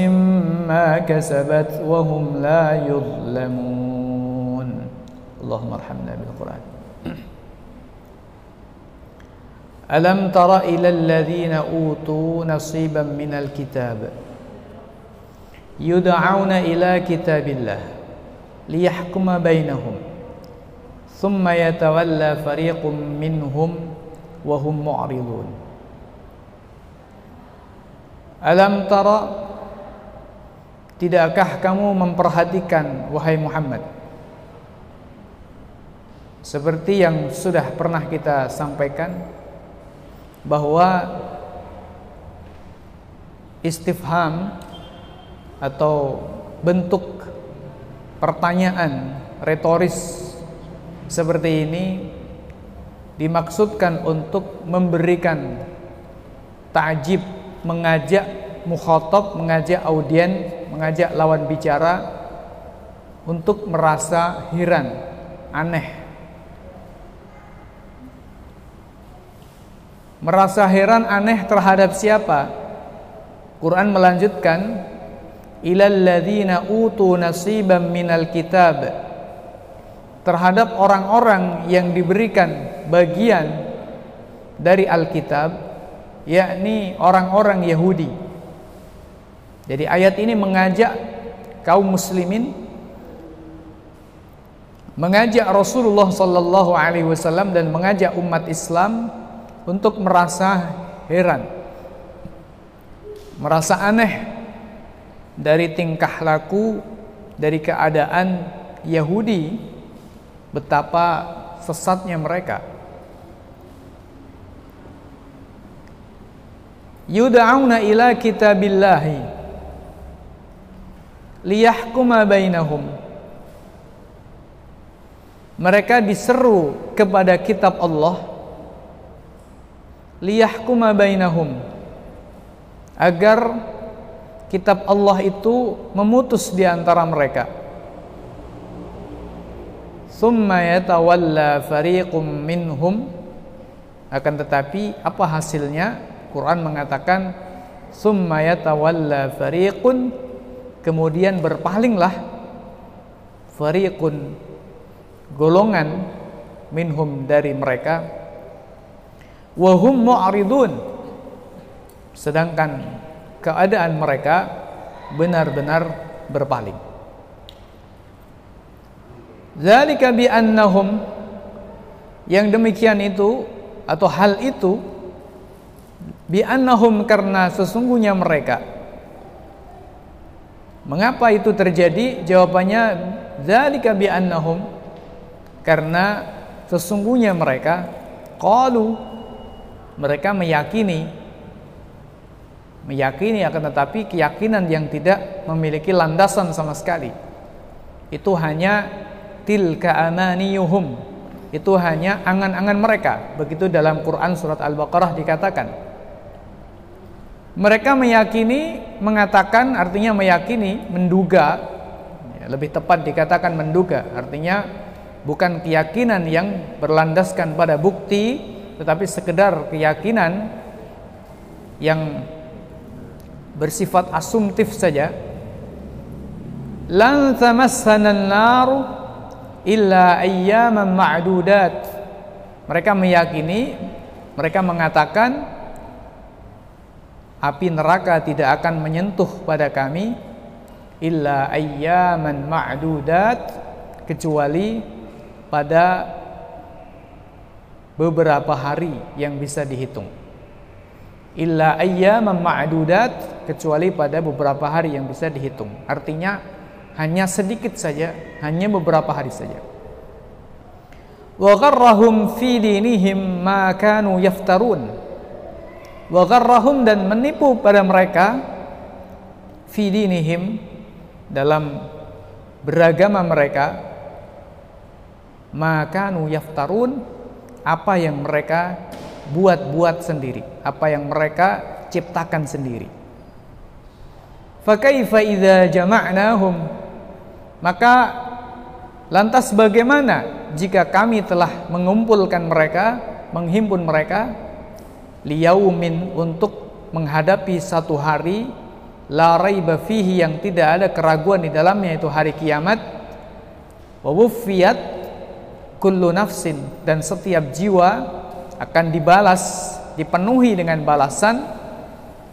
ما 0.67 0.97
كسبت 0.97 1.81
وهم 1.85 2.41
لا 2.41 2.87
يظلمون. 2.87 4.69
اللهم 5.43 5.73
ارحمنا 5.73 6.13
بالقرآن. 6.19 6.59
Alam 9.87 10.35
tara 10.35 10.67
ila 10.67 10.91
alladhina 10.91 11.63
utu 11.63 12.43
nasiban 12.43 13.15
minal 13.15 13.55
kitab? 13.55 14.27
إلى 15.77 16.09
ila 16.73 16.91
kitabillah 17.05 17.81
Liyahkuma 18.67 19.37
بينهم 19.37 19.95
Thumma 21.21 21.53
yatawalla 21.53 22.41
fariqum 22.41 22.93
minhum 22.93 23.93
Wahum 24.41 24.75
معرضون 24.81 25.47
Alam 28.41 28.89
tara 28.89 29.17
Tidakkah 30.97 31.61
kamu 31.61 31.93
memperhatikan 31.93 33.13
Wahai 33.13 33.37
Muhammad? 33.37 33.85
Seperti 36.41 37.05
yang 37.05 37.29
sudah 37.29 37.69
pernah 37.77 38.01
kita 38.09 38.49
sampaikan 38.49 39.13
bahwa 40.47 41.19
istifham 43.61 44.55
atau 45.59 46.23
bentuk 46.63 47.27
pertanyaan 48.23 49.19
retoris 49.43 50.31
seperti 51.11 51.67
ini 51.67 51.85
dimaksudkan 53.19 54.05
untuk 54.05 54.63
memberikan 54.63 55.59
ta'jib, 56.71 57.21
mengajak 57.65 58.25
mukhatab, 58.69 59.35
mengajak 59.35 59.81
audien, 59.81 60.63
mengajak 60.69 61.09
lawan 61.17 61.49
bicara 61.49 62.05
untuk 63.25 63.65
merasa 63.65 64.53
heran, 64.53 64.93
aneh. 65.51 66.06
Merasa 70.17 70.65
heran 70.65 71.05
aneh 71.05 71.45
terhadap 71.45 71.93
siapa? 71.93 72.49
Quran 73.61 73.93
melanjutkan 73.93 74.85
ilal 75.61 76.05
utu 76.69 77.17
nasiban 77.17 77.89
minal 77.89 78.29
kitab 78.29 78.81
terhadap 80.21 80.77
orang-orang 80.77 81.69
yang 81.71 81.93
diberikan 81.93 82.83
bagian 82.89 83.65
dari 84.57 84.89
Alkitab 84.89 85.53
yakni 86.27 86.97
orang-orang 86.99 87.63
Yahudi. 87.63 88.09
Jadi 89.69 89.85
ayat 89.87 90.17
ini 90.19 90.33
mengajak 90.35 90.91
kaum 91.63 91.87
muslimin 91.95 92.51
mengajak 94.97 95.45
Rasulullah 95.45 96.09
sallallahu 96.09 96.73
alaihi 96.73 97.05
wasallam 97.05 97.53
dan 97.53 97.69
mengajak 97.69 98.17
umat 98.17 98.49
Islam 98.49 99.13
untuk 99.67 99.99
merasa 99.99 100.71
heran 101.11 101.57
merasa 103.37 103.77
aneh 103.77 104.25
dari 105.37 105.69
tingkah 105.77 106.25
laku 106.25 106.81
dari 107.37 107.61
keadaan 107.61 108.41
Yahudi 108.81 109.53
betapa 110.49 111.05
sesatnya 111.61 112.17
mereka. 112.17 112.65
Yud'auna 117.07 117.79
ila 117.85 118.11
kitabillahi 118.17 119.21
liyahkuma 121.45 122.25
bainahum. 122.25 122.83
Mereka 125.57 126.03
diseru 126.05 126.93
kepada 126.93 127.33
kitab 127.37 127.81
Allah 127.81 128.36
liyahkuma 130.23 130.93
bainahum 130.97 131.61
agar 132.97 133.39
kitab 134.49 134.87
Allah 134.89 135.21
itu 135.21 135.77
memutus 135.93 136.49
di 136.49 136.65
antara 136.65 137.05
mereka. 137.05 137.45
Summa 140.09 140.65
yatawalla 140.65 141.61
fariqum 141.61 142.25
minhum 142.25 143.05
akan 144.09 144.33
tetapi 144.41 144.97
apa 145.05 145.23
hasilnya? 145.29 146.01
Quran 146.33 146.65
mengatakan 146.65 147.37
summa 147.93 148.41
yatawalla 148.41 149.37
fariqun 149.37 150.09
kemudian 150.81 151.37
berpalinglah 151.37 152.13
fariqun 153.53 154.33
golongan 155.37 156.07
minhum 156.73 157.29
dari 157.29 157.53
mereka 157.53 158.26
wahum 159.57 160.05
mu'ridun 160.05 160.71
sedangkan 162.13 163.01
keadaan 163.41 163.97
mereka 163.97 164.35
benar-benar 165.17 165.83
berpaling. 166.29 166.77
Zalika 169.57 170.13
bi 170.13 170.29
annahum 170.29 171.01
yang 172.29 172.53
demikian 172.53 173.01
itu 173.01 173.43
atau 173.89 174.05
hal 174.05 174.37
itu 174.45 174.77
bi 176.29 176.45
annahum 176.45 177.03
karena 177.09 177.49
sesungguhnya 177.49 178.13
mereka 178.13 178.77
Mengapa 180.87 181.35
itu 181.35 181.51
terjadi? 181.51 182.23
Jawabannya 182.23 182.83
zalika 183.43 183.91
bi 183.91 184.07
annahum 184.07 184.63
karena 185.59 186.23
sesungguhnya 186.71 187.35
mereka 187.35 187.91
qalu 188.39 188.95
mereka 189.97 190.31
meyakini 190.31 191.09
meyakini 192.87 193.43
akan 193.43 193.67
tetapi 193.67 194.07
keyakinan 194.07 194.69
yang 194.71 194.87
tidak 194.87 195.43
memiliki 195.49 195.91
landasan 195.91 196.55
sama 196.55 196.71
sekali. 196.71 197.11
Itu 198.07 198.31
hanya 198.39 198.87
tilka 199.43 199.91
amaniyuhum 200.07 201.17
itu 201.47 201.71
hanya 201.79 202.19
angan-angan 202.27 202.77
mereka. 202.77 203.13
Begitu 203.39 203.71
dalam 203.71 204.03
Quran 204.03 204.35
surat 204.35 204.59
Al-Baqarah 204.59 205.15
dikatakan. 205.15 205.67
Mereka 207.57 207.97
meyakini 207.97 208.83
mengatakan 208.99 209.73
artinya 209.73 210.11
meyakini 210.13 210.91
menduga. 210.91 211.57
Ya, 212.43 212.51
lebih 212.51 212.75
tepat 212.75 213.07
dikatakan 213.07 213.55
menduga. 213.55 214.11
Artinya 214.11 214.67
bukan 215.23 215.63
keyakinan 215.63 216.27
yang 216.27 216.77
berlandaskan 216.83 217.55
pada 217.55 217.79
bukti 217.79 218.56
tetapi 218.77 219.05
sekedar 219.09 219.73
keyakinan 219.73 220.53
yang 221.81 222.25
bersifat 223.57 224.13
asumtif 224.13 224.69
saja 224.73 225.09
lan 226.87 227.33
tamassana 227.35 228.13
an-nar 228.13 228.69
illa 229.67 230.21
ayyaman 230.23 230.93
ma'dudat. 230.93 231.75
Mereka 232.67 232.91
meyakini 232.95 233.75
mereka 234.37 234.61
mengatakan 234.61 235.43
api 237.41 237.67
neraka 237.73 238.21
tidak 238.21 238.61
akan 238.61 238.81
menyentuh 238.81 239.27
pada 239.43 239.73
kami 239.73 240.13
illa 241.01 241.49
ayyaman 241.49 242.45
ma'dudat 242.45 243.39
kecuali 244.05 244.81
pada 245.47 245.85
beberapa 247.97 248.53
hari 248.53 248.93
yang 249.17 249.41
bisa 249.41 249.65
dihitung 249.65 250.07
illa 251.37 251.77
ayyaman 251.77 252.41
ma'dudat 252.41 253.45
kecuali 253.45 253.93
pada 253.93 254.19
beberapa 254.19 254.65
hari 254.67 254.97
yang 254.97 255.05
bisa 255.05 255.29
dihitung. 255.29 255.69
Artinya 255.85 256.41
hanya 256.97 257.29
sedikit 257.29 257.77
saja, 257.77 258.11
hanya 258.41 258.65
beberapa 258.73 259.13
hari 259.13 259.29
saja. 259.29 259.61
Wa 261.37 261.53
gharrahum 261.53 262.33
fi 262.41 262.57
dinihim 262.57 263.45
ma 263.45 263.69
kanu 263.77 264.17
yaftarun. 264.17 264.89
Wa 266.09 266.25
gharrahum 266.25 266.81
dan 266.81 267.05
menipu 267.05 267.61
pada 267.61 267.85
mereka 267.85 268.41
fi 269.69 269.93
dinihim 269.93 270.57
dalam 271.29 271.85
beragama 272.65 273.21
mereka 273.21 273.85
maka 275.51 276.11
nu 276.11 276.27
yaftarun 276.27 276.99
apa 277.67 277.99
yang 277.99 278.23
mereka 278.23 278.79
buat-buat 279.35 280.07
sendiri, 280.07 280.39
apa 280.63 280.87
yang 280.87 281.11
mereka 281.11 281.83
ciptakan 281.91 282.47
sendiri. 282.47 282.87
Fakaifa 284.63 285.19
idza 285.23 285.67
jama'nahum 285.71 286.55
Maka 287.57 287.93
lantas 289.09 289.49
bagaimana 289.51 290.51
jika 290.53 290.85
kami 290.87 291.25
telah 291.25 291.67
mengumpulkan 291.67 292.45
mereka, 292.47 293.01
menghimpun 293.33 293.81
mereka 293.83 294.31
liyaumin 295.25 296.13
untuk 296.13 296.69
menghadapi 296.93 297.59
satu 297.59 297.97
hari 297.99 298.47
la 299.11 299.35
raiba 299.35 299.81
fihi 299.81 300.23
yang 300.23 300.39
tidak 300.39 300.67
ada 300.79 300.87
keraguan 300.93 301.43
di 301.43 301.51
dalamnya 301.51 301.99
itu 301.99 302.07
hari 302.07 302.31
kiamat 302.31 302.79
wa 304.05 304.11
wuffiyat 304.13 304.96
kullu 305.77 306.09
nafsin 306.13 306.57
dan 306.83 306.99
setiap 307.05 307.53
jiwa 307.53 307.89
akan 308.57 308.85
dibalas 308.89 309.75
dipenuhi 309.97 310.57
dengan 310.57 310.81
balasan 310.81 311.41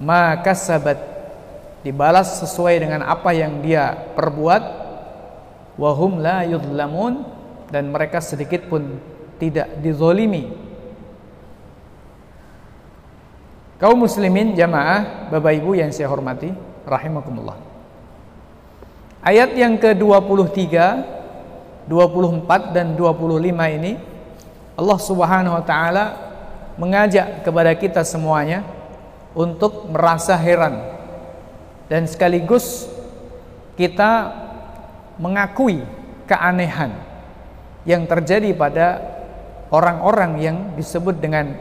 maka 0.00 0.56
sabat 0.56 0.96
dibalas 1.84 2.40
sesuai 2.40 2.80
dengan 2.80 3.04
apa 3.04 3.30
yang 3.36 3.60
dia 3.60 3.92
perbuat 4.16 4.62
wahum 5.76 6.20
la 6.20 6.44
yudlamun 6.48 7.24
dan 7.68 7.92
mereka 7.92 8.24
sedikit 8.24 8.66
pun 8.68 9.00
tidak 9.36 9.68
dizolimi 9.84 10.64
Kaum 13.74 14.00
muslimin 14.00 14.54
jamaah, 14.54 15.28
Bapak 15.34 15.60
Ibu 15.60 15.76
yang 15.76 15.90
saya 15.90 16.06
hormati, 16.06 16.48
rahimakumullah. 16.86 17.58
Ayat 19.20 19.52
yang 19.58 19.76
ke-23, 19.76 20.72
24 21.86 22.72
dan 22.76 22.96
25 22.96 23.78
ini 23.80 23.92
Allah 24.74 24.98
Subhanahu 24.98 25.54
wa 25.54 25.64
taala 25.64 26.04
mengajak 26.80 27.46
kepada 27.46 27.72
kita 27.78 28.02
semuanya 28.02 28.66
untuk 29.36 29.86
merasa 29.90 30.34
heran 30.34 30.80
dan 31.86 32.08
sekaligus 32.08 32.88
kita 33.78 34.32
mengakui 35.20 35.82
keanehan 36.26 36.94
yang 37.84 38.08
terjadi 38.08 38.50
pada 38.56 38.86
orang-orang 39.68 40.32
yang 40.40 40.56
disebut 40.74 41.20
dengan 41.20 41.54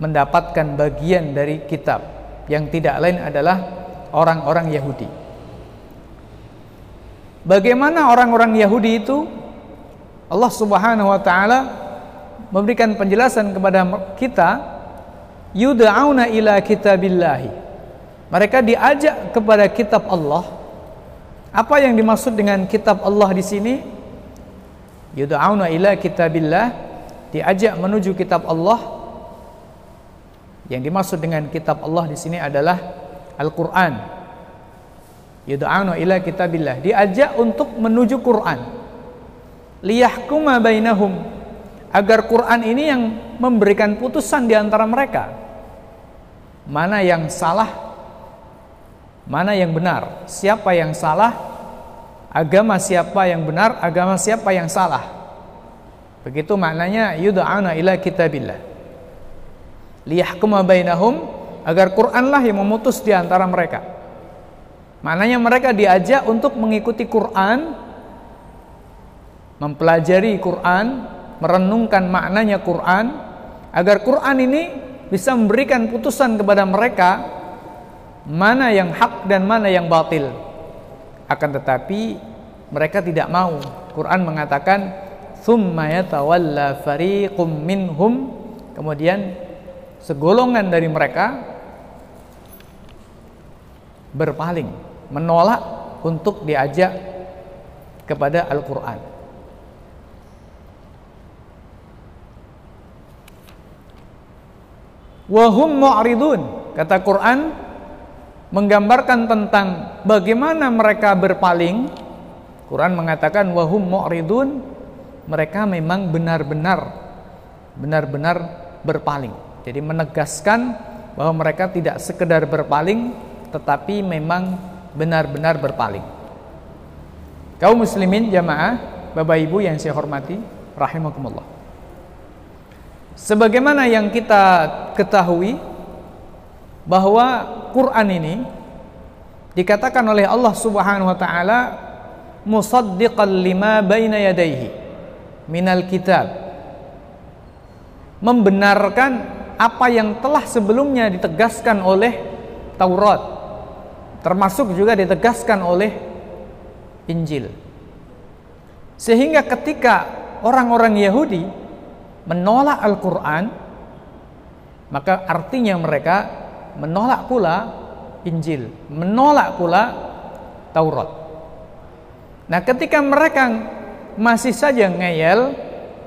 mendapatkan 0.00 0.80
bagian 0.80 1.36
dari 1.36 1.68
kitab 1.68 2.00
yang 2.48 2.72
tidak 2.72 2.98
lain 2.98 3.20
adalah 3.20 3.56
orang-orang 4.16 4.72
Yahudi. 4.72 5.06
Bagaimana 7.40 8.12
orang-orang 8.12 8.60
Yahudi 8.60 9.00
itu? 9.00 9.24
Allah 10.30 10.52
Subhanahu 10.52 11.10
wa 11.10 11.18
taala 11.18 11.58
memberikan 12.54 12.94
penjelasan 12.94 13.50
kepada 13.50 13.82
kita 14.14 14.50
yud'auna 15.56 16.30
ila 16.30 16.60
kitabillahi. 16.60 17.50
Mereka 18.30 18.62
diajak 18.62 19.34
kepada 19.34 19.66
kitab 19.66 20.06
Allah. 20.06 20.46
Apa 21.50 21.82
yang 21.82 21.98
dimaksud 21.98 22.38
dengan 22.38 22.62
kitab 22.70 23.02
Allah 23.02 23.34
di 23.34 23.42
sini? 23.42 23.74
Yud'auna 25.18 25.66
ila 25.66 25.98
kitabillah, 25.98 26.70
diajak 27.34 27.74
menuju 27.74 28.14
kitab 28.14 28.46
Allah 28.46 28.78
yang 30.70 30.86
dimaksud 30.86 31.18
dengan 31.18 31.50
kitab 31.50 31.82
Allah 31.82 32.06
di 32.06 32.14
sini 32.14 32.38
adalah 32.38 32.78
Al-Qur'an. 33.34 34.19
Yud'anu 35.48 35.96
ila 35.96 36.20
kitabillah. 36.20 36.80
Diajak 36.84 37.36
untuk 37.36 37.72
menuju 37.76 38.20
Quran. 38.20 38.58
Liyahkuma 39.80 40.60
bainahum. 40.60 41.16
Agar 41.90 42.26
Quran 42.30 42.60
ini 42.62 42.82
yang 42.86 43.02
memberikan 43.40 43.98
putusan 43.98 44.46
di 44.46 44.54
antara 44.54 44.86
mereka. 44.86 45.32
Mana 46.70 47.02
yang 47.02 47.26
salah, 47.26 47.66
mana 49.26 49.58
yang 49.58 49.74
benar. 49.74 50.22
Siapa 50.30 50.70
yang 50.70 50.94
salah, 50.94 51.34
agama 52.30 52.78
siapa 52.78 53.26
yang 53.26 53.42
benar, 53.42 53.82
agama 53.82 54.14
siapa 54.14 54.54
yang 54.54 54.70
salah. 54.70 55.02
Begitu 56.22 56.54
maknanya 56.54 57.18
yud'ana 57.18 57.74
ila 57.74 57.98
kitabillah 57.98 58.70
liyahkuma 60.08 60.64
bainahum 60.64 61.28
agar 61.66 61.92
Quranlah 61.92 62.40
yang 62.40 62.60
memutus 62.60 62.98
di 63.04 63.12
antara 63.12 63.44
mereka. 63.44 63.99
Maknanya 65.00 65.40
mereka 65.40 65.72
diajak 65.72 66.28
untuk 66.28 66.56
mengikuti 66.60 67.08
Quran, 67.08 67.72
mempelajari 69.56 70.36
Quran, 70.36 71.08
merenungkan 71.40 72.04
maknanya 72.04 72.60
Quran, 72.60 73.16
agar 73.72 74.04
Quran 74.04 74.36
ini 74.44 74.62
bisa 75.08 75.32
memberikan 75.32 75.88
putusan 75.88 76.36
kepada 76.36 76.68
mereka 76.68 77.10
mana 78.28 78.68
yang 78.70 78.92
hak 78.92 79.24
dan 79.24 79.48
mana 79.48 79.72
yang 79.72 79.88
batil. 79.88 80.28
Akan 81.26 81.50
tetapi 81.56 82.20
mereka 82.68 83.00
tidak 83.00 83.26
mau. 83.32 83.56
Quran 83.96 84.20
mengatakan, 84.22 84.92
"Tsumma 85.40 85.88
yatawalla 85.88 86.84
fariqum 86.84 87.48
minhum." 87.64 88.36
Kemudian 88.76 89.34
segolongan 90.04 90.68
dari 90.68 90.86
mereka 90.86 91.40
berpaling, 94.14 94.89
menolak 95.10 95.60
untuk 96.06 96.46
diajak 96.46 96.94
kepada 98.06 98.46
Al-Qur'an. 98.48 98.98
Wahum 105.30 105.70
mu'ridun, 105.78 106.74
kata 106.74 107.06
Quran 107.06 107.54
menggambarkan 108.50 109.30
tentang 109.30 109.66
bagaimana 110.02 110.66
mereka 110.74 111.14
berpaling. 111.14 111.86
Quran 112.66 112.98
mengatakan 112.98 113.46
wahum 113.54 113.82
mu'ridun, 113.86 114.58
mereka 115.30 115.70
memang 115.70 116.10
benar-benar 116.10 116.80
benar-benar 117.78 118.36
berpaling. 118.82 119.32
Jadi 119.62 119.78
menegaskan 119.78 120.60
bahwa 121.14 121.46
mereka 121.46 121.70
tidak 121.70 122.02
sekedar 122.02 122.42
berpaling 122.50 123.14
tetapi 123.50 124.02
memang 124.02 124.56
benar-benar 124.94 125.58
berpaling. 125.58 126.02
Kaum 127.60 127.76
muslimin 127.76 128.32
jamaah, 128.32 128.80
Bapak 129.12 129.36
Ibu 129.36 129.60
yang 129.60 129.76
saya 129.76 129.92
hormati, 129.92 130.40
rahimakumullah. 130.78 131.44
Sebagaimana 133.18 133.84
yang 133.84 134.08
kita 134.08 134.66
ketahui 134.96 135.60
bahwa 136.88 137.26
Quran 137.76 138.08
ini 138.08 138.34
dikatakan 139.52 140.00
oleh 140.08 140.24
Allah 140.24 140.54
Subhanahu 140.56 141.10
wa 141.10 141.18
taala 141.18 141.58
musaddiqan 142.48 143.28
lima 143.28 143.84
baina 143.84 144.16
yadayhi 144.16 144.72
minal 145.44 145.84
kitab 145.84 146.32
membenarkan 148.24 149.40
apa 149.60 149.86
yang 149.92 150.16
telah 150.24 150.44
sebelumnya 150.48 151.12
ditegaskan 151.12 151.84
oleh 151.84 152.16
Taurat 152.80 153.39
termasuk 154.20 154.76
juga 154.76 154.96
ditegaskan 154.96 155.60
oleh 155.64 155.90
Injil. 157.08 157.48
Sehingga 159.00 159.42
ketika 159.48 160.06
orang-orang 160.44 161.00
Yahudi 161.00 161.42
menolak 162.28 162.78
Al-Quran 162.84 163.44
maka 164.90 165.24
artinya 165.24 165.78
mereka 165.80 166.16
menolak 166.76 167.30
pula 167.30 167.56
Injil 168.28 168.68
menolak 168.92 169.56
pula 169.56 169.82
Taurat. 170.70 171.10
Nah 172.46 172.60
ketika 172.62 173.00
mereka 173.00 173.44
masih 174.20 174.52
saja 174.52 174.90
ngeyel 174.90 175.54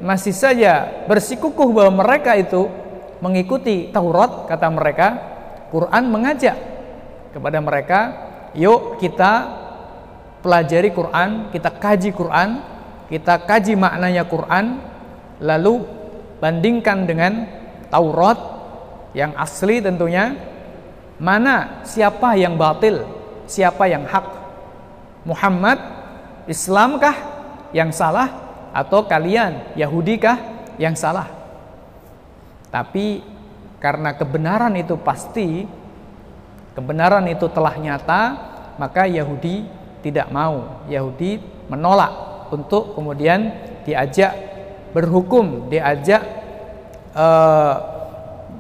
masih 0.04 0.36
saja 0.36 1.04
bersikukuh 1.08 1.72
bahwa 1.72 2.04
mereka 2.04 2.36
itu 2.36 2.68
mengikuti 3.24 3.90
Taurat 3.90 4.46
kata 4.52 4.68
mereka 4.68 5.08
Quran 5.72 6.12
mengajak 6.12 6.73
kepada 7.34 7.60
mereka 7.60 8.00
yuk 8.54 9.02
kita 9.02 9.50
pelajari 10.46 10.94
Quran 10.94 11.50
kita 11.50 11.74
kaji 11.74 12.14
Quran 12.14 12.62
kita 13.10 13.42
kaji 13.44 13.74
maknanya 13.74 14.24
Quran 14.30 14.80
lalu 15.42 15.84
bandingkan 16.38 17.10
dengan 17.10 17.50
Taurat 17.90 18.38
yang 19.14 19.38
asli 19.38 19.82
tentunya 19.82 20.34
mana 21.22 21.86
siapa 21.86 22.34
yang 22.34 22.58
batil 22.58 23.06
siapa 23.48 23.88
yang 23.88 24.08
hak. 24.08 24.26
Muhammad 25.24 25.80
Islamkah 26.50 27.16
yang 27.72 27.96
salah 27.96 28.28
atau 28.76 29.08
kalian 29.08 29.78
Yahudikah 29.80 30.38
yang 30.76 30.98
salah? 30.98 31.32
Tapi 32.68 33.24
karena 33.80 34.16
kebenaran 34.18 34.74
itu 34.76 34.98
pasti, 35.00 35.64
kebenaran 36.74 37.26
itu 37.30 37.46
telah 37.50 37.74
nyata, 37.78 38.22
maka 38.78 39.06
Yahudi 39.06 39.66
tidak 40.04 40.28
mau. 40.30 40.84
Yahudi 40.90 41.40
menolak 41.72 42.12
untuk 42.52 42.94
kemudian 42.98 43.54
diajak 43.88 44.36
berhukum, 44.94 45.72
diajak 45.72 46.22
uh, 47.18 47.76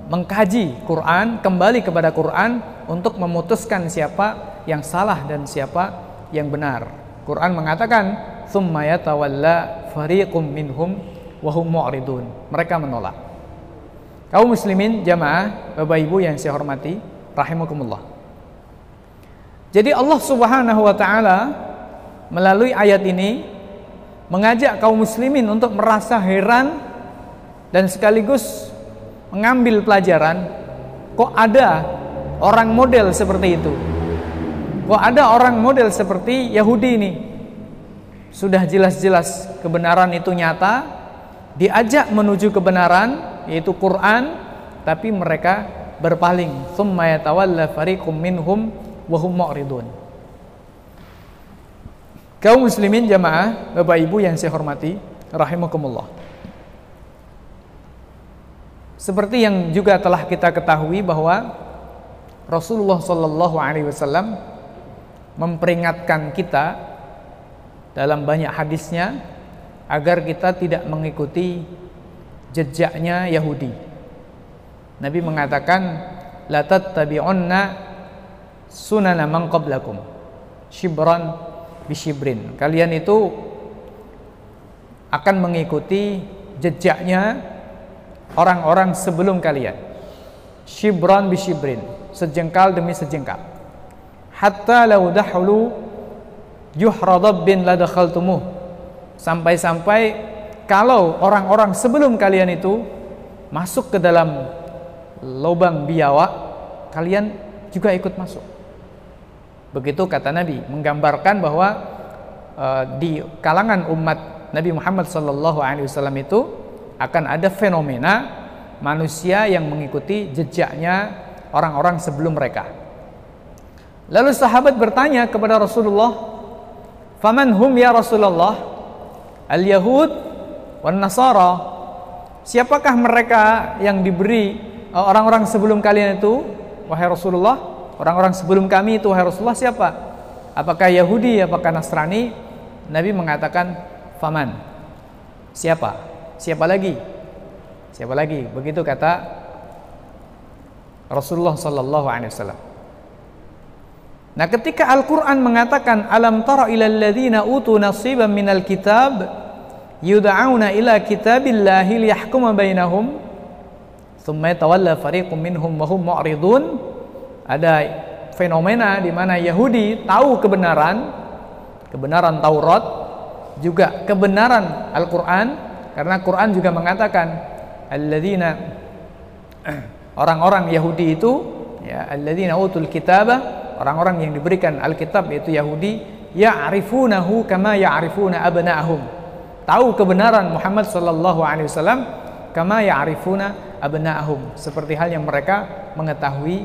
mengkaji 0.09 0.83
Quran, 0.87 1.39
kembali 1.43 1.79
kepada 1.85 2.09
Quran 2.09 2.59
untuk 2.89 3.15
memutuskan 3.19 3.87
siapa 3.87 4.61
yang 4.65 4.81
salah 4.81 5.23
dan 5.27 5.45
siapa 5.45 5.93
yang 6.33 6.49
benar. 6.49 6.87
Quran 7.23 7.55
mengatakan, 7.55 8.03
"Tsumma 8.49 8.83
yatawalla 8.83 9.87
fariqum 9.95 10.43
minhum 10.43 10.99
wa 11.39 11.51
hum 11.53 11.67
mu'ridun." 11.71 12.25
Mereka 12.51 12.75
menolak. 12.81 13.15
Kaum 14.33 14.49
muslimin 14.49 15.05
jamaah, 15.05 15.77
Bapak 15.77 15.97
Ibu 16.09 16.25
yang 16.25 16.35
saya 16.41 16.57
hormati, 16.57 16.97
rahimakumullah. 17.33 18.01
Jadi 19.73 19.89
Allah 19.89 20.19
Subhanahu 20.21 20.81
wa 20.85 20.93
taala 20.93 21.37
melalui 22.29 22.73
ayat 22.73 23.01
ini 23.05 23.45
mengajak 24.29 24.81
kaum 24.81 25.01
muslimin 25.01 25.45
untuk 25.49 25.73
merasa 25.77 26.17
heran 26.17 26.81
dan 27.73 27.89
sekaligus 27.89 28.69
mengambil 29.33 29.81
pelajaran 29.81 30.45
kok 31.17 31.33
ada 31.33 31.85
orang 32.37 32.69
model 32.69 33.09
seperti 33.13 33.57
itu 33.57 33.73
kok 34.85 35.01
ada 35.01 35.33
orang 35.33 35.57
model 35.57 35.89
seperti 35.89 36.53
Yahudi 36.53 36.89
ini 36.97 37.11
sudah 38.33 38.65
jelas-jelas 38.65 39.61
kebenaran 39.61 40.09
itu 40.13 40.33
nyata 40.33 40.85
diajak 41.57 42.09
menuju 42.09 42.49
kebenaran 42.49 43.41
yaitu 43.49 43.73
Quran 43.77 44.37
tapi 44.81 45.13
mereka 45.13 45.82
berpaling 46.03 46.75
thumma 46.75 47.15
yatawalla 47.15 47.71
fariqum 47.71 48.11
minhum 48.11 48.75
wa 49.07 49.17
hum 49.17 49.31
mu'ridun 49.31 50.03
Kaum 52.43 52.67
muslimin 52.67 53.07
jamaah, 53.07 53.71
Bapak 53.71 54.03
Ibu 54.03 54.19
yang 54.19 54.35
saya 54.35 54.51
hormati, 54.51 54.99
rahimakumullah. 55.31 56.11
Seperti 58.99 59.47
yang 59.47 59.71
juga 59.71 59.95
telah 59.95 60.27
kita 60.27 60.51
ketahui 60.51 60.99
bahwa 60.99 61.55
Rasulullah 62.51 62.99
Shallallahu 62.99 63.55
alaihi 63.55 63.87
wasallam 63.87 64.35
memperingatkan 65.39 66.35
kita 66.35 66.75
dalam 67.95 68.27
banyak 68.27 68.51
hadisnya 68.51 69.23
agar 69.87 70.19
kita 70.19 70.51
tidak 70.59 70.83
mengikuti 70.83 71.63
jejaknya 72.51 73.31
Yahudi. 73.31 73.71
Nabi 75.03 75.19
mengatakan 75.19 75.81
la 76.47 76.63
tattabi'unna 76.63 77.61
sunana 78.71 79.27
man 79.27 79.51
qablakum 79.51 79.99
shibran 80.71 81.35
bishibrin. 81.91 82.55
Kalian 82.55 82.95
itu 82.95 83.35
akan 85.11 85.35
mengikuti 85.43 86.23
jejaknya 86.63 87.43
orang-orang 88.39 88.95
sebelum 88.95 89.43
kalian. 89.43 89.75
Shibran 90.63 91.27
bishibrin, 91.27 91.83
sejengkal 92.15 92.71
demi 92.71 92.95
sejengkal. 92.95 93.43
Hatta 94.31 94.87
lau 94.87 95.11
dahulu 95.11 95.69
yuhradabbin 96.79 97.67
ladakhaltumuh. 97.67 98.39
Sampai-sampai 99.19 100.31
kalau 100.63 101.19
orang-orang 101.19 101.75
sebelum 101.75 102.15
kalian 102.15 102.55
itu 102.55 102.81
masuk 103.51 103.91
ke 103.93 103.99
dalam 103.99 104.62
lubang 105.23 105.87
biawak, 105.87 106.31
kalian 106.91 107.31
juga 107.71 107.95
ikut 107.95 108.13
masuk. 108.19 108.43
Begitu 109.73 110.05
kata 110.05 110.29
Nabi, 110.29 110.61
menggambarkan 110.69 111.41
bahwa 111.41 111.67
uh, 112.53 112.83
di 113.01 113.23
kalangan 113.41 113.89
umat 113.89 114.51
Nabi 114.53 114.69
Muhammad 114.69 115.09
wasallam 115.09 116.13
itu 116.21 116.39
akan 117.01 117.23
ada 117.25 117.49
fenomena 117.49 118.13
manusia 118.83 119.49
yang 119.49 119.65
mengikuti 119.65 120.29
jejaknya 120.29 121.09
orang-orang 121.49 121.97
sebelum 121.97 122.37
mereka. 122.37 122.69
Lalu 124.13 124.29
sahabat 124.35 124.77
bertanya 124.77 125.25
kepada 125.25 125.57
Rasulullah, 125.57 126.11
"Faman 127.17 127.49
hum 127.55 127.73
ya 127.73 127.89
Rasulullah?" 127.89 128.53
Al-Yahud 129.49 130.11
wan 130.85 131.01
Nasara. 131.01 131.73
Siapakah 132.43 132.93
mereka 132.99 133.43
yang 133.79 134.03
diberi 134.03 134.72
orang-orang 134.93 135.49
sebelum 135.49 135.81
kalian 135.81 136.21
itu? 136.21 136.45
Wahai 136.85 137.09
Rasulullah, 137.09 137.73
Orang-orang 138.03 138.33
sebelum 138.33 138.65
kami 138.65 138.97
itu 138.97 139.07
wahai 139.13 139.23
Rasulullah 139.23 139.57
siapa? 139.57 139.89
Apakah 140.57 140.89
Yahudi, 140.89 141.41
apakah 141.41 141.71
Nasrani? 141.71 142.33
Nabi 142.89 143.13
mengatakan 143.13 143.79
faman. 144.17 144.57
Siapa? 145.53 145.95
Siapa 146.41 146.65
lagi? 146.67 146.97
Siapa 147.93 148.11
lagi? 148.17 148.43
Begitu 148.49 148.83
kata 148.83 149.23
Rasulullah 151.07 151.55
sallallahu 151.55 152.07
alaihi 152.09 152.33
wasallam. 152.33 152.59
Nah, 154.33 154.49
ketika 154.49 154.89
Al-Qur'an 154.89 155.37
mengatakan 155.39 156.09
alam 156.09 156.41
tara 156.41 156.67
ilal 156.67 156.97
ladzina 156.97 157.47
utu 157.47 157.77
nasiban 157.77 158.33
minal 158.33 158.65
kitab 158.65 159.21
yud'auna 160.01 160.75
ila 160.75 160.97
kitabillahi 160.99 162.09
liyahkuma 162.09 162.51
bainahum 162.51 163.22
thumma 164.23 164.55
yatawalla 164.55 164.97
fariqum 164.97 165.37
minhum 165.37 165.71
wa 165.75 165.85
hum 165.85 166.01
mu'ridun. 166.01 166.63
Ada 167.43 167.73
fenomena 168.33 169.03
di 169.03 169.11
mana 169.11 169.35
Yahudi 169.35 170.07
tahu 170.07 170.39
kebenaran, 170.39 171.11
kebenaran 171.91 172.39
Taurat, 172.39 172.83
juga 173.61 174.07
kebenaran 174.07 174.95
Al-Qur'an 174.95 175.47
karena 175.93 176.15
Quran 176.25 176.49
juga 176.55 176.73
mengatakan 176.73 177.27
alladzina 177.91 178.49
orang-orang 180.21 180.73
Yahudi 180.73 181.13
itu 181.13 181.31
ya 181.85 182.09
alladzina 182.09 182.57
utul 182.57 182.89
kitaba 182.89 183.61
orang-orang 183.77 184.25
yang 184.25 184.31
diberikan 184.33 184.81
Alkitab 184.81 185.29
yaitu 185.29 185.53
Yahudi 185.53 186.01
ya'rifunahu 186.33 187.45
kama 187.45 187.77
ya'rifuna 187.77 188.41
abna'ahum. 188.41 189.01
Tahu 189.63 189.95
kebenaran 189.95 190.49
Muhammad 190.49 190.89
sallallahu 190.89 191.39
alaihi 191.45 191.69
wasallam 191.69 191.99
kama 192.51 192.81
ya'rifuna 192.83 193.72
abna'ahum 193.83 194.55
seperti 194.55 194.95
hal 194.95 195.11
yang 195.11 195.27
mereka 195.27 195.91
mengetahui 195.99 196.63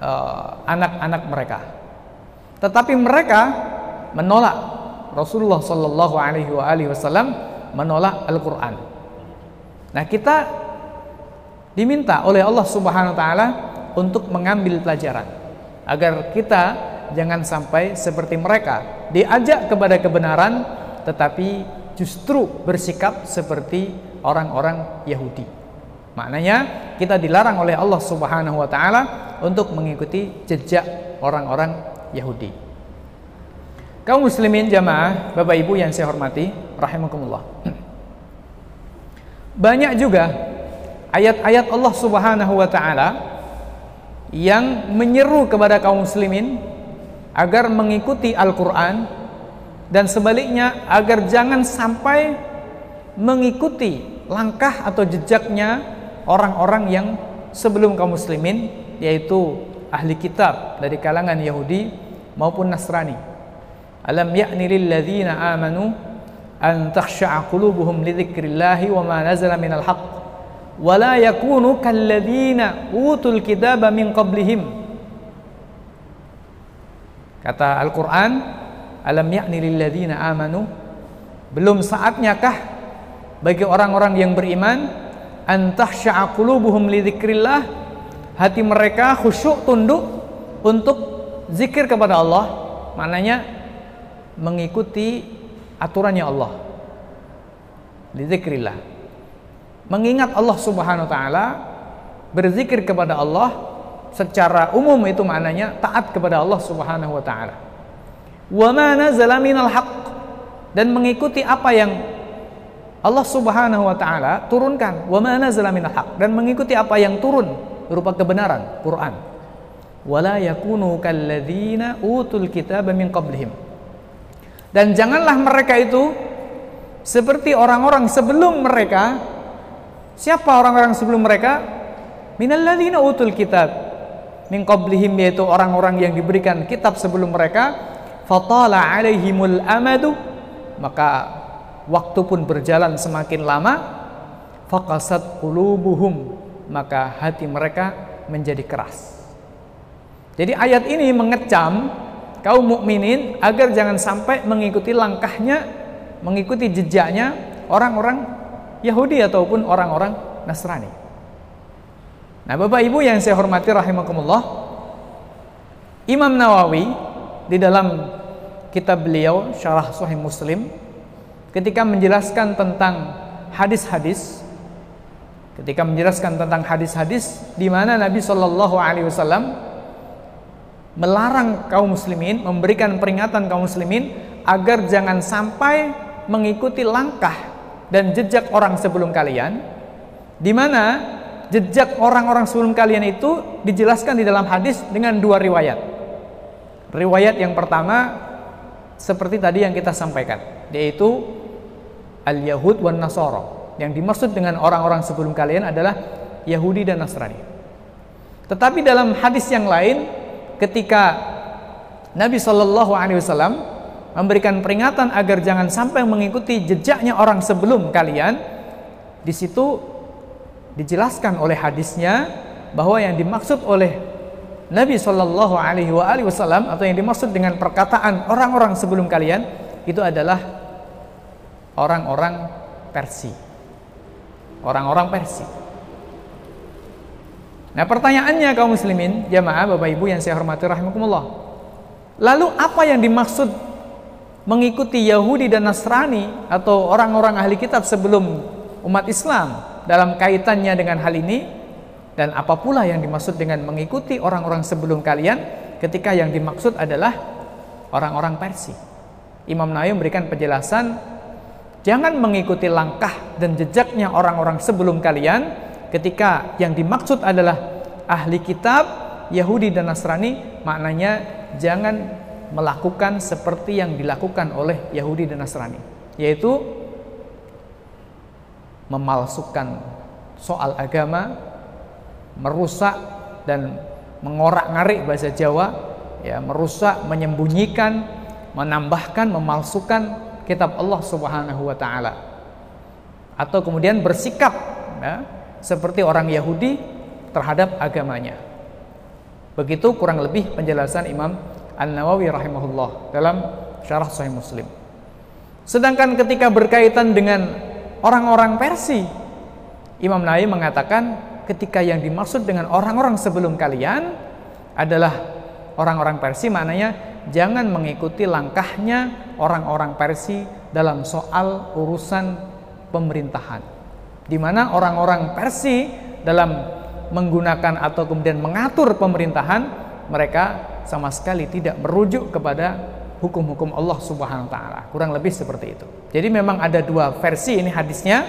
Eh, 0.00 0.48
anak-anak 0.64 1.22
uh, 1.22 1.28
mereka. 1.28 1.58
Tetapi 2.56 2.96
mereka 2.96 3.40
menolak 4.16 4.56
Rasulullah 5.12 5.60
Shallallahu 5.60 6.16
Alaihi 6.16 6.88
Wasallam 6.88 7.36
menolak 7.76 8.24
Al-Quran. 8.24 8.80
Nah 9.92 10.04
kita 10.08 10.48
diminta 11.76 12.24
oleh 12.24 12.40
Allah 12.40 12.64
Subhanahu 12.64 13.12
Wa 13.12 13.18
Taala 13.20 13.46
untuk 13.92 14.32
mengambil 14.32 14.80
pelajaran 14.80 15.28
agar 15.84 16.32
kita 16.32 16.62
jangan 17.12 17.44
sampai 17.44 17.92
seperti 17.92 18.40
mereka 18.40 19.04
diajak 19.12 19.68
kepada 19.68 20.00
kebenaran 20.00 20.64
tetapi 21.04 21.60
justru 21.92 22.48
bersikap 22.64 23.28
seperti 23.28 23.92
orang-orang 24.24 25.04
Yahudi. 25.04 25.59
Maknanya 26.18 26.56
kita 26.98 27.16
dilarang 27.16 27.62
oleh 27.62 27.78
Allah 27.78 28.00
Subhanahu 28.02 28.58
wa 28.58 28.66
taala 28.66 29.02
untuk 29.40 29.70
mengikuti 29.72 30.30
jejak 30.44 31.18
orang-orang 31.22 31.76
Yahudi. 32.10 32.50
Kaum 34.02 34.26
muslimin 34.26 34.66
jamaah, 34.66 35.36
Bapak 35.38 35.54
Ibu 35.60 35.78
yang 35.78 35.94
saya 35.94 36.10
hormati, 36.10 36.50
rahimakumullah. 36.80 37.42
Banyak 39.64 39.92
juga 40.00 40.34
ayat-ayat 41.14 41.70
Allah 41.70 41.94
Subhanahu 41.94 42.52
wa 42.58 42.66
taala 42.66 43.08
yang 44.34 44.90
menyeru 44.94 45.46
kepada 45.46 45.78
kaum 45.78 46.02
muslimin 46.06 46.58
agar 47.34 47.70
mengikuti 47.70 48.34
Al-Qur'an 48.34 49.06
dan 49.90 50.06
sebaliknya 50.06 50.86
agar 50.86 51.26
jangan 51.26 51.66
sampai 51.66 52.34
mengikuti 53.18 54.06
langkah 54.30 54.86
atau 54.86 55.02
jejaknya 55.02 55.99
orang-orang 56.26 56.84
yang 56.92 57.06
sebelum 57.54 57.94
kaum 57.94 58.14
muslimin 58.14 58.68
yaitu 59.00 59.60
ahli 59.90 60.14
kitab 60.14 60.78
dari 60.78 60.96
kalangan 61.00 61.38
Yahudi 61.38 61.90
maupun 62.38 62.70
Nasrani. 62.70 63.16
Alam 64.06 64.32
ya'ni 64.32 64.64
lil 64.64 64.86
ladzina 64.88 65.52
amanu 65.52 65.92
an 66.60 66.94
takhsha'a 66.94 67.48
qulubuhum 67.52 68.00
li 68.00 68.16
dzikrillahi 68.16 68.88
wa 68.88 69.02
ma 69.04 69.18
nazala 69.20 69.60
minal 69.60 69.84
haqq 69.84 70.04
wa 70.80 70.94
la 70.96 71.20
yakunu 71.20 71.82
kal 71.84 71.96
ladzina 71.96 72.92
utul 72.94 73.44
kitaba 73.44 73.92
min 73.92 74.14
qablihim. 74.16 74.80
Kata 77.40 77.80
Al-Qur'an, 77.80 78.32
alam 79.04 79.28
ya'ni 79.28 79.58
lil 79.60 79.76
ladzina 79.80 80.20
amanu 80.28 80.64
belum 81.50 81.82
saatnya 81.82 82.38
kah 82.38 82.56
bagi 83.42 83.64
orang-orang 83.66 84.20
yang 84.20 84.32
beriman 84.36 85.09
an 85.50 85.74
takhsha'a 85.74 86.38
qulubuhum 86.38 86.86
li 86.86 87.02
dzikrillah. 87.02 87.82
Hati 88.38 88.62
mereka 88.62 89.18
khusyuk 89.18 89.66
tunduk 89.66 90.00
untuk 90.62 90.96
zikir 91.50 91.90
kepada 91.90 92.22
Allah. 92.22 92.46
Maknanya 92.94 93.42
mengikuti 94.38 95.26
aturannya 95.82 96.24
Allah. 96.24 96.50
Di 98.14 98.24
zikrillah 98.30 98.90
mengingat 99.90 100.30
Allah 100.38 100.56
subhanahu 100.56 101.04
wa 101.04 101.10
ta'ala 101.10 101.44
berzikir 102.30 102.86
kepada 102.86 103.18
Allah 103.18 103.50
secara 104.14 104.70
umum 104.70 105.02
itu 105.10 105.26
maknanya 105.26 105.74
taat 105.82 106.14
kepada 106.14 106.38
Allah 106.38 106.62
subhanahu 106.62 107.18
wa 107.18 107.22
ta'ala. 107.22 107.54
Wa 108.50 108.70
ma 108.70 108.94
nazala 108.94 109.42
minal 109.42 109.66
dan 110.70 110.94
mengikuti 110.94 111.42
apa 111.42 111.74
yang 111.74 111.90
Allah 113.00 113.24
Subhanahu 113.24 113.88
wa 113.88 113.96
taala 113.96 114.44
turunkan 114.52 115.08
wa 115.08 115.18
ma 115.24 115.40
nazala 115.40 115.72
minal 115.72 115.92
haqq 115.92 116.20
dan 116.20 116.36
mengikuti 116.36 116.76
apa 116.76 117.00
yang 117.00 117.16
turun 117.16 117.48
berupa 117.88 118.12
kebenaran 118.12 118.84
Quran. 118.84 119.16
Wala 120.04 120.36
yakunu 120.36 121.00
kalladzina 121.00 121.96
utul 122.04 122.52
kitaba 122.52 122.92
min 122.92 123.08
qablihim. 123.08 123.48
Dan 124.70 124.92
janganlah 124.92 125.34
mereka 125.40 125.80
itu 125.80 126.12
seperti 127.00 127.56
orang-orang 127.56 128.04
sebelum 128.06 128.68
mereka. 128.68 129.16
Siapa 130.20 130.60
orang-orang 130.60 130.92
sebelum 130.92 131.24
mereka? 131.24 131.64
Minalladzina 132.36 133.00
utul 133.00 133.32
kitab 133.32 133.72
min 134.52 134.68
qablihim 134.68 135.16
yaitu 135.16 135.40
orang-orang 135.40 136.04
yang 136.04 136.12
diberikan 136.12 136.68
kitab 136.68 137.00
sebelum 137.00 137.32
mereka. 137.32 137.96
Fatala 138.28 138.92
alaihimul 138.92 139.64
amadu 139.64 140.12
maka 140.78 141.39
waktu 141.88 142.20
pun 142.26 142.44
berjalan 142.44 142.98
semakin 142.98 143.46
lama 143.46 143.74
faqasat 144.68 145.40
qulubuhum 145.40 146.36
maka 146.68 147.16
hati 147.20 147.46
mereka 147.48 147.92
menjadi 148.28 148.66
keras 148.66 149.20
jadi 150.36 150.56
ayat 150.56 150.88
ini 150.88 151.12
mengecam 151.12 151.92
kaum 152.40 152.64
mukminin 152.64 153.36
agar 153.44 153.72
jangan 153.76 154.00
sampai 154.00 154.44
mengikuti 154.44 154.96
langkahnya 154.96 155.80
mengikuti 156.20 156.68
jejaknya 156.68 157.36
orang-orang 157.68 158.24
Yahudi 158.80 159.20
ataupun 159.20 159.64
orang-orang 159.64 160.16
Nasrani. 160.48 160.88
Nah, 162.48 162.54
Bapak 162.56 162.80
Ibu 162.80 163.04
yang 163.04 163.20
saya 163.20 163.36
hormati 163.36 163.68
rahimakumullah, 163.68 164.42
Imam 166.08 166.32
Nawawi 166.34 166.88
di 167.46 167.60
dalam 167.60 168.08
kitab 168.72 169.04
beliau 169.04 169.52
Syarah 169.54 169.92
Sahih 169.92 170.16
Muslim 170.16 170.66
ketika 171.50 171.82
menjelaskan 171.82 172.54
tentang 172.54 173.14
hadis-hadis 173.54 174.40
ketika 175.58 175.82
menjelaskan 175.84 176.38
tentang 176.38 176.62
hadis-hadis 176.64 177.42
di 177.58 177.66
mana 177.66 177.98
Nabi 177.98 178.22
Shallallahu 178.22 178.76
alaihi 178.78 179.06
wasallam 179.10 179.58
melarang 180.94 181.68
kaum 181.68 181.92
muslimin 181.92 182.40
memberikan 182.40 182.96
peringatan 183.02 183.50
kaum 183.50 183.66
muslimin 183.66 184.14
agar 184.46 184.86
jangan 184.88 185.20
sampai 185.20 185.92
mengikuti 186.30 186.86
langkah 186.86 187.34
dan 187.90 188.14
jejak 188.14 188.48
orang 188.54 188.78
sebelum 188.78 189.10
kalian 189.10 189.60
di 190.38 190.54
mana 190.54 191.18
jejak 191.50 191.98
orang-orang 191.98 192.46
sebelum 192.46 192.72
kalian 192.72 193.04
itu 193.04 193.60
dijelaskan 193.66 194.22
di 194.22 194.24
dalam 194.24 194.46
hadis 194.46 194.80
dengan 194.94 195.18
dua 195.18 195.42
riwayat. 195.42 195.78
Riwayat 196.94 197.36
yang 197.36 197.52
pertama 197.58 198.16
seperti 198.96 199.42
tadi 199.42 199.66
yang 199.66 199.74
kita 199.74 199.90
sampaikan 199.90 200.38
yaitu 200.70 201.39
al-yahud 202.24 202.80
wan 202.80 203.00
nasara. 203.00 203.42
Yang 203.80 203.96
dimaksud 203.96 204.30
dengan 204.36 204.60
orang-orang 204.60 205.00
sebelum 205.00 205.32
kalian 205.32 205.64
adalah 205.64 205.96
Yahudi 206.44 206.84
dan 206.84 207.00
Nasrani. 207.00 207.36
Tetapi 208.48 208.82
dalam 208.82 209.14
hadis 209.16 209.46
yang 209.48 209.64
lain 209.70 210.10
ketika 210.58 211.16
Nabi 212.12 212.42
Shallallahu 212.42 212.92
Alaihi 212.92 213.22
Wasallam 213.22 213.52
memberikan 214.12 214.58
peringatan 214.58 215.14
agar 215.14 215.38
jangan 215.38 215.70
sampai 215.70 216.02
mengikuti 216.02 216.66
jejaknya 216.66 217.14
orang 217.14 217.38
sebelum 217.38 217.94
kalian 217.94 218.36
di 219.22 219.30
situ 219.30 219.78
dijelaskan 220.74 221.38
oleh 221.38 221.54
hadisnya 221.54 222.26
bahwa 222.74 222.98
yang 222.98 223.14
dimaksud 223.14 223.62
oleh 223.62 223.94
Nabi 224.70 224.98
Shallallahu 224.98 225.54
Alaihi 225.54 225.94
Wasallam 226.26 226.66
atau 226.66 226.82
yang 226.82 226.98
dimaksud 226.98 227.30
dengan 227.30 227.54
perkataan 227.54 228.26
orang-orang 228.26 228.74
sebelum 228.74 229.06
kalian 229.06 229.46
itu 229.86 230.02
adalah 230.02 230.59
orang-orang 231.80 232.34
Persia, 232.92 233.32
orang-orang 234.60 235.08
Persia. 235.08 235.48
Nah 237.72 237.86
pertanyaannya 237.88 238.52
kaum 238.52 238.76
muslimin, 238.76 239.32
jamaah 239.32 239.72
bapak 239.78 239.96
ibu 239.96 240.04
yang 240.10 240.20
saya 240.20 240.36
hormati 240.36 240.68
rahimakumullah. 240.68 241.24
Lalu 242.20 242.52
apa 242.60 242.82
yang 242.84 243.00
dimaksud 243.00 243.48
mengikuti 244.44 245.08
Yahudi 245.08 245.48
dan 245.48 245.64
Nasrani 245.64 246.28
atau 246.52 246.92
orang-orang 246.92 247.40
ahli 247.40 247.56
kitab 247.56 247.88
sebelum 247.88 248.44
umat 248.84 249.08
Islam 249.08 249.80
dalam 249.88 250.20
kaitannya 250.20 250.76
dengan 250.76 251.00
hal 251.00 251.16
ini? 251.16 251.62
Dan 252.10 252.36
apa 252.36 252.58
pula 252.60 252.84
yang 252.84 253.00
dimaksud 253.00 253.40
dengan 253.40 253.64
mengikuti 253.64 254.20
orang-orang 254.20 254.60
sebelum 254.60 255.00
kalian 255.00 255.40
ketika 255.80 256.12
yang 256.12 256.28
dimaksud 256.28 256.76
adalah 256.76 257.16
orang-orang 257.94 258.36
Persia. 258.36 258.76
Imam 259.48 259.72
Nawawi 259.72 259.96
memberikan 259.96 260.28
penjelasan 260.28 261.09
jangan 261.86 262.16
mengikuti 262.16 262.68
langkah 262.68 263.12
dan 263.40 263.56
jejaknya 263.56 264.12
orang-orang 264.12 264.60
sebelum 264.60 265.00
kalian 265.00 265.52
ketika 265.90 266.56
yang 266.60 266.76
dimaksud 266.76 267.24
adalah 267.24 267.82
ahli 268.06 268.38
kitab 268.42 268.84
Yahudi 269.30 269.70
dan 269.70 269.90
Nasrani. 269.90 270.62
Maknanya 270.62 271.12
jangan 271.56 271.96
melakukan 272.50 273.22
seperti 273.22 273.78
yang 273.78 273.94
dilakukan 273.94 274.52
oleh 274.52 274.90
Yahudi 274.90 275.30
dan 275.30 275.40
Nasrani 275.40 275.78
yaitu 276.18 276.60
memalsukan 278.90 279.80
soal 280.36 280.74
agama 280.74 281.38
merusak 282.36 282.96
dan 283.46 283.78
mengorak-ngarik 284.20 285.08
bahasa 285.08 285.32
Jawa, 285.32 285.72
ya, 286.20 286.40
merusak, 286.44 287.08
menyembunyikan, 287.08 288.04
menambahkan, 288.52 289.32
memalsukan 289.32 290.29
kitab 290.50 290.74
Allah 290.74 290.98
Subhanahu 291.06 291.70
wa 291.70 291.76
taala. 291.78 292.12
Atau 293.38 293.62
kemudian 293.62 294.02
bersikap 294.02 294.50
ya, 294.98 295.22
seperti 295.62 296.02
orang 296.02 296.26
Yahudi 296.26 296.74
terhadap 297.30 297.78
agamanya. 297.78 298.34
Begitu 299.54 299.94
kurang 299.94 300.18
lebih 300.18 300.50
penjelasan 300.58 301.06
Imam 301.06 301.38
An-Nawawi 301.78 302.26
rahimahullah 302.28 303.14
dalam 303.14 303.36
Syarah 303.86 304.10
Sahih 304.10 304.34
Muslim. 304.34 304.66
Sedangkan 305.62 306.18
ketika 306.18 306.50
berkaitan 306.50 307.14
dengan 307.14 307.46
orang-orang 308.02 308.58
Persia, 308.58 309.06
Imam 310.02 310.20
Nawawi 310.20 310.50
mengatakan 310.50 311.02
ketika 311.46 311.78
yang 311.78 312.02
dimaksud 312.02 312.42
dengan 312.42 312.66
orang-orang 312.68 313.14
sebelum 313.14 313.54
kalian 313.54 314.12
adalah 314.74 315.12
orang-orang 315.78 316.18
Persia 316.18 316.52
maknanya 316.52 317.09
jangan 317.28 317.68
mengikuti 317.68 318.24
langkahnya 318.24 319.32
orang-orang 319.36 320.00
Persia 320.00 320.48
dalam 320.72 321.04
soal 321.04 321.76
urusan 321.76 322.40
pemerintahan 322.88 323.60
di 324.30 324.38
mana 324.40 324.72
orang-orang 324.72 325.36
Persia 325.36 325.90
dalam 326.24 326.50
menggunakan 327.10 327.76
atau 327.82 328.06
kemudian 328.06 328.38
mengatur 328.38 328.94
pemerintahan 328.94 329.62
mereka 330.06 330.44
sama 330.86 331.10
sekali 331.10 331.50
tidak 331.50 331.78
merujuk 331.82 332.30
kepada 332.30 332.78
hukum-hukum 333.18 333.74
Allah 333.74 333.98
Subhanahu 333.98 334.46
wa 334.48 334.52
taala. 334.52 334.80
Kurang 334.94 335.10
lebih 335.10 335.34
seperti 335.34 335.66
itu. 335.74 335.86
Jadi 336.14 336.28
memang 336.30 336.62
ada 336.62 336.80
dua 336.80 337.14
versi 337.18 337.58
ini 337.58 337.68
hadisnya 337.68 338.24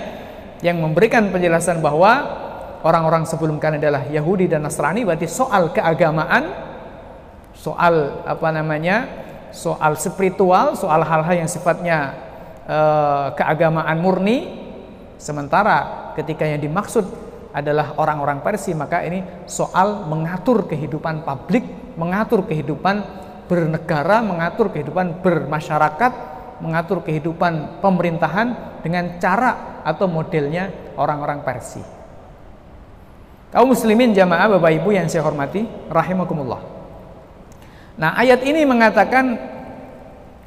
yang 0.62 0.78
memberikan 0.82 1.30
penjelasan 1.30 1.82
bahwa 1.82 2.12
orang-orang 2.82 3.26
sebelum 3.26 3.58
kalian 3.58 3.82
adalah 3.82 4.04
Yahudi 4.10 4.50
dan 4.50 4.66
Nasrani 4.66 5.06
berarti 5.06 5.30
soal 5.30 5.70
keagamaan 5.74 6.71
soal 7.62 8.26
apa 8.26 8.48
namanya 8.50 9.06
soal 9.54 9.94
spiritual 9.94 10.74
soal 10.74 11.06
hal-hal 11.06 11.46
yang 11.46 11.50
sifatnya 11.50 12.18
uh, 12.66 13.38
keagamaan 13.38 14.02
murni 14.02 14.50
sementara 15.22 16.10
ketika 16.18 16.50
yang 16.50 16.58
dimaksud 16.58 17.06
adalah 17.54 17.94
orang-orang 18.02 18.42
Persia 18.42 18.74
maka 18.74 19.06
ini 19.06 19.22
soal 19.46 20.10
mengatur 20.10 20.66
kehidupan 20.66 21.22
publik 21.22 21.62
mengatur 21.94 22.50
kehidupan 22.50 23.06
bernegara 23.46 24.26
mengatur 24.26 24.74
kehidupan 24.74 25.22
bermasyarakat 25.22 26.12
mengatur 26.66 27.06
kehidupan 27.06 27.84
pemerintahan 27.86 28.82
dengan 28.82 29.22
cara 29.22 29.84
atau 29.86 30.10
modelnya 30.10 30.74
orang-orang 30.98 31.46
Persia 31.46 32.02
Kaum 33.52 33.68
muslimin 33.68 34.16
jamaah 34.16 34.48
Bapak 34.48 34.80
Ibu 34.80 34.96
yang 34.96 35.12
saya 35.12 35.28
hormati, 35.28 35.68
rahimakumullah. 35.92 36.81
Nah, 38.00 38.16
ayat 38.16 38.46
ini 38.48 38.64
mengatakan 38.64 39.36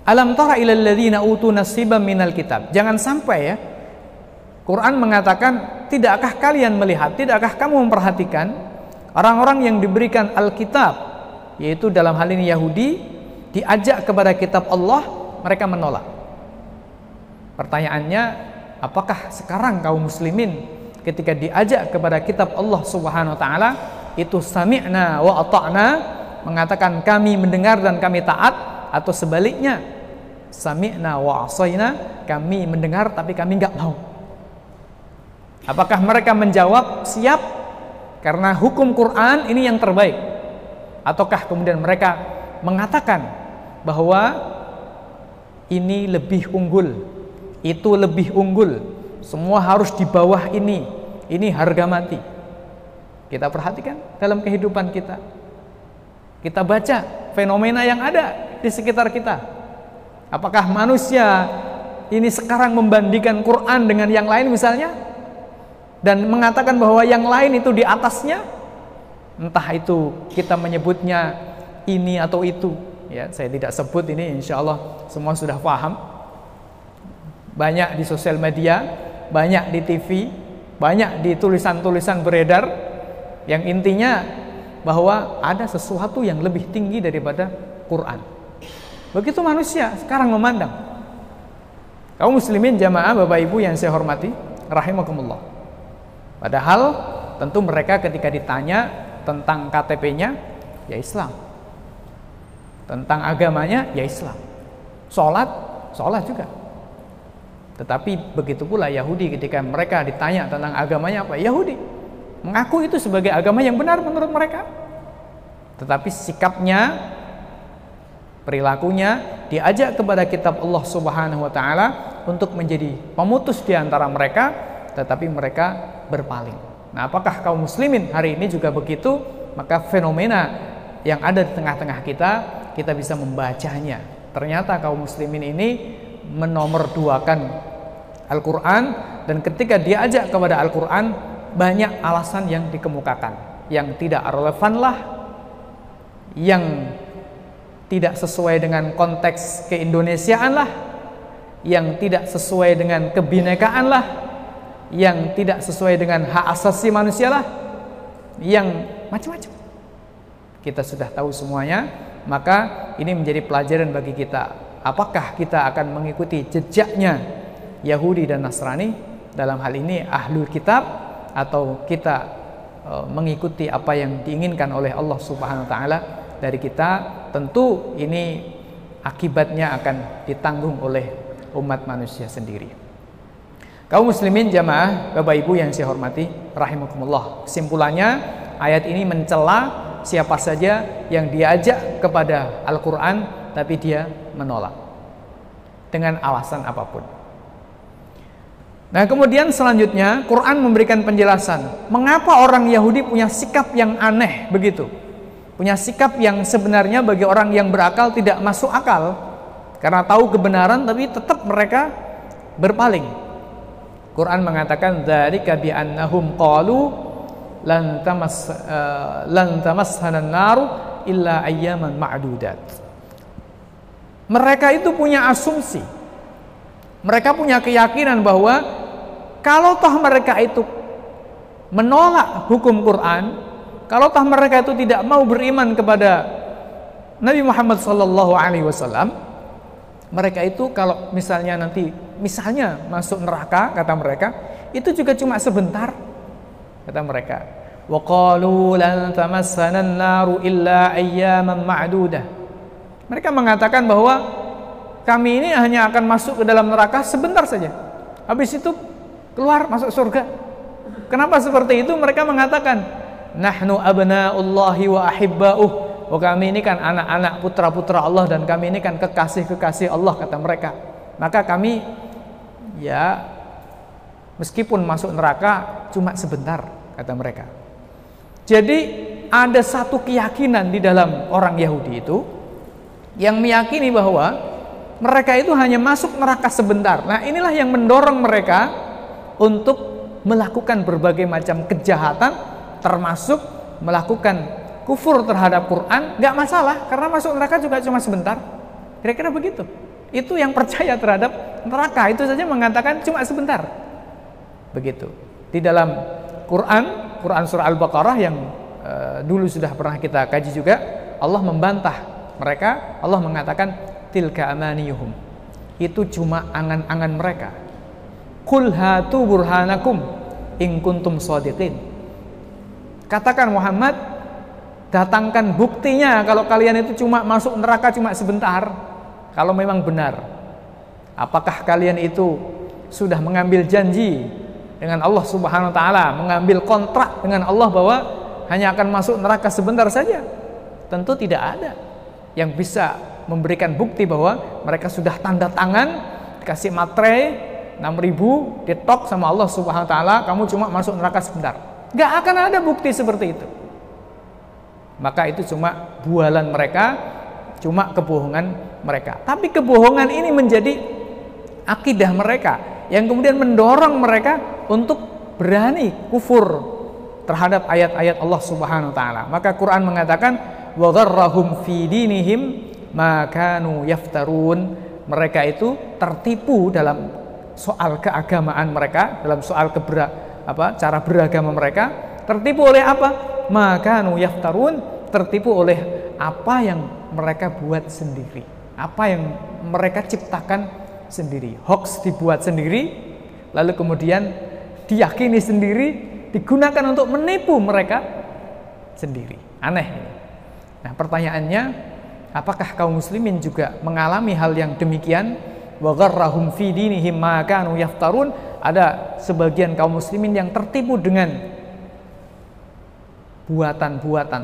alam 0.04 0.36
tara 0.36 0.60
ilal 0.60 0.80
ladzina 0.80 1.20
utu 1.24 1.48
nasiban 1.52 2.00
minal 2.00 2.32
kitab. 2.32 2.72
Jangan 2.72 2.96
sampai 3.00 3.38
ya 3.40 3.56
Quran 4.64 4.96
mengatakan, 4.96 5.52
tidakkah 5.92 6.40
kalian 6.40 6.80
melihat, 6.80 7.12
tidakkah 7.20 7.52
kamu 7.60 7.84
memperhatikan 7.84 8.48
orang-orang 9.12 9.68
yang 9.68 9.76
diberikan 9.76 10.32
Alkitab, 10.32 10.94
yaitu 11.60 11.92
dalam 11.92 12.16
hal 12.16 12.32
ini 12.32 12.48
Yahudi, 12.48 12.96
diajak 13.52 14.08
kepada 14.08 14.32
kitab 14.32 14.64
Allah, 14.72 15.04
mereka 15.44 15.68
menolak. 15.68 16.04
Pertanyaannya, 17.60 18.22
apakah 18.80 19.28
sekarang 19.28 19.84
kaum 19.84 20.08
muslimin 20.08 20.64
ketika 21.04 21.36
diajak 21.36 21.92
kepada 21.92 22.24
kitab 22.24 22.56
Allah 22.56 22.80
Subhanahu 22.88 23.36
wa 23.36 23.40
taala 23.40 23.70
itu 24.16 24.40
sami'na 24.40 25.20
wa 25.20 25.44
ata'na 25.44 25.86
mengatakan 26.44 27.00
kami 27.00 27.40
mendengar 27.40 27.80
dan 27.80 27.96
kami 27.98 28.20
taat 28.20 28.54
atau 28.92 29.10
sebaliknya 29.10 29.80
sami'na 30.54 31.18
wa 31.18 31.48
asaina 31.48 32.22
kami 32.28 32.68
mendengar 32.68 33.10
tapi 33.10 33.34
kami 33.34 33.58
nggak 33.58 33.74
mau. 33.74 33.96
Apakah 35.64 35.98
mereka 36.04 36.36
menjawab 36.36 37.08
siap 37.08 37.40
karena 38.20 38.52
hukum 38.52 38.92
Quran 38.92 39.48
ini 39.48 39.64
yang 39.64 39.80
terbaik? 39.80 40.14
Ataukah 41.04 41.48
kemudian 41.48 41.80
mereka 41.80 42.20
mengatakan 42.60 43.24
bahwa 43.84 44.52
ini 45.68 46.08
lebih 46.08 46.52
unggul 46.52 47.08
itu 47.64 47.90
lebih 47.96 48.36
unggul 48.36 48.80
semua 49.24 49.56
harus 49.56 49.88
di 49.96 50.04
bawah 50.04 50.52
ini 50.52 50.84
ini 51.32 51.48
harga 51.48 51.84
mati? 51.88 52.20
Kita 53.32 53.48
perhatikan 53.48 53.96
dalam 54.20 54.44
kehidupan 54.44 54.92
kita 54.92 55.16
kita 56.44 56.60
baca 56.60 56.96
fenomena 57.32 57.80
yang 57.88 58.04
ada 58.04 58.60
di 58.60 58.68
sekitar 58.68 59.08
kita. 59.08 59.40
Apakah 60.28 60.68
manusia 60.68 61.48
ini 62.12 62.28
sekarang 62.28 62.76
membandingkan 62.76 63.40
Quran 63.40 63.88
dengan 63.88 64.12
yang 64.12 64.28
lain 64.28 64.52
misalnya? 64.52 64.92
Dan 66.04 66.28
mengatakan 66.28 66.76
bahwa 66.76 67.00
yang 67.00 67.24
lain 67.24 67.64
itu 67.64 67.72
di 67.72 67.80
atasnya? 67.80 68.44
Entah 69.40 69.72
itu 69.72 70.12
kita 70.36 70.52
menyebutnya 70.60 71.32
ini 71.88 72.20
atau 72.20 72.44
itu. 72.44 72.76
Ya 73.08 73.32
saya 73.32 73.48
tidak 73.48 73.72
sebut 73.72 74.04
ini 74.12 74.36
insya 74.36 74.60
Allah 74.60 75.08
semua 75.08 75.32
sudah 75.32 75.56
paham. 75.56 75.96
Banyak 77.56 77.96
di 77.96 78.04
sosial 78.04 78.36
media 78.36 78.84
banyak 79.32 79.72
di 79.72 79.80
TV 79.80 80.08
banyak 80.76 81.24
di 81.24 81.32
tulisan-tulisan 81.40 82.20
beredar. 82.20 82.92
Yang 83.48 83.62
intinya 83.72 84.12
bahwa 84.84 85.40
ada 85.40 85.64
sesuatu 85.66 86.20
yang 86.20 86.38
lebih 86.44 86.68
tinggi 86.70 87.00
daripada 87.00 87.50
Quran 87.88 88.20
begitu 89.16 89.40
manusia 89.40 89.96
sekarang 90.04 90.30
memandang 90.30 90.70
kaum 92.20 92.36
muslimin 92.36 92.76
jamaah 92.76 93.24
bapak 93.24 93.42
ibu 93.48 93.58
yang 93.64 93.74
saya 93.74 93.90
hormati 93.90 94.28
rahimakumullah 94.68 95.54
Padahal 96.44 96.92
tentu 97.40 97.64
mereka 97.64 97.96
ketika 98.04 98.28
ditanya 98.28 98.92
tentang 99.24 99.72
KTP-nya 99.72 100.36
ya 100.92 100.96
Islam. 101.00 101.32
Tentang 102.84 103.24
agamanya 103.24 103.88
ya 103.96 104.04
Islam. 104.04 104.36
Sholat, 105.08 105.48
sholat 105.96 106.20
juga. 106.28 106.44
Tetapi 107.80 108.36
begitu 108.36 108.68
pula 108.68 108.92
Yahudi 108.92 109.32
ketika 109.40 109.64
mereka 109.64 110.04
ditanya 110.04 110.52
tentang 110.52 110.76
agamanya 110.76 111.24
apa? 111.24 111.40
Yahudi. 111.40 111.80
Mengaku 112.44 112.84
itu 112.84 113.00
sebagai 113.00 113.32
agama 113.32 113.64
yang 113.64 113.80
benar 113.80 114.04
menurut 114.04 114.28
mereka. 114.28 114.68
Tetapi 115.80 116.12
sikapnya, 116.12 116.92
perilakunya 118.44 119.24
diajak 119.48 119.96
kepada 119.96 120.28
kitab 120.28 120.60
Allah 120.60 120.84
Subhanahu 120.84 121.48
wa 121.48 121.48
taala 121.48 121.86
untuk 122.28 122.52
menjadi 122.52 122.92
pemutus 123.16 123.64
di 123.64 123.72
antara 123.72 124.04
mereka, 124.12 124.52
tetapi 124.92 125.24
mereka 125.32 125.66
berpaling. 126.12 126.56
Nah, 126.92 127.08
apakah 127.08 127.40
kaum 127.40 127.64
muslimin 127.64 128.12
hari 128.12 128.36
ini 128.36 128.52
juga 128.52 128.68
begitu? 128.68 129.24
Maka 129.56 129.80
fenomena 129.88 130.52
yang 131.00 131.24
ada 131.24 131.42
di 131.42 131.52
tengah-tengah 131.56 132.04
kita, 132.04 132.30
kita 132.76 132.92
bisa 132.92 133.16
membacanya. 133.16 134.04
Ternyata 134.36 134.76
kaum 134.84 135.00
muslimin 135.00 135.48
ini 135.48 135.68
menomorduakan 136.28 137.40
Al-Quran 138.28 138.82
dan 139.24 139.40
ketika 139.40 139.80
diajak 139.80 140.28
kepada 140.28 140.60
Al-Quran 140.60 141.33
banyak 141.54 142.02
alasan 142.02 142.50
yang 142.50 142.68
dikemukakan. 142.68 143.66
Yang 143.70 143.96
tidak 144.02 144.22
relevan 144.28 144.72
lah. 144.76 144.96
Yang 146.34 146.94
tidak 147.88 148.18
sesuai 148.18 148.58
dengan 148.58 148.92
konteks 148.98 149.70
keindonesiaan 149.70 150.52
lah. 150.52 150.70
Yang 151.64 151.86
tidak 152.02 152.24
sesuai 152.28 152.70
dengan 152.76 153.14
kebinekaan 153.14 153.86
lah. 153.86 154.04
Yang 154.92 155.38
tidak 155.38 155.58
sesuai 155.64 155.94
dengan 155.96 156.26
hak 156.28 156.46
asasi 156.58 156.92
manusia 156.92 157.30
lah. 157.32 157.44
Yang 158.42 158.90
macam-macam. 159.08 159.52
Kita 160.60 160.82
sudah 160.84 161.08
tahu 161.08 161.30
semuanya. 161.30 161.86
Maka 162.24 162.92
ini 162.96 163.12
menjadi 163.12 163.44
pelajaran 163.44 163.92
bagi 163.92 164.16
kita. 164.16 164.64
Apakah 164.84 165.36
kita 165.36 165.64
akan 165.72 165.96
mengikuti 165.96 166.44
jejaknya 166.44 167.20
Yahudi 167.84 168.28
dan 168.28 168.44
Nasrani? 168.44 168.92
Dalam 169.34 169.58
hal 169.60 169.74
ini 169.74 170.04
ahlul 170.04 170.46
kitab 170.46 171.03
atau 171.34 171.82
kita 171.84 172.16
uh, 172.86 173.04
mengikuti 173.10 173.66
apa 173.66 173.98
yang 173.98 174.22
diinginkan 174.22 174.70
oleh 174.70 174.94
Allah 174.94 175.18
Subhanahu 175.18 175.66
wa 175.66 175.70
taala 175.70 175.98
dari 176.38 176.56
kita 176.62 176.90
tentu 177.34 177.98
ini 177.98 178.54
akibatnya 179.02 179.74
akan 179.76 180.26
ditanggung 180.30 180.78
oleh 180.80 181.10
umat 181.58 181.84
manusia 181.84 182.30
sendiri 182.30 182.84
Kaum 183.84 184.08
muslimin 184.08 184.48
jamaah, 184.48 185.12
Bapak 185.12 185.44
Ibu 185.44 185.60
yang 185.60 185.68
saya 185.68 185.86
hormati, 185.92 186.24
rahimakumullah. 186.56 187.44
Kesimpulannya, 187.44 188.16
ayat 188.56 188.88
ini 188.88 189.04
mencela 189.04 189.70
siapa 190.02 190.40
saja 190.40 191.04
yang 191.12 191.28
diajak 191.28 192.00
kepada 192.00 192.64
Al-Qur'an 192.64 193.28
tapi 193.52 193.76
dia 193.76 194.08
menolak 194.34 194.72
dengan 195.92 196.16
alasan 196.24 196.64
apa 196.64 196.82
pun. 196.88 197.04
Nah, 198.94 199.10
kemudian 199.10 199.50
selanjutnya 199.50 200.22
Quran 200.30 200.62
memberikan 200.62 201.02
penjelasan 201.02 201.90
mengapa 201.90 202.46
orang 202.46 202.70
Yahudi 202.70 203.02
punya 203.02 203.26
sikap 203.26 203.74
yang 203.74 203.98
aneh 203.98 204.46
begitu. 204.54 204.86
Punya 205.58 205.74
sikap 205.74 206.14
yang 206.22 206.46
sebenarnya 206.46 207.02
bagi 207.02 207.26
orang 207.26 207.50
yang 207.50 207.74
berakal 207.74 208.14
tidak 208.14 208.38
masuk 208.38 208.70
akal 208.70 209.18
karena 209.82 210.06
tahu 210.06 210.30
kebenaran 210.30 210.86
tapi 210.86 211.10
tetap 211.10 211.42
mereka 211.42 211.90
berpaling. 212.54 213.02
Quran 214.14 214.46
mengatakan 214.46 215.02
dzalika 215.02 215.58
bi 215.58 215.74
annahum 215.74 216.38
qalu 216.38 216.94
lan 217.66 217.98
tamas 218.06 218.46
uh, 218.46 219.26
lan 219.26 219.58
naru 220.30 220.70
illa 221.10 221.42
ayyaman 221.42 221.98
ma'dudat. 221.98 222.62
Mereka 224.30 224.70
itu 224.78 224.94
punya 224.94 225.26
asumsi. 225.26 225.82
Mereka 227.02 227.34
punya 227.34 227.58
keyakinan 227.58 228.22
bahwa 228.22 228.83
kalau 229.44 229.76
toh 229.76 229.92
mereka 230.00 230.40
itu 230.40 230.64
menolak 231.68 232.48
hukum 232.48 232.80
Quran, 232.80 233.44
kalau 233.84 234.08
toh 234.08 234.24
mereka 234.24 234.64
itu 234.64 234.72
tidak 234.72 235.04
mau 235.04 235.20
beriman 235.28 235.76
kepada 235.76 236.24
Nabi 237.20 237.44
Muhammad 237.44 237.76
sallallahu 237.84 238.32
alaihi 238.32 238.64
wasallam, 238.64 239.12
mereka 240.08 240.40
itu 240.40 240.72
kalau 240.72 241.12
misalnya 241.12 241.60
nanti 241.60 241.92
misalnya 242.16 242.88
masuk 242.88 243.20
neraka 243.20 243.76
kata 243.76 243.92
mereka 243.92 244.28
itu 244.72 244.96
juga 244.96 245.12
cuma 245.12 245.36
sebentar 245.36 245.92
kata 246.88 247.00
mereka. 247.04 247.38
Wa 247.84 248.00
qalu 248.00 248.80
lan 248.80 249.12
tamassana 249.12 249.84
naru 249.84 250.40
illa 250.40 250.96
ayyaman 250.96 251.68
ma'dudah. 251.68 252.24
Mereka 253.12 253.28
mengatakan 253.28 253.84
bahwa 253.84 254.24
kami 255.04 255.44
ini 255.44 255.52
hanya 255.52 255.84
akan 255.92 256.08
masuk 256.08 256.40
ke 256.40 256.44
dalam 256.48 256.72
neraka 256.72 257.04
sebentar 257.04 257.44
saja. 257.44 257.68
Habis 258.24 258.56
itu 258.56 258.72
keluar 259.34 259.66
masuk 259.66 259.90
surga 259.90 260.22
kenapa 261.10 261.38
seperti 261.42 261.82
itu 261.86 261.92
mereka 261.94 262.22
mengatakan 262.26 262.82
nahnu 263.34 263.78
abna'ullahi 263.78 264.84
wa 264.88 265.00
ahibba'uh 265.10 265.84
Oh 266.12 266.20
kami 266.20 266.52
ini 266.52 266.60
kan 266.60 266.76
anak-anak 266.76 267.40
putra-putra 267.40 268.04
Allah 268.04 268.28
dan 268.28 268.44
kami 268.44 268.68
ini 268.68 268.84
kan 268.84 269.00
kekasih-kekasih 269.00 269.88
Allah 269.88 270.12
kata 270.12 270.36
mereka. 270.36 270.70
Maka 271.16 271.40
kami 271.48 271.80
ya 272.76 273.24
meskipun 274.36 274.84
masuk 274.84 275.16
neraka 275.16 275.88
cuma 275.96 276.12
sebentar 276.12 276.68
kata 276.98 277.12
mereka. 277.16 277.44
Jadi 278.44 278.78
ada 279.32 279.64
satu 279.64 280.04
keyakinan 280.04 280.68
di 280.68 280.78
dalam 280.84 281.32
orang 281.32 281.56
Yahudi 281.56 281.92
itu 281.96 282.20
yang 283.16 283.40
meyakini 283.40 283.88
bahwa 283.88 284.52
mereka 285.00 285.40
itu 285.40 285.56
hanya 285.56 285.80
masuk 285.80 286.20
neraka 286.20 286.52
sebentar. 286.52 287.02
Nah, 287.08 287.24
inilah 287.24 287.50
yang 287.50 287.72
mendorong 287.72 288.20
mereka 288.20 288.70
untuk 289.38 289.76
melakukan 290.24 290.82
berbagai 290.82 291.28
macam 291.28 291.68
kejahatan 291.68 292.32
termasuk 292.80 293.40
melakukan 293.84 294.64
kufur 294.88 295.24
terhadap 295.24 295.68
Quran 295.68 296.20
nggak 296.20 296.34
masalah 296.36 296.76
karena 296.88 297.06
masuk 297.08 297.32
neraka 297.36 297.56
juga 297.60 297.80
cuma 297.80 298.00
sebentar. 298.00 298.36
Kira-kira 299.00 299.28
begitu. 299.32 299.64
Itu 300.12 300.36
yang 300.40 300.52
percaya 300.58 300.96
terhadap 300.96 301.64
neraka 301.64 302.12
itu 302.12 302.22
saja 302.24 302.44
mengatakan 302.44 303.00
cuma 303.04 303.24
sebentar. 303.24 303.64
Begitu. 304.72 305.08
Di 305.52 305.60
dalam 305.60 305.92
Quran 306.48 306.84
Quran 307.24 307.44
surah 307.48 307.68
Al-Baqarah 307.72 308.16
yang 308.20 308.36
uh, 308.84 309.18
dulu 309.24 309.48
sudah 309.48 309.72
pernah 309.72 309.96
kita 309.96 310.28
kaji 310.28 310.50
juga 310.52 310.76
Allah 311.16 311.40
membantah 311.40 311.96
mereka 312.36 313.00
Allah 313.00 313.20
mengatakan 313.20 313.68
tilka 314.12 314.52
amaniyuhum. 314.52 315.12
Itu 315.80 316.06
cuma 316.06 316.52
angan-angan 316.52 317.12
mereka 317.16 317.63
kul 318.44 318.70
hatu 318.72 319.24
burhanakum 319.24 320.00
in 320.60 320.78
kuntum 320.84 321.18
sadiqin 321.18 321.76
katakan 323.08 323.52
Muhammad 323.52 324.14
datangkan 324.94 325.58
buktinya 325.58 326.22
kalau 326.22 326.46
kalian 326.46 326.86
itu 326.86 327.02
cuma 327.02 327.26
masuk 327.26 327.58
neraka 327.58 327.90
cuma 327.90 328.14
sebentar. 328.14 328.70
Kalau 329.34 329.50
memang 329.50 329.82
benar. 329.82 330.14
Apakah 331.18 331.66
kalian 331.66 331.98
itu 331.98 332.38
sudah 332.94 333.18
mengambil 333.18 333.66
janji 333.66 334.22
dengan 334.78 335.02
Allah 335.02 335.26
Subhanahu 335.26 335.70
wa 335.70 335.74
taala, 335.74 336.14
mengambil 336.14 336.62
kontrak 336.62 337.18
dengan 337.26 337.42
Allah 337.42 337.66
bahwa 337.66 337.96
hanya 338.46 338.70
akan 338.70 338.86
masuk 338.94 339.18
neraka 339.18 339.50
sebentar 339.50 339.90
saja? 339.90 340.22
Tentu 340.86 341.18
tidak 341.18 341.42
ada 341.42 341.74
yang 342.38 342.54
bisa 342.54 342.94
memberikan 343.26 343.74
bukti 343.74 344.06
bahwa 344.06 344.62
mereka 344.62 344.86
sudah 344.86 345.18
tanda 345.18 345.50
tangan 345.50 345.88
dikasih 346.42 346.70
materai 346.70 347.53
6000 347.80 348.66
ditok 348.68 349.10
sama 349.10 349.30
Allah 349.30 349.48
Subhanahu 349.50 349.86
wa 349.86 349.90
taala, 349.90 350.16
kamu 350.26 350.42
cuma 350.50 350.66
masuk 350.70 350.94
neraka 350.98 351.20
sebentar. 351.22 351.54
Gak 351.94 352.10
akan 352.22 352.36
ada 352.50 352.58
bukti 352.58 352.90
seperti 352.90 353.34
itu. 353.34 353.46
Maka 354.98 355.26
itu 355.30 355.42
cuma 355.54 355.98
bualan 356.06 356.54
mereka, 356.54 356.84
cuma 357.58 357.90
kebohongan 357.90 358.46
mereka. 358.86 359.18
Tapi 359.26 359.50
kebohongan 359.50 360.08
ini 360.10 360.30
menjadi 360.30 360.72
akidah 361.66 362.10
mereka 362.14 362.86
yang 362.92 363.08
kemudian 363.08 363.40
mendorong 363.40 363.98
mereka 363.98 364.38
untuk 364.68 365.00
berani 365.40 365.90
kufur 366.12 366.74
terhadap 367.24 367.66
ayat-ayat 367.66 368.20
Allah 368.20 368.40
Subhanahu 368.44 368.92
wa 368.92 368.96
taala. 368.96 369.22
Maka 369.32 369.56
Quran 369.56 369.82
mengatakan 369.88 370.32
wa 370.76 370.88
gharrahum 370.92 371.64
fi 371.64 371.88
dinihim 371.88 372.40
ma 372.92 373.26
kanu 373.32 373.88
yaftarun. 373.88 374.82
Mereka 375.04 375.40
itu 375.44 375.76
tertipu 376.00 376.72
dalam 376.72 377.23
soal 377.54 378.02
keagamaan 378.02 378.74
mereka, 378.74 379.22
dalam 379.22 379.40
soal 379.40 379.70
kebera, 379.70 380.10
apa 380.44 380.74
cara 380.76 380.98
beragama 381.00 381.54
mereka, 381.54 381.90
tertipu 382.26 382.66
oleh 382.68 382.82
apa? 382.82 383.34
maka 383.52 384.00
yaftarun 384.16 384.80
tertipu 385.12 385.52
oleh 385.52 385.78
apa 386.16 386.54
yang 386.64 386.80
mereka 387.12 387.52
buat 387.52 387.90
sendiri. 387.90 388.44
Apa 388.74 389.10
yang 389.10 389.22
mereka 389.68 390.02
ciptakan 390.04 390.66
sendiri. 391.12 391.58
Hoax 391.68 392.02
dibuat 392.02 392.42
sendiri 392.42 393.12
lalu 393.54 393.72
kemudian 393.78 394.34
diyakini 394.90 395.38
sendiri 395.38 395.86
digunakan 396.34 396.84
untuk 396.90 397.06
menipu 397.06 397.54
mereka 397.62 398.02
sendiri. 398.98 399.38
Aneh 399.62 399.88
nah 400.84 400.92
pertanyaannya 400.92 401.62
apakah 402.34 402.76
kaum 402.76 402.98
muslimin 402.98 403.40
juga 403.40 403.78
mengalami 403.80 404.36
hal 404.36 404.52
yang 404.52 404.76
demikian 404.76 405.38
wa 405.82 405.92
gharrahum 405.94 406.54
fi 406.54 406.70
dinihim 406.70 407.18
ma 407.18 407.42
kanu 407.42 407.74
yaftarun 407.78 408.30
ada 408.64 409.16
sebagian 409.20 409.76
kaum 409.76 409.98
muslimin 409.98 410.32
yang 410.32 410.48
tertipu 410.54 410.96
dengan 410.96 411.54
buatan-buatan, 413.44 414.42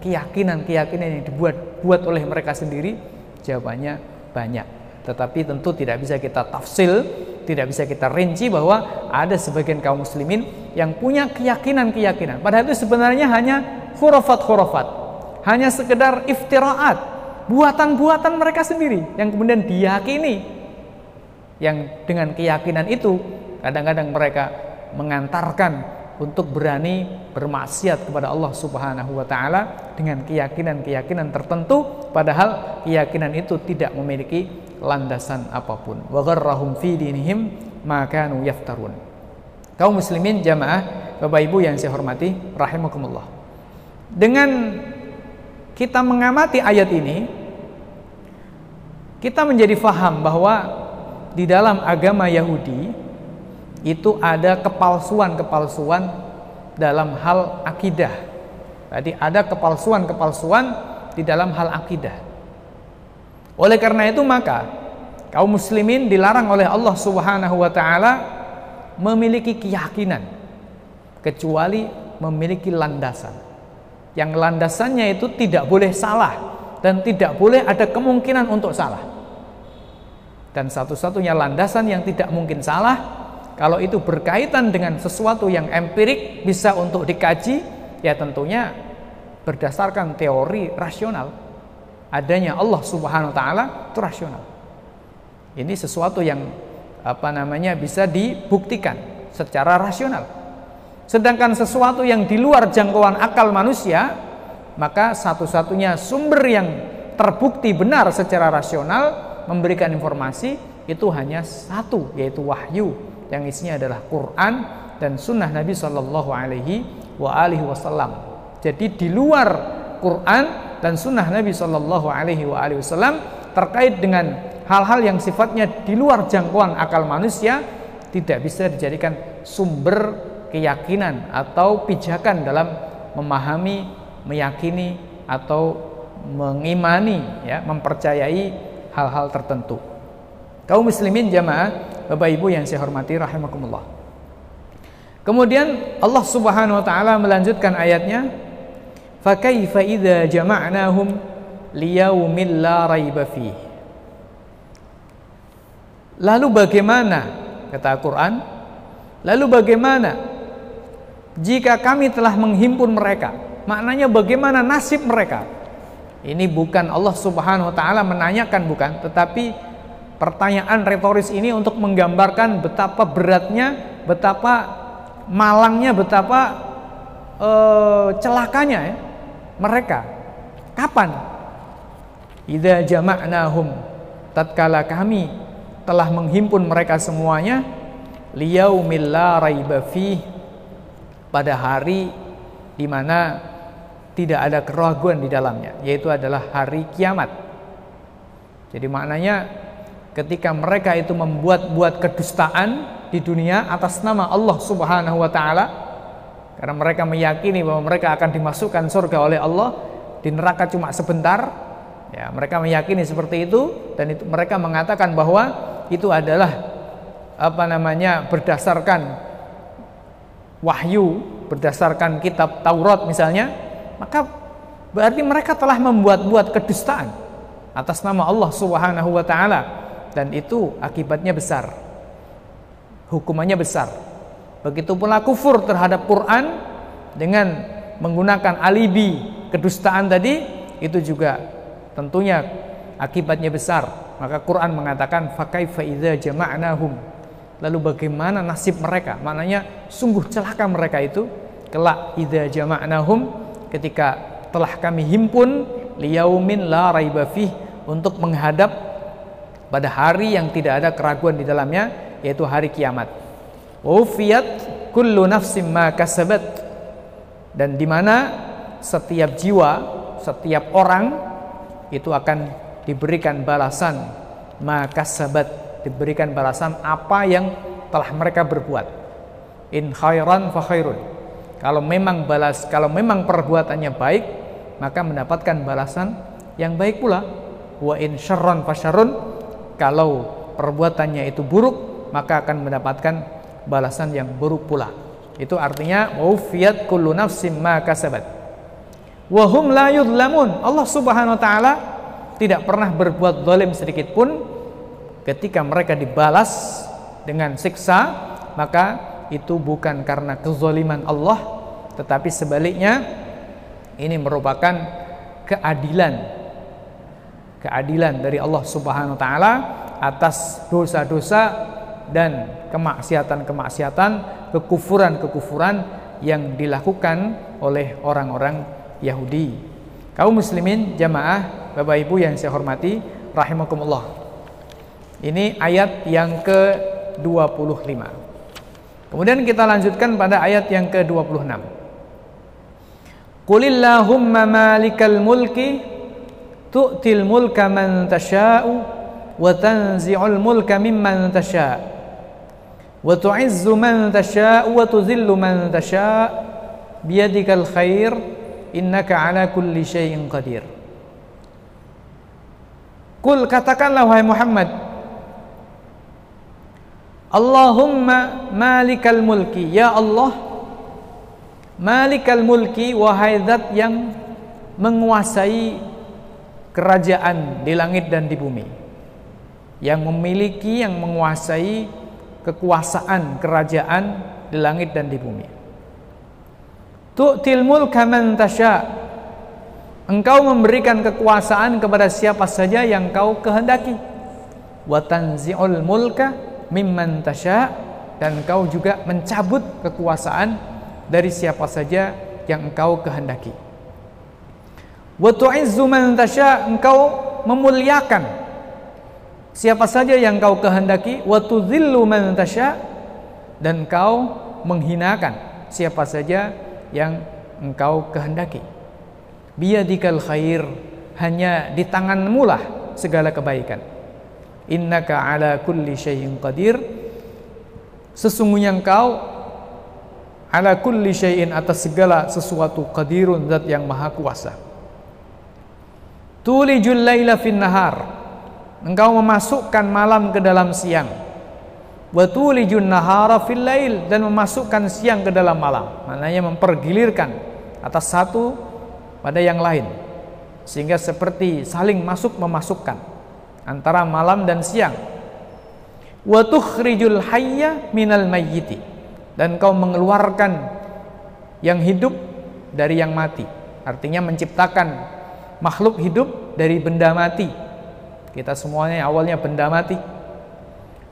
keyakinan-keyakinan 0.00 1.20
yang 1.20 1.24
dibuat 1.28 1.56
buat 1.84 2.00
oleh 2.08 2.24
mereka 2.24 2.56
sendiri? 2.56 2.96
Jawabannya 3.44 4.00
banyak. 4.32 4.66
Tetapi 5.04 5.44
tentu 5.44 5.76
tidak 5.76 6.00
bisa 6.00 6.16
kita 6.16 6.48
tafsil, 6.48 7.04
tidak 7.44 7.72
bisa 7.72 7.84
kita 7.84 8.08
rinci 8.08 8.48
bahwa 8.48 9.08
ada 9.12 9.36
sebagian 9.36 9.80
kaum 9.84 10.04
muslimin 10.04 10.72
yang 10.76 10.96
punya 10.96 11.28
keyakinan-keyakinan. 11.28 12.40
Padahal 12.40 12.68
itu 12.68 12.84
sebenarnya 12.84 13.26
hanya 13.28 13.56
khurafat-khurafat. 13.96 14.86
Hanya 15.44 15.72
sekedar 15.72 16.28
iftiraat, 16.28 17.00
buatan-buatan 17.48 18.36
mereka 18.36 18.60
sendiri 18.60 19.04
yang 19.16 19.32
kemudian 19.32 19.64
diyakini. 19.64 20.59
Yang 21.60 21.76
dengan 22.08 22.32
keyakinan 22.32 22.88
itu 22.88 23.20
kadang-kadang 23.60 24.10
mereka 24.10 24.44
mengantarkan 24.96 26.00
untuk 26.20 26.52
berani 26.52 27.08
bermaksiat 27.32 28.04
kepada 28.08 28.28
Allah 28.28 28.52
Subhanahu 28.52 29.16
wa 29.16 29.24
taala 29.24 29.92
dengan 29.96 30.20
keyakinan-keyakinan 30.24 31.32
tertentu 31.32 32.08
padahal 32.12 32.84
keyakinan 32.84 33.32
itu 33.32 33.56
tidak 33.64 33.96
memiliki 33.96 34.48
landasan 34.80 35.48
apa 35.52 35.80
pun. 35.80 36.04
Wa 36.08 36.20
gharrahum 36.20 36.76
fi 36.76 36.96
dinihim 36.96 37.56
ma 37.84 38.04
kanu. 38.08 38.44
Kaum 39.80 39.96
muslimin 39.96 40.44
jamaah 40.44 41.00
Bapak 41.24 41.40
Ibu 41.40 41.64
yang 41.64 41.76
saya 41.80 41.92
hormati 41.92 42.32
rahimakumullah. 42.56 43.24
Dengan 44.12 44.76
kita 45.72 46.04
mengamati 46.04 46.60
ayat 46.60 46.88
ini 46.92 47.28
kita 49.24 49.44
menjadi 49.44 49.76
faham 49.76 50.20
bahwa 50.24 50.79
di 51.34 51.46
dalam 51.46 51.82
agama 51.82 52.26
Yahudi 52.26 52.90
itu 53.86 54.20
ada 54.20 54.60
kepalsuan-kepalsuan 54.60 56.02
dalam 56.76 57.16
hal 57.20 57.64
akidah. 57.64 58.12
Jadi 58.90 59.14
ada 59.16 59.46
kepalsuan-kepalsuan 59.46 60.64
di 61.14 61.22
dalam 61.22 61.54
hal 61.54 61.70
akidah. 61.70 62.16
Oleh 63.60 63.78
karena 63.78 64.08
itu 64.10 64.24
maka 64.24 64.66
kaum 65.30 65.54
muslimin 65.54 66.10
dilarang 66.10 66.48
oleh 66.50 66.66
Allah 66.66 66.96
Subhanahu 66.96 67.56
wa 67.60 67.70
taala 67.70 68.12
memiliki 68.98 69.56
keyakinan 69.56 70.24
kecuali 71.22 71.86
memiliki 72.20 72.68
landasan. 72.72 73.32
Yang 74.18 74.30
landasannya 74.36 75.06
itu 75.14 75.30
tidak 75.38 75.70
boleh 75.70 75.94
salah 75.94 76.34
dan 76.82 77.00
tidak 77.04 77.38
boleh 77.38 77.62
ada 77.62 77.86
kemungkinan 77.86 78.50
untuk 78.50 78.74
salah. 78.74 79.09
Dan 80.50 80.66
satu-satunya 80.66 81.30
landasan 81.30 81.86
yang 81.86 82.02
tidak 82.02 82.28
mungkin 82.34 82.58
salah 82.58 83.20
kalau 83.60 83.76
itu 83.76 84.00
berkaitan 84.00 84.72
dengan 84.72 84.96
sesuatu 84.96 85.52
yang 85.52 85.68
empirik 85.68 86.48
bisa 86.48 86.72
untuk 86.72 87.04
dikaji, 87.04 87.60
ya 88.00 88.16
tentunya 88.16 88.72
berdasarkan 89.44 90.16
teori 90.16 90.72
rasional. 90.72 91.28
Adanya 92.08 92.56
Allah 92.56 92.80
Subhanahu 92.80 93.30
wa 93.30 93.36
taala 93.36 93.64
itu 93.92 94.00
rasional. 94.00 94.42
Ini 95.60 95.76
sesuatu 95.76 96.24
yang 96.24 96.40
apa 97.04 97.28
namanya 97.36 97.76
bisa 97.76 98.08
dibuktikan 98.08 99.28
secara 99.28 99.76
rasional. 99.76 100.24
Sedangkan 101.04 101.52
sesuatu 101.52 102.00
yang 102.00 102.24
di 102.24 102.40
luar 102.40 102.72
jangkauan 102.72 103.20
akal 103.20 103.52
manusia, 103.52 104.16
maka 104.80 105.12
satu-satunya 105.12 106.00
sumber 106.00 106.42
yang 106.48 106.68
terbukti 107.20 107.76
benar 107.76 108.08
secara 108.08 108.48
rasional 108.48 109.29
memberikan 109.50 109.90
informasi 109.90 110.54
itu 110.86 111.06
hanya 111.10 111.42
satu 111.42 112.14
yaitu 112.14 112.46
wahyu 112.46 112.94
yang 113.34 113.42
isinya 113.50 113.74
adalah 113.74 113.98
Quran 114.06 114.54
dan 115.02 115.18
sunnah 115.18 115.50
Nabi 115.50 115.74
Shallallahu 115.74 116.30
Alaihi 116.30 116.86
Wasallam. 117.66 118.10
Jadi 118.62 118.86
di 118.94 119.08
luar 119.10 119.48
Quran 119.98 120.44
dan 120.78 120.94
sunnah 120.94 121.26
Nabi 121.26 121.50
Shallallahu 121.50 122.06
Alaihi 122.06 122.46
Wasallam 122.46 123.18
terkait 123.50 123.98
dengan 123.98 124.38
hal-hal 124.70 125.02
yang 125.02 125.18
sifatnya 125.18 125.66
di 125.82 125.98
luar 125.98 126.30
jangkauan 126.30 126.78
akal 126.78 127.02
manusia 127.02 127.58
tidak 128.14 128.46
bisa 128.46 128.70
dijadikan 128.70 129.42
sumber 129.42 130.14
keyakinan 130.50 131.30
atau 131.30 131.86
pijakan 131.86 132.42
dalam 132.42 132.70
memahami, 133.14 133.86
meyakini 134.26 134.98
atau 135.26 135.78
mengimani 136.26 137.22
ya, 137.46 137.62
mempercayai 137.64 138.69
hal-hal 138.94 139.30
tertentu. 139.30 139.78
Kaum 140.66 140.86
muslimin 140.86 141.30
jamaah 141.30 141.90
Bapak 142.10 142.30
Ibu 142.30 142.50
yang 142.50 142.66
saya 142.66 142.82
hormati 142.82 143.14
rahimakumullah. 143.14 143.82
Kemudian 145.22 145.98
Allah 146.02 146.24
Subhanahu 146.26 146.80
wa 146.80 146.84
taala 146.84 147.14
melanjutkan 147.20 147.76
ayatnya, 147.76 148.34
"Fa 149.22 149.36
kaifa 149.38 149.84
idza 149.84 150.26
jama'nahum 150.26 151.14
liyaumin 151.76 152.58
la 152.58 152.90
raiba 152.90 153.28
fi." 153.30 153.52
Lalu 156.20 156.46
bagaimana 156.50 157.20
kata 157.70 157.96
Al-Qur'an? 157.96 158.32
Lalu 159.22 159.44
bagaimana 159.46 160.10
jika 161.36 161.78
kami 161.78 162.10
telah 162.10 162.34
menghimpun 162.34 162.90
mereka? 162.90 163.32
Maknanya 163.68 164.08
bagaimana 164.08 164.64
nasib 164.64 165.04
mereka? 165.04 165.59
Ini 166.20 166.44
bukan 166.52 166.92
Allah 166.92 167.16
Subhanahu 167.16 167.72
wa 167.72 167.74
taala 167.74 168.04
menanyakan 168.04 168.68
bukan, 168.68 169.00
tetapi 169.00 169.70
Pertanyaan 170.20 170.84
retoris 170.84 171.32
ini 171.32 171.48
untuk 171.48 171.80
menggambarkan 171.80 172.60
betapa 172.60 173.08
beratnya, 173.08 173.72
betapa 174.04 174.68
malangnya, 175.24 175.96
betapa 175.96 176.40
uh, 177.40 178.12
celakanya 178.20 178.92
ya, 178.92 178.96
mereka. 179.56 180.04
Kapan? 180.76 181.08
Idza 182.44 182.84
jama'nahum 182.84 183.72
tatkala 184.36 184.84
kami 184.84 185.32
telah 185.88 186.12
menghimpun 186.12 186.68
mereka 186.68 187.00
semuanya 187.00 187.64
liyaumil 188.36 189.08
la 189.08 189.40
raiba 189.40 189.80
pada 191.32 191.56
hari 191.56 192.12
di 192.76 192.84
mana 192.84 193.40
tidak 194.20 194.40
ada 194.52 194.60
keraguan 194.60 195.24
di 195.24 195.32
dalamnya 195.32 195.80
yaitu 195.80 196.12
adalah 196.12 196.52
hari 196.52 196.84
kiamat. 196.92 197.32
Jadi 198.70 198.86
maknanya 198.86 199.48
ketika 200.12 200.52
mereka 200.52 200.92
itu 200.92 201.16
membuat-buat 201.16 201.98
kedustaan 202.04 203.00
di 203.08 203.18
dunia 203.18 203.66
atas 203.66 204.04
nama 204.04 204.28
Allah 204.28 204.58
Subhanahu 204.60 205.18
wa 205.18 205.30
taala 205.32 205.66
Karena 206.60 206.76
mereka 206.76 207.08
meyakini 207.08 207.64
bahwa 207.64 207.88
mereka 207.88 208.12
akan 208.12 208.36
dimasukkan 208.36 208.92
surga 208.92 209.16
oleh 209.24 209.40
Allah, 209.40 209.80
di 210.20 210.28
neraka 210.28 210.68
cuma 210.68 210.92
sebentar. 210.92 211.48
Ya, 212.12 212.28
mereka 212.28 212.60
meyakini 212.60 213.00
seperti 213.00 213.48
itu 213.48 213.72
dan 213.96 214.12
itu 214.12 214.28
mereka 214.28 214.60
mengatakan 214.60 215.16
bahwa 215.16 215.56
itu 215.88 216.12
adalah 216.12 216.52
apa 217.40 217.64
namanya 217.64 218.28
berdasarkan 218.28 219.00
wahyu, 220.60 221.24
berdasarkan 221.48 222.20
kitab 222.20 222.60
Taurat 222.60 223.08
misalnya, 223.08 223.69
maka 224.00 224.24
berarti 224.96 225.20
mereka 225.20 225.52
telah 225.52 225.76
membuat-buat 225.76 226.56
kedustaan 226.56 227.12
atas 227.76 228.00
nama 228.00 228.24
Allah 228.24 228.50
Subhanahu 228.50 229.12
wa 229.12 229.22
taala 229.22 229.60
dan 230.16 230.32
itu 230.32 230.74
akibatnya 230.80 231.36
besar. 231.36 231.70
Hukumannya 233.12 233.60
besar. 233.60 233.92
Begitu 234.64 234.96
pula 234.96 235.20
kufur 235.20 235.62
terhadap 235.68 236.08
Quran 236.08 236.58
dengan 237.14 237.46
menggunakan 238.00 238.56
alibi 238.64 239.20
kedustaan 239.52 240.08
tadi 240.08 240.42
itu 240.80 240.98
juga 241.04 241.36
tentunya 241.92 242.40
akibatnya 242.96 243.52
besar. 243.52 244.16
Maka 244.20 244.40
Quran 244.44 244.76
mengatakan 244.76 245.36
fakaifa 245.36 245.84
idza 245.84 246.30
jama'nahum. 246.30 246.92
Lalu 247.60 247.92
bagaimana 247.92 248.40
nasib 248.40 248.80
mereka? 248.80 249.20
Maknanya 249.20 249.88
sungguh 249.92 250.28
celaka 250.32 250.64
mereka 250.64 251.00
itu 251.00 251.28
kelak 251.68 252.16
idza 252.16 252.48
jama'nahum 252.48 253.49
ketika 253.70 254.18
telah 254.50 254.76
kami 254.76 255.06
himpun 255.06 255.64
liyaumin 255.96 256.66
la 256.66 256.90
raiba 256.90 257.26
fih 257.30 257.48
untuk 257.86 258.18
menghadap 258.18 258.70
pada 259.70 259.86
hari 259.86 260.34
yang 260.34 260.50
tidak 260.50 260.82
ada 260.82 260.90
keraguan 260.90 261.38
di 261.38 261.46
dalamnya 261.46 262.16
yaitu 262.20 262.42
hari 262.42 262.68
kiamat. 262.68 263.06
Wufiyat 263.80 264.46
kullu 264.92 265.24
nafsim 265.24 265.70
ma 265.70 265.94
kasabat 265.94 266.42
dan 267.54 267.78
di 267.78 267.86
mana 267.86 268.16
setiap 268.82 269.38
jiwa, 269.38 269.70
setiap 270.20 270.74
orang 270.74 271.14
itu 271.94 272.10
akan 272.10 272.50
diberikan 272.84 273.46
balasan 273.46 273.96
ma 274.60 274.84
kasabat, 274.90 275.80
diberikan 275.86 276.34
balasan 276.34 276.76
apa 276.82 277.24
yang 277.24 277.46
telah 277.88 278.10
mereka 278.12 278.44
berbuat. 278.44 278.86
In 279.70 279.94
khairan 279.94 280.50
fa 280.50 280.60
khairun. 280.66 281.19
Kalau 281.60 281.84
memang 281.84 282.24
balas, 282.24 282.64
kalau 282.72 282.88
memang 282.88 283.28
perbuatannya 283.28 283.92
baik, 283.92 284.24
maka 284.80 285.04
mendapatkan 285.04 285.60
balasan 285.60 286.16
yang 286.56 286.80
baik 286.80 287.04
pula. 287.04 287.20
Wa 287.84 288.00
in 288.00 288.16
syarran 288.16 288.64
fasyarrun 288.64 289.12
kalau 289.76 290.40
perbuatannya 290.56 291.28
itu 291.28 291.40
buruk 291.44 292.08
maka 292.12 292.44
akan 292.44 292.64
mendapatkan 292.64 293.14
balasan 293.68 294.12
yang 294.16 294.28
buruk 294.40 294.64
pula. 294.68 294.88
Itu 295.36 295.56
artinya 295.56 296.20
wafiyat 296.20 296.88
kullu 296.88 297.12
nafsim 297.12 297.56
ma 297.60 297.80
kasabat. 297.80 298.24
Wa 299.28 299.44
hum 299.48 299.72
la 299.72 299.92
yudlamun. 299.92 300.64
Allah 300.64 300.84
Subhanahu 300.88 301.36
wa 301.36 301.40
taala 301.40 301.72
tidak 302.36 302.64
pernah 302.64 302.88
berbuat 302.88 303.44
zalim 303.44 303.72
sedikit 303.76 304.16
pun. 304.16 304.48
Ketika 305.24 305.60
mereka 305.60 305.92
dibalas 305.92 306.82
dengan 307.28 307.52
siksa 307.60 308.28
maka 308.56 308.96
itu 309.30 309.56
bukan 309.56 310.02
karena 310.02 310.36
kezaliman 310.38 311.06
Allah 311.06 311.38
tetapi 311.94 312.28
sebaliknya 312.28 313.02
ini 313.96 314.18
merupakan 314.18 314.74
keadilan 315.46 316.14
keadilan 317.60 318.24
dari 318.24 318.40
Allah 318.40 318.62
Subhanahu 318.64 319.14
wa 319.14 319.20
taala 319.20 319.52
atas 320.00 320.64
dosa-dosa 320.72 321.70
dan 322.10 322.60
kemaksiatan-kemaksiatan, 322.72 324.10
kekufuran-kekufuran 324.50 325.84
yang 326.24 326.56
dilakukan 326.56 327.36
oleh 327.60 328.00
orang-orang 328.02 328.64
Yahudi. 329.04 329.56
Kaum 330.16 330.36
muslimin 330.36 330.98
jamaah, 330.98 331.72
Bapak 331.76 331.96
Ibu 332.08 332.20
yang 332.20 332.34
saya 332.36 332.50
hormati, 332.50 332.98
rahimakumullah. 333.32 334.04
Ini 335.20 335.60
ayat 335.60 336.08
yang 336.08 336.40
ke-25. 336.42 338.19
Kemudian 339.10 339.42
kita 339.42 339.66
lanjutkan 339.66 340.14
pada 340.14 340.38
ayat 340.38 340.70
yang 340.70 340.86
ke-26. 340.86 341.58
Qulillahumma 343.42 344.46
malikal 344.46 345.18
mulki 345.18 345.82
tu'til 346.70 347.26
mulka 347.26 347.66
man 347.66 348.06
tasha'u 348.06 348.72
wa 349.34 349.50
tanzi'ul 349.50 350.38
mulka 350.38 350.78
mimman 350.78 351.34
tasha' 351.34 351.82
wa 353.02 353.10
tu'izzu 353.18 353.74
man 353.74 354.14
tasha'u 354.14 354.70
wa 354.70 354.86
tuzillu 354.86 355.34
man 355.34 355.74
tasha' 355.74 356.30
biyadikal 357.02 357.66
khair 357.66 358.14
innaka 358.70 359.18
ala 359.18 359.50
kulli 359.50 359.82
syai'in 359.82 360.30
qadir. 360.30 360.62
Kul 363.18 363.50
katakanlah 363.50 364.06
wahai 364.06 364.22
Muhammad 364.24 364.68
Allahumma 367.30 368.50
malikal 368.50 369.22
mulki. 369.22 369.70
Ya 369.70 369.94
Allah 369.94 370.34
malikal 371.78 372.42
mulki 372.42 372.92
wahai 372.92 373.40
zat 373.46 373.70
yang 373.72 374.12
menguasai 374.74 375.78
kerajaan 376.74 377.62
di 377.62 377.72
langit 377.78 378.10
dan 378.10 378.26
di 378.26 378.34
bumi 378.34 378.80
yang 379.80 380.04
memiliki 380.04 380.84
yang 380.84 381.00
menguasai 381.00 381.88
kekuasaan 382.44 383.40
kerajaan 383.40 384.04
di 384.52 384.58
langit 384.60 384.92
dan 384.92 385.08
di 385.08 385.16
bumi. 385.16 385.46
Tu'til 387.16 387.64
mulka 387.64 388.04
man 388.04 388.36
tasha. 388.36 389.00
Engkau 390.10 390.42
memberikan 390.42 391.06
kekuasaan 391.06 391.78
kepada 391.78 392.10
siapa 392.10 392.44
saja 392.44 392.82
yang 392.82 393.14
kau 393.14 393.38
kehendaki. 393.40 393.94
Wa 394.84 395.00
tanzi'ul 395.04 395.80
mulka 395.86 396.34
mimman 396.70 397.20
tasha 397.20 397.70
dan 398.22 398.40
engkau 398.40 398.66
juga 398.70 399.02
mencabut 399.04 399.62
kekuasaan 399.84 400.56
dari 401.10 401.28
siapa 401.28 401.66
saja 401.66 402.14
yang 402.46 402.70
engkau 402.70 403.02
kehendaki 403.02 403.52
Wa 405.20 405.36
tu'izzu 405.36 405.84
man 405.84 406.16
tasha, 406.16 406.64
engkau 406.64 407.12
memuliakan 407.44 408.24
siapa 409.52 409.84
saja 409.84 410.16
yang 410.16 410.40
kau 410.40 410.56
kehendaki, 410.64 411.20
wa 411.28 411.36
tudhillu 411.44 412.08
man 412.08 412.32
tasha 412.32 412.80
dan 413.60 413.84
engkau 413.84 414.32
menghinakan 414.64 415.36
siapa 415.68 416.08
saja 416.08 416.56
yang 416.96 417.20
engkau 417.60 418.08
kehendaki. 418.08 418.64
Biyadikal 419.60 420.16
khair, 420.24 420.64
hanya 421.20 421.68
di 421.76 421.84
tanganmu 421.84 422.42
lah 422.48 422.62
segala 422.96 423.28
kebaikan. 423.28 423.99
Innaka 424.70 425.18
ala 425.26 425.58
kulli 425.66 425.98
syai'in 425.98 426.38
qadir. 426.38 426.78
Sesungguhnya 428.14 428.70
engkau 428.70 429.18
ala 430.46 430.78
kulli 430.78 431.10
syai'in 431.10 431.50
atas 431.50 431.90
segala 431.90 432.30
sesuatu 432.30 432.86
qadirun 432.94 433.50
zat 433.50 433.66
yang 433.66 433.82
maha 433.82 434.14
kuasa. 434.14 434.54
Tulijul 436.46 437.02
laila 437.02 437.34
fin 437.34 437.58
nahar. 437.58 438.22
Engkau 438.86 439.18
memasukkan 439.18 439.84
malam 439.90 440.30
ke 440.30 440.38
dalam 440.38 440.70
siang. 440.70 441.10
Wa 442.14 442.30
tulijun 442.30 442.86
nahara 442.86 443.42
fil 443.42 443.66
lail 443.66 444.06
dan 444.06 444.22
memasukkan 444.22 444.86
siang 444.86 445.26
ke 445.26 445.34
dalam 445.34 445.58
malam. 445.58 446.06
Maknanya 446.06 446.46
mempergilirkan 446.46 447.30
atas 447.82 448.06
satu 448.14 448.54
pada 449.18 449.42
yang 449.42 449.58
lain. 449.58 449.90
Sehingga 450.62 450.94
seperti 450.94 451.66
saling 451.66 451.98
masuk 452.06 452.38
memasukkan 452.38 453.09
antara 453.64 454.04
malam 454.04 454.44
dan 454.48 454.64
siang. 454.64 454.94
Wa 456.24 456.44
tukhrijul 456.44 457.20
hayya 457.20 457.92
minal 457.96 458.28
mayyiti. 458.28 458.78
Dan 459.36 459.56
kau 459.56 459.72
mengeluarkan 459.72 460.52
yang 461.64 461.80
hidup 461.80 462.12
dari 462.72 463.00
yang 463.00 463.16
mati. 463.16 463.44
Artinya 463.84 464.20
menciptakan 464.20 464.88
makhluk 465.64 465.96
hidup 466.00 466.56
dari 466.60 466.76
benda 466.76 467.16
mati. 467.16 467.48
Kita 468.36 468.52
semuanya 468.52 469.08
awalnya 469.08 469.40
benda 469.40 469.66
mati. 469.72 469.96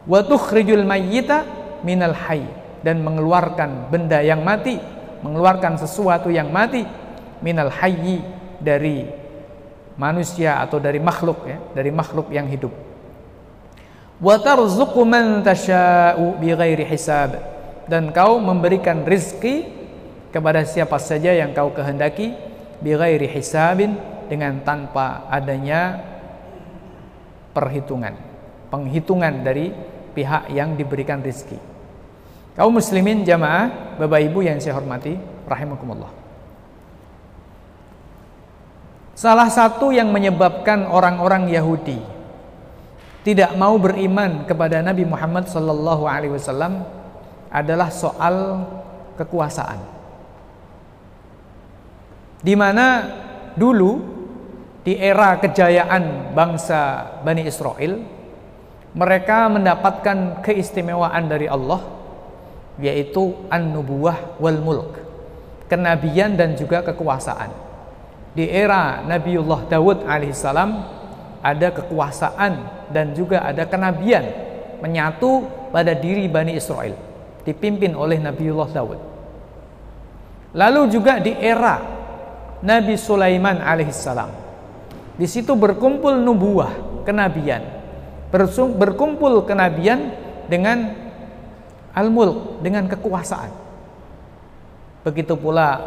Wa 0.04 0.24
tukhrijul 0.24 0.84
mayyita 0.84 1.44
minal 1.84 2.16
hayy 2.16 2.44
dan 2.82 3.02
mengeluarkan 3.02 3.90
benda 3.90 4.22
yang 4.22 4.44
mati, 4.46 4.78
mengeluarkan 5.24 5.76
sesuatu 5.80 6.30
yang 6.30 6.48
mati 6.48 6.86
minal 7.42 7.70
hayyi 7.70 8.22
dari 8.58 9.06
manusia 9.98 10.62
atau 10.62 10.78
dari 10.78 11.02
makhluk 11.02 11.44
ya, 11.44 11.58
dari 11.74 11.90
makhluk 11.90 12.30
yang 12.30 12.46
hidup. 12.46 12.70
Wa 14.22 14.38
tarzuqu 14.38 15.02
man 15.02 15.42
tasha'u 15.42 16.38
bighairi 16.38 16.86
hisab 16.86 17.38
dan 17.90 18.14
kau 18.14 18.38
memberikan 18.38 19.02
rizki 19.02 19.66
kepada 20.30 20.62
siapa 20.62 20.96
saja 21.02 21.34
yang 21.34 21.50
kau 21.54 21.74
kehendaki 21.74 22.34
bighairi 22.78 23.26
hisabin 23.26 23.98
dengan 24.30 24.62
tanpa 24.62 25.26
adanya 25.30 25.98
perhitungan, 27.54 28.14
penghitungan 28.70 29.42
dari 29.42 29.74
pihak 30.14 30.50
yang 30.50 30.74
diberikan 30.74 31.22
rizki. 31.22 31.58
Kaum 32.58 32.74
muslimin 32.74 33.22
jamaah, 33.22 33.98
Bapak 34.02 34.18
Ibu 34.18 34.42
yang 34.42 34.58
saya 34.58 34.74
hormati, 34.74 35.14
rahimakumullah. 35.46 36.17
Salah 39.18 39.50
satu 39.50 39.90
yang 39.90 40.14
menyebabkan 40.14 40.86
orang-orang 40.86 41.50
Yahudi 41.50 41.98
tidak 43.26 43.50
mau 43.58 43.74
beriman 43.74 44.46
kepada 44.46 44.78
Nabi 44.78 45.02
Muhammad 45.02 45.50
sallallahu 45.50 46.06
alaihi 46.06 46.38
wasallam 46.38 46.86
adalah 47.50 47.90
soal 47.90 48.62
kekuasaan. 49.18 49.82
Di 52.46 52.54
mana 52.54 53.10
dulu 53.58 53.98
di 54.86 54.94
era 54.94 55.34
kejayaan 55.42 56.30
bangsa 56.30 57.10
Bani 57.26 57.42
Israel 57.42 57.98
mereka 58.94 59.50
mendapatkan 59.50 60.46
keistimewaan 60.46 61.26
dari 61.26 61.50
Allah 61.50 61.82
yaitu 62.78 63.34
an-nubuwah 63.50 64.38
wal 64.38 64.62
mulk 64.62 64.94
kenabian 65.66 66.38
dan 66.38 66.54
juga 66.54 66.86
kekuasaan 66.86 67.67
di 68.32 68.48
era 68.48 69.04
Nabiullah 69.04 69.68
Dawud 69.68 70.04
alaihissalam 70.04 70.70
ada 71.40 71.68
kekuasaan 71.72 72.52
dan 72.92 73.12
juga 73.12 73.44
ada 73.44 73.64
kenabian 73.64 74.24
menyatu 74.84 75.46
pada 75.70 75.92
diri 75.94 76.26
Bani 76.26 76.56
Israel 76.56 76.96
dipimpin 77.44 77.94
oleh 77.96 78.20
Nabiullah 78.20 78.68
Dawud 78.72 79.00
lalu 80.52 80.80
juga 80.92 81.20
di 81.20 81.32
era 81.36 81.80
Nabi 82.64 82.94
Sulaiman 82.98 83.60
alaihissalam 83.62 84.30
di 85.18 85.26
situ 85.26 85.54
berkumpul 85.54 86.14
nubuah 86.18 87.02
kenabian 87.04 87.78
berkumpul 88.76 89.48
kenabian 89.48 90.12
dengan 90.48 91.08
al-mulk 91.98 92.62
dengan 92.62 92.86
kekuasaan. 92.86 93.50
Begitu 95.02 95.34
pula 95.34 95.80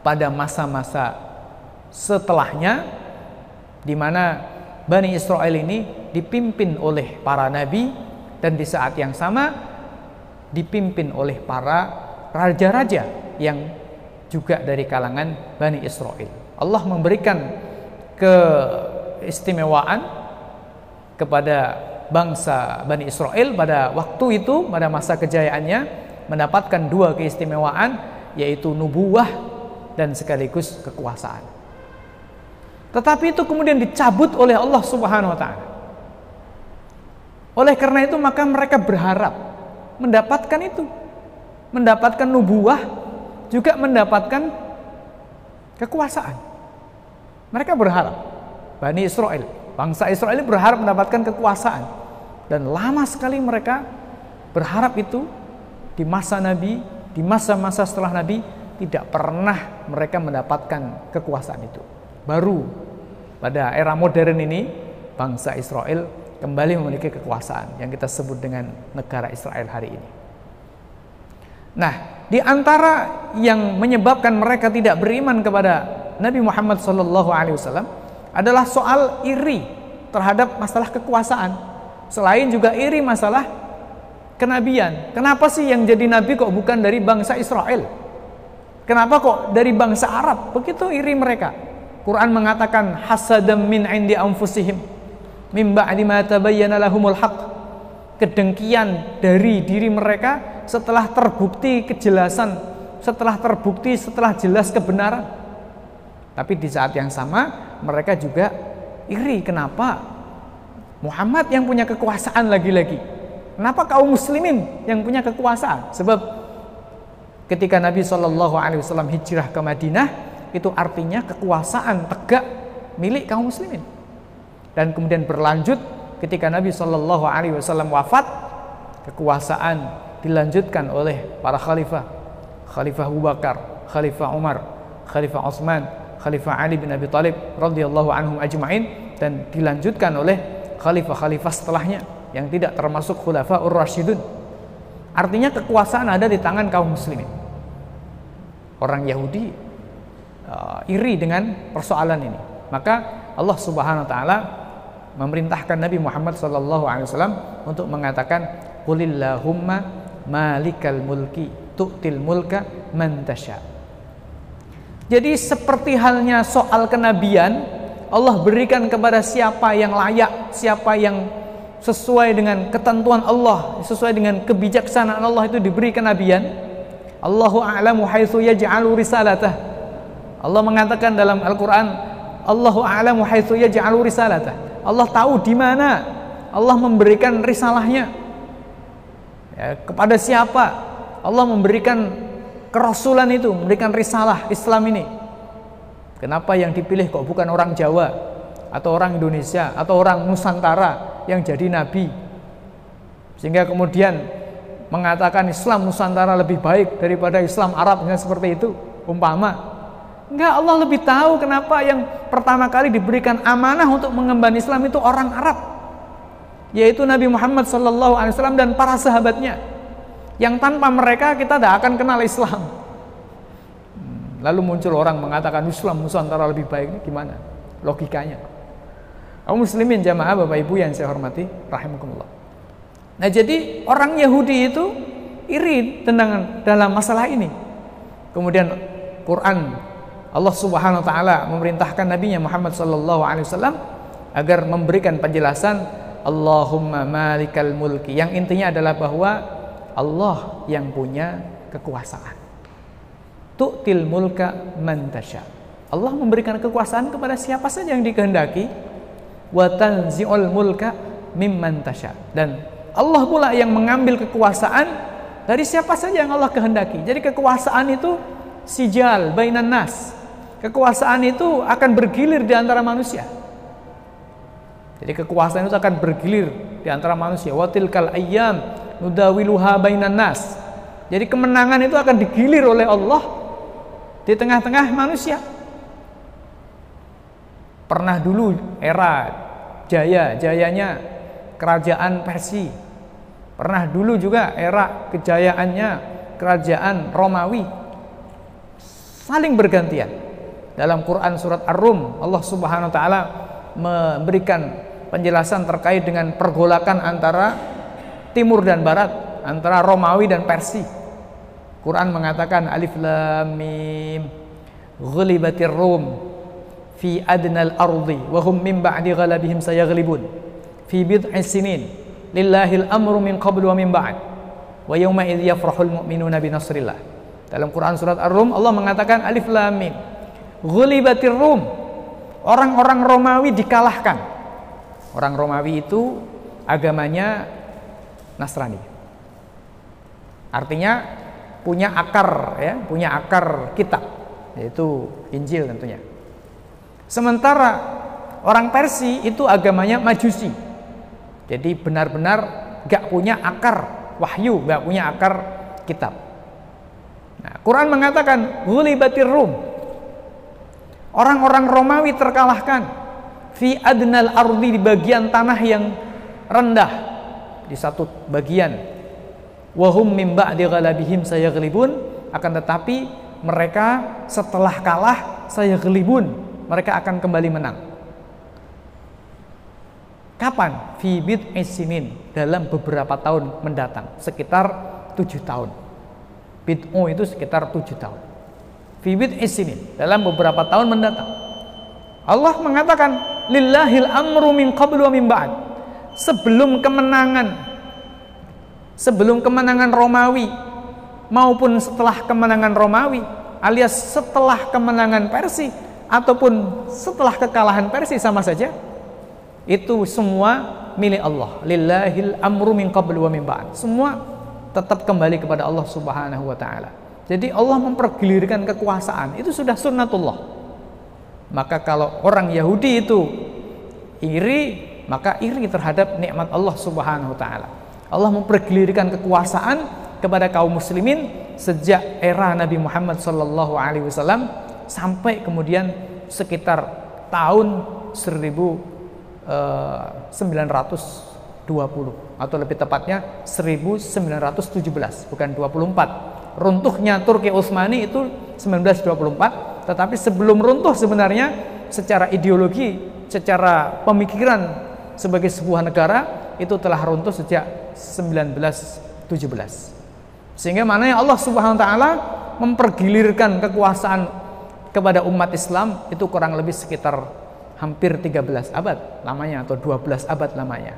pada 0.00 0.32
masa-masa 0.32 1.29
setelahnya 1.90 2.86
di 3.82 3.94
mana 3.98 4.40
Bani 4.86 5.14
Israel 5.14 5.54
ini 5.54 6.10
dipimpin 6.10 6.74
oleh 6.78 7.18
para 7.22 7.46
nabi 7.46 7.90
dan 8.42 8.56
di 8.58 8.66
saat 8.66 8.98
yang 8.98 9.14
sama 9.14 9.52
dipimpin 10.50 11.14
oleh 11.14 11.38
para 11.38 11.78
raja-raja 12.34 13.06
yang 13.38 13.70
juga 14.30 14.62
dari 14.62 14.86
kalangan 14.86 15.58
Bani 15.58 15.82
Israel. 15.82 16.30
Allah 16.58 16.82
memberikan 16.86 17.38
keistimewaan 18.18 20.00
kepada 21.18 21.58
bangsa 22.10 22.82
Bani 22.86 23.06
Israel 23.06 23.54
pada 23.54 23.94
waktu 23.94 24.42
itu 24.42 24.66
pada 24.66 24.90
masa 24.90 25.14
kejayaannya 25.14 25.80
mendapatkan 26.26 26.90
dua 26.90 27.14
keistimewaan 27.14 27.98
yaitu 28.38 28.70
nubuah 28.74 29.26
dan 29.98 30.14
sekaligus 30.14 30.78
kekuasaan. 30.82 31.59
Tetapi 32.90 33.34
itu 33.34 33.42
kemudian 33.46 33.78
dicabut 33.78 34.34
oleh 34.34 34.58
Allah 34.58 34.82
Subhanahu 34.82 35.30
wa 35.30 35.38
taala. 35.38 35.62
Oleh 37.54 37.74
karena 37.78 38.06
itu 38.06 38.16
maka 38.18 38.42
mereka 38.42 38.78
berharap 38.78 39.34
mendapatkan 40.02 40.60
itu. 40.62 40.84
Mendapatkan 41.70 42.26
nubuah 42.26 42.82
juga 43.46 43.78
mendapatkan 43.78 44.50
kekuasaan. 45.78 46.34
Mereka 47.50 47.78
berharap 47.78 48.14
Bani 48.80 49.04
Israel, 49.04 49.44
bangsa 49.76 50.08
Israel 50.08 50.40
berharap 50.42 50.80
mendapatkan 50.80 51.30
kekuasaan. 51.30 51.84
Dan 52.48 52.66
lama 52.66 53.06
sekali 53.06 53.38
mereka 53.38 53.86
berharap 54.50 54.98
itu 54.98 55.28
di 55.94 56.02
masa 56.02 56.42
Nabi, 56.42 56.82
di 57.14 57.22
masa-masa 57.22 57.86
setelah 57.86 58.10
Nabi 58.10 58.42
tidak 58.80 59.12
pernah 59.12 59.84
mereka 59.86 60.16
mendapatkan 60.16 61.12
kekuasaan 61.12 61.60
itu. 61.62 61.99
Baru 62.30 62.62
pada 63.42 63.74
era 63.74 63.98
modern 63.98 64.38
ini 64.38 64.70
bangsa 65.18 65.58
Israel 65.58 66.06
kembali 66.38 66.78
memiliki 66.78 67.10
kekuasaan 67.10 67.82
yang 67.82 67.90
kita 67.90 68.06
sebut 68.06 68.38
dengan 68.38 68.70
negara 68.94 69.34
Israel 69.34 69.66
hari 69.66 69.90
ini. 69.90 70.08
Nah, 71.74 72.22
di 72.30 72.38
antara 72.38 73.26
yang 73.34 73.74
menyebabkan 73.82 74.38
mereka 74.38 74.70
tidak 74.70 75.02
beriman 75.02 75.42
kepada 75.42 75.74
Nabi 76.22 76.38
Muhammad 76.38 76.78
SAW 76.78 77.82
adalah 78.30 78.62
soal 78.62 79.26
iri 79.26 79.66
terhadap 80.14 80.54
masalah 80.62 80.86
kekuasaan. 80.86 81.50
Selain 82.14 82.46
juga 82.46 82.78
iri 82.78 83.02
masalah 83.02 83.42
kenabian. 84.38 85.10
Kenapa 85.18 85.50
sih 85.50 85.66
yang 85.66 85.82
jadi 85.82 86.06
nabi 86.06 86.38
kok 86.38 86.54
bukan 86.54 86.78
dari 86.78 87.02
bangsa 87.02 87.34
Israel? 87.34 87.90
Kenapa 88.86 89.18
kok 89.18 89.38
dari 89.50 89.74
bangsa 89.74 90.06
Arab? 90.10 90.54
Begitu 90.54 90.94
iri 90.94 91.14
mereka. 91.18 91.69
Quran 92.10 92.34
mengatakan 92.34 93.06
hasadam 93.06 93.70
min 93.70 93.86
indi 93.86 94.18
anfusihim 94.18 94.74
min 95.54 95.66
ba'di 95.78 96.02
ma 96.02 96.26
tabayyana 96.26 96.74
lahumul 96.82 97.14
haq. 97.14 97.46
Kedengkian 98.18 99.22
dari 99.22 99.62
diri 99.62 99.86
mereka 99.86 100.64
setelah 100.66 101.06
terbukti 101.06 101.86
kejelasan, 101.86 102.58
setelah 102.98 103.38
terbukti, 103.38 103.94
setelah 103.94 104.34
jelas 104.34 104.74
kebenaran. 104.74 105.22
Tapi 106.34 106.58
di 106.58 106.66
saat 106.66 106.98
yang 106.98 107.14
sama 107.14 107.78
mereka 107.78 108.18
juga 108.18 108.50
iri 109.06 109.38
kenapa 109.46 110.02
Muhammad 111.06 111.46
yang 111.54 111.62
punya 111.62 111.86
kekuasaan 111.86 112.50
lagi-lagi. 112.50 112.98
Kenapa 113.54 113.86
kaum 113.86 114.18
muslimin 114.18 114.82
yang 114.82 115.06
punya 115.06 115.22
kekuasaan? 115.22 115.94
Sebab 115.94 116.18
ketika 117.46 117.78
Nabi 117.78 118.02
Wasallam 118.02 119.06
hijrah 119.14 119.46
ke 119.54 119.60
Madinah 119.62 120.29
itu 120.52 120.70
artinya 120.74 121.22
kekuasaan 121.24 122.10
tegak 122.10 122.44
milik 122.98 123.26
kaum 123.30 123.48
muslimin. 123.48 123.82
Dan 124.74 124.94
kemudian 124.94 125.26
berlanjut 125.26 125.78
ketika 126.22 126.46
Nabi 126.46 126.70
Shallallahu 126.70 127.24
Alaihi 127.26 127.54
Wasallam 127.58 127.90
wafat, 127.90 128.26
kekuasaan 129.10 129.76
dilanjutkan 130.20 130.92
oleh 130.92 131.40
para 131.40 131.56
khalifah, 131.56 132.04
Khalifah 132.70 133.04
Abu 133.10 133.20
Bakar, 133.24 133.56
Khalifah 133.90 134.28
Umar, 134.30 134.56
Khalifah 135.10 135.40
Utsman, 135.42 135.82
Khalifah 136.22 136.54
Ali 136.54 136.76
bin 136.78 136.92
Abi 136.92 137.10
Thalib 137.10 137.34
radhiyallahu 137.58 138.12
anhum 138.12 138.36
ajma'in 138.38 139.16
dan 139.18 139.48
dilanjutkan 139.50 140.12
oleh 140.14 140.38
khalifah-khalifah 140.78 141.52
setelahnya 141.52 142.00
yang 142.30 142.46
tidak 142.46 142.78
termasuk 142.78 143.18
khulafa 143.18 143.58
ur-rasyidun. 143.64 144.20
Artinya 145.16 145.50
kekuasaan 145.50 146.06
ada 146.06 146.30
di 146.30 146.38
tangan 146.38 146.70
kaum 146.70 146.94
muslimin. 146.94 147.26
Orang 148.78 149.04
Yahudi 149.08 149.50
uh, 150.50 150.82
iri 150.90 151.14
dengan 151.14 151.70
persoalan 151.70 152.18
ini. 152.18 152.40
Maka 152.74 152.94
Allah 153.38 153.56
Subhanahu 153.56 154.04
wa 154.04 154.10
taala 154.10 154.36
memerintahkan 155.14 155.78
Nabi 155.78 155.98
Muhammad 156.02 156.34
sallallahu 156.38 156.84
alaihi 156.86 157.06
wasallam 157.06 157.34
untuk 157.66 157.86
mengatakan 157.86 158.46
qulillahumma 158.86 159.76
malikal 160.26 160.98
mulki 160.98 161.50
tu'til 161.78 162.18
mulka 162.18 162.66
man 162.94 163.22
tasha. 163.22 163.58
Jadi 165.10 165.34
seperti 165.34 165.98
halnya 165.98 166.46
soal 166.46 166.86
kenabian 166.86 167.66
Allah 168.10 168.42
berikan 168.42 168.90
kepada 168.90 169.22
siapa 169.22 169.70
yang 169.74 169.94
layak, 169.94 170.50
siapa 170.50 170.98
yang 170.98 171.30
sesuai 171.78 172.34
dengan 172.34 172.58
ketentuan 172.68 173.22
Allah, 173.22 173.78
sesuai 173.86 174.12
dengan 174.14 174.42
kebijaksanaan 174.42 175.22
Allah 175.22 175.46
itu 175.46 175.62
diberi 175.62 175.94
kenabian. 175.94 176.42
Allahu 177.22 177.62
a'lamu 177.62 178.02
haitsu 178.06 178.42
yaj'alu 178.42 178.98
risalatah. 178.98 179.69
Allah 180.40 180.62
mengatakan 180.64 181.12
dalam 181.12 181.44
Al-Qur'an, 181.44 181.86
Allahu 182.48 182.80
a'lamu 182.80 183.22
haitsu 183.28 183.60
yaj'alu 183.60 184.08
risalatah. 184.08 184.56
Allah 184.80 185.06
tahu 185.12 185.44
di 185.44 185.52
mana 185.52 186.00
Allah 186.50 186.76
memberikan 186.80 187.44
risalahnya. 187.44 188.08
Ya, 189.52 189.76
kepada 189.84 190.16
siapa 190.16 190.72
Allah 191.20 191.44
memberikan 191.44 192.08
kerasulan 192.72 193.28
itu, 193.28 193.52
memberikan 193.52 193.92
risalah 193.92 194.48
Islam 194.48 194.82
ini. 194.88 195.04
Kenapa 196.16 196.56
yang 196.56 196.72
dipilih 196.72 197.12
kok 197.12 197.24
bukan 197.28 197.48
orang 197.48 197.76
Jawa 197.76 198.08
atau 198.72 198.96
orang 198.96 199.20
Indonesia 199.20 199.76
atau 199.76 200.00
orang 200.00 200.24
Nusantara 200.24 201.24
yang 201.28 201.44
jadi 201.44 201.68
nabi? 201.68 202.08
Sehingga 203.36 203.68
kemudian 203.68 204.20
mengatakan 204.88 205.48
Islam 205.52 205.84
Nusantara 205.84 206.32
lebih 206.40 206.60
baik 206.60 206.96
daripada 206.96 207.44
Islam 207.44 207.76
Arab 207.76 208.04
seperti 208.16 208.56
itu 208.56 208.72
umpama 209.04 209.69
Enggak 210.30 210.52
Allah 210.62 210.74
lebih 210.86 211.00
tahu 211.02 211.42
kenapa 211.42 211.82
yang 211.82 212.06
pertama 212.30 212.70
kali 212.70 212.86
diberikan 212.88 213.42
amanah 213.42 213.86
untuk 213.90 214.14
mengemban 214.14 214.54
Islam 214.54 214.86
itu 214.86 214.96
orang 214.96 215.34
Arab 215.34 215.58
yaitu 216.70 217.02
Nabi 217.02 217.26
Muhammad 217.26 217.66
wasallam 217.66 218.54
dan 218.54 218.78
para 218.78 218.94
sahabatnya 218.94 219.58
yang 220.38 220.54
tanpa 220.62 220.86
mereka 220.86 221.34
kita 221.34 221.58
tidak 221.58 221.82
akan 221.82 221.98
kenal 221.98 222.22
Islam 222.22 222.80
Lalu 224.40 224.60
muncul 224.64 224.92
orang 224.96 225.20
mengatakan 225.20 225.68
Islam 225.68 226.00
Nusantara 226.00 226.48
lebih 226.48 226.64
baik 226.64 227.04
gimana? 227.04 227.36
Logikanya. 227.84 228.40
Kaum 229.44 229.60
muslimin 229.60 230.00
jamaah 230.00 230.46
Bapak 230.46 230.62
Ibu 230.64 230.80
yang 230.80 230.94
saya 230.96 231.12
hormati 231.12 231.44
rahimakumullah. 231.68 232.28
Nah, 233.20 233.28
jadi 233.28 233.84
orang 233.84 234.16
Yahudi 234.16 234.72
itu 234.72 234.84
iri 235.50 236.06
tentang 236.06 236.62
dalam 236.64 236.94
masalah 236.94 237.28
ini. 237.28 237.50
Kemudian 238.32 238.72
Quran 239.28 239.76
Allah 240.30 240.54
Subhanahu 240.54 241.02
wa 241.02 241.06
taala 241.06 241.36
memerintahkan 241.50 242.06
nabinya 242.06 242.38
Muhammad 242.38 242.70
sallallahu 242.70 243.22
alaihi 243.26 243.46
wasallam 243.46 243.74
agar 244.30 244.62
memberikan 244.62 245.18
penjelasan 245.18 245.82
Allahumma 246.22 247.02
malikal 247.02 247.74
mulki 247.74 248.14
yang 248.14 248.30
intinya 248.30 248.70
adalah 248.70 248.94
bahwa 248.94 249.30
Allah 249.96 250.62
yang 250.70 250.94
punya 250.94 251.42
kekuasaan. 251.74 252.36
Tu'til 253.58 254.06
mulka 254.06 254.76
man. 254.78 255.10
Allah 255.90 256.12
memberikan 256.14 256.56
kekuasaan 256.62 257.10
kepada 257.10 257.34
siapa 257.34 257.66
saja 257.66 257.92
yang 257.98 258.06
dikehendaki. 258.06 258.70
Wa 259.50 259.66
tanzi'ul 259.74 260.46
mulka 260.54 260.94
mimman 261.34 261.82
tasha. 261.82 262.14
Dan 262.30 262.62
Allah 262.94 263.22
pula 263.26 263.50
yang 263.50 263.74
mengambil 263.74 264.14
kekuasaan 264.22 264.86
dari 265.50 265.66
siapa 265.66 265.98
saja 265.98 266.22
yang 266.22 266.30
Allah 266.30 266.52
kehendaki. 266.54 267.02
Jadi 267.02 267.18
kekuasaan 267.34 267.98
itu 267.98 268.14
sijal 268.62 269.34
bainan 269.34 269.66
nas 269.66 270.19
Kekuasaan 270.60 271.24
itu 271.24 271.64
akan 271.64 271.90
bergilir 271.96 272.44
di 272.44 272.52
antara 272.52 272.84
manusia. 272.84 273.24
Jadi 275.00 275.16
kekuasaan 275.24 275.72
itu 275.72 275.76
akan 275.76 275.96
bergilir 275.96 276.52
di 276.84 276.88
antara 276.92 277.16
manusia. 277.16 277.56
Watil 277.56 277.88
kal 277.88 278.12
ayyam 278.12 278.60
nudawiluha 279.00 279.80
bainan 279.80 280.12
nas. 280.12 280.60
Jadi 281.08 281.24
kemenangan 281.24 281.80
itu 281.80 281.96
akan 281.96 282.16
digilir 282.20 282.68
oleh 282.68 282.84
Allah 282.84 283.22
di 284.28 284.36
tengah-tengah 284.36 284.92
manusia. 284.92 285.40
Pernah 287.88 288.20
dulu 288.20 288.54
era 288.78 289.26
jaya-jayanya 289.88 290.88
kerajaan 291.56 292.22
Persia. 292.22 292.70
Pernah 293.56 293.88
dulu 293.88 294.20
juga 294.20 294.54
era 294.54 295.08
kejayaannya 295.10 295.88
kerajaan 296.36 297.10
Romawi. 297.10 297.64
Saling 299.26 299.56
bergantian. 299.58 300.29
Dalam 300.80 301.04
Quran 301.04 301.36
surat 301.36 301.60
Ar-Rum 301.68 302.24
Allah 302.24 302.40
Subhanahu 302.40 302.88
wa 302.88 302.94
taala 302.94 303.20
memberikan 303.76 304.88
penjelasan 305.12 305.68
terkait 305.68 306.08
dengan 306.08 306.32
pergolakan 306.40 307.04
antara 307.04 307.52
timur 308.32 308.64
dan 308.64 308.80
barat, 308.80 309.12
antara 309.44 309.84
Romawi 309.84 310.24
dan 310.24 310.48
Persia. 310.48 310.88
Quran 311.84 312.16
mengatakan 312.16 312.64
alif 312.64 312.96
lam 312.96 313.60
mim 313.60 314.24
ghulibatir 315.00 315.68
rum 315.68 316.16
fi 317.00 317.24
adnal 317.24 317.72
ardi 317.76 318.20
wa 318.28 318.40
hum 318.44 318.60
min 318.60 318.84
ba'di 318.84 319.16
ghalabihim 319.16 319.64
sayaghlibun 319.64 320.28
fi 320.88 321.00
bid'i 321.00 321.40
sinin 321.40 321.88
lillahil 322.36 322.84
amru 322.92 323.16
min 323.16 323.40
qablu 323.40 323.72
wa 323.72 323.76
min 323.76 323.88
ba'd 323.88 324.16
wa 324.84 324.92
yawma 324.92 325.24
idh 325.24 325.40
yafrahul 325.40 326.04
mu'minuna 326.04 326.36
bi 326.36 326.52
nasrillah 326.52 327.00
dalam 327.48 327.72
Quran 327.72 327.96
surat 327.96 328.20
Ar-Rum 328.20 328.52
Allah 328.52 328.72
mengatakan 328.76 329.24
alif 329.24 329.48
lam 329.48 329.72
mim 329.80 329.96
Ghulibatir 330.60 331.32
Rum. 331.32 331.64
Orang-orang 332.40 333.04
Romawi 333.04 333.50
dikalahkan. 333.52 334.16
Orang 335.12 335.36
Romawi 335.36 335.84
itu 335.84 336.20
agamanya 336.64 337.44
Nasrani. 338.40 338.80
Artinya 340.50 341.04
punya 341.60 341.92
akar 341.92 342.56
ya, 342.58 342.74
punya 342.88 343.12
akar 343.12 343.76
kitab 343.76 344.02
yaitu 344.58 345.06
Injil 345.30 345.68
tentunya. 345.70 346.00
Sementara 347.06 347.70
orang 348.42 348.70
Persia 348.74 349.22
itu 349.22 349.46
agamanya 349.46 350.02
Majusi. 350.02 350.50
Jadi 351.50 351.74
benar-benar 351.74 352.38
gak 352.86 353.10
punya 353.10 353.38
akar 353.42 353.76
wahyu, 354.22 354.62
gak 354.62 354.86
punya 354.86 355.10
akar 355.10 355.34
kitab. 355.86 356.14
Nah, 357.42 357.58
Quran 357.66 357.90
mengatakan 357.90 358.68
ghulibatir 358.68 359.26
Rum, 359.26 359.50
Orang-orang 361.10 361.66
Romawi 361.66 362.14
terkalahkan 362.14 362.86
fi 363.58 363.74
adnal 363.82 364.30
ardi 364.30 364.78
di 364.78 364.80
bagian 364.80 365.28
tanah 365.28 365.58
yang 365.58 365.90
rendah 366.46 366.90
di 367.66 367.74
satu 367.74 368.06
bagian. 368.30 368.78
Wahum 369.74 370.10
mim 370.10 370.34
ba'di 370.34 370.66
ghalabihim 370.66 371.22
sayaglibun 371.26 371.94
akan 372.30 372.50
tetapi 372.62 372.96
mereka 373.42 373.86
setelah 374.30 374.78
kalah 374.82 375.18
saya 375.50 375.74
gelibun 375.78 376.30
mereka 376.70 376.94
akan 377.02 377.18
kembali 377.18 377.48
menang. 377.50 377.76
Kapan? 380.38 380.96
Fi 381.02 381.20
bid 381.20 381.52
isinin 381.52 382.16
dalam 382.32 382.70
beberapa 382.70 383.18
tahun 383.18 383.60
mendatang 383.60 384.14
sekitar 384.22 384.72
tujuh 385.18 385.42
tahun. 385.42 385.68
Bid'u 386.64 387.10
itu 387.10 387.26
sekitar 387.26 387.74
tujuh 387.74 387.98
tahun. 387.98 388.29
Fibit 389.00 389.40
isinin 389.40 389.80
dalam 389.96 390.24
beberapa 390.24 390.64
tahun 390.68 390.92
mendatang. 390.92 391.28
Allah 392.28 392.54
mengatakan 392.60 393.10
lillahil 393.48 394.06
amru 394.06 394.52
min 394.52 394.76
qablu 394.76 395.08
wa 395.08 395.12
min 395.12 395.24
ba'd. 395.24 395.50
Sebelum 396.20 396.84
kemenangan 396.84 397.70
sebelum 399.00 399.40
kemenangan 399.40 399.88
Romawi 399.88 400.44
maupun 401.32 401.80
setelah 401.80 402.20
kemenangan 402.28 402.76
Romawi 402.76 403.24
alias 403.64 404.12
setelah 404.12 404.68
kemenangan 404.68 405.32
Persia 405.32 405.72
ataupun 406.04 406.84
setelah 406.92 407.32
kekalahan 407.40 407.88
Persia 407.88 408.20
sama 408.20 408.44
saja 408.44 408.68
itu 409.64 410.04
semua 410.04 410.76
milik 411.00 411.24
Allah 411.24 411.64
lillahil 411.64 412.36
amru 412.44 412.76
min 412.76 412.92
qablu 412.92 413.24
wa 413.24 413.32
min 413.32 413.40
ba'd 413.40 413.72
semua 413.72 414.20
tetap 414.76 415.08
kembali 415.08 415.40
kepada 415.40 415.64
Allah 415.64 415.88
Subhanahu 415.88 416.52
wa 416.52 416.56
taala 416.60 416.92
jadi 417.30 417.54
Allah 417.54 417.78
mempergilirkan 417.78 418.66
kekuasaan 418.66 419.38
itu 419.38 419.54
sudah 419.54 419.78
sunnatullah. 419.78 420.34
Maka 421.54 421.78
kalau 421.78 422.26
orang 422.26 422.50
Yahudi 422.50 423.06
itu 423.06 423.30
iri, 424.18 424.82
maka 425.06 425.38
iri 425.38 425.70
terhadap 425.70 426.18
nikmat 426.18 426.50
Allah 426.50 426.74
Subhanahu 426.74 427.30
wa 427.30 427.38
taala. 427.38 427.70
Allah 428.10 428.30
mempergilirkan 428.34 429.14
kekuasaan 429.14 429.78
kepada 430.18 430.50
kaum 430.50 430.74
muslimin 430.74 431.30
sejak 431.54 432.18
era 432.18 432.50
Nabi 432.58 432.82
Muhammad 432.82 433.22
sallallahu 433.22 433.78
alaihi 433.78 434.10
wasallam 434.10 434.50
sampai 434.90 435.46
kemudian 435.46 435.94
sekitar 436.26 436.82
tahun 437.30 437.86
1920 438.10 439.46
eh, 439.46 440.06
atau 442.42 442.56
lebih 442.58 442.74
tepatnya 442.74 443.46
1917 443.46 445.30
bukan 445.30 445.48
24 445.54 446.39
runtuhnya 446.58 447.22
Turki 447.22 447.50
Utsmani 447.52 448.06
itu 448.08 448.26
1924 448.58 449.86
tetapi 449.90 450.14
sebelum 450.18 450.58
runtuh 450.62 450.94
sebenarnya 450.94 451.52
secara 451.90 452.30
ideologi 452.30 452.98
secara 453.30 454.02
pemikiran 454.06 454.60
sebagai 455.14 455.50
sebuah 455.50 455.86
negara 455.86 456.18
itu 456.58 456.74
telah 456.78 456.98
runtuh 457.02 457.32
sejak 457.32 457.94
1917 457.98 459.30
sehingga 460.58 460.84
mana 460.84 461.16
Allah 461.16 461.38
Subhanahu 461.38 461.76
wa 461.78 461.80
taala 461.80 462.10
mempergilirkan 462.60 463.64
kekuasaan 463.64 464.28
kepada 464.92 465.24
umat 465.24 465.50
Islam 465.56 466.04
itu 466.12 466.26
kurang 466.28 466.58
lebih 466.58 466.74
sekitar 466.74 467.16
hampir 467.80 468.20
13 468.20 468.76
abad 468.76 469.24
lamanya 469.24 469.64
atau 469.64 469.80
12 469.80 470.28
abad 470.28 470.50
lamanya. 470.52 470.94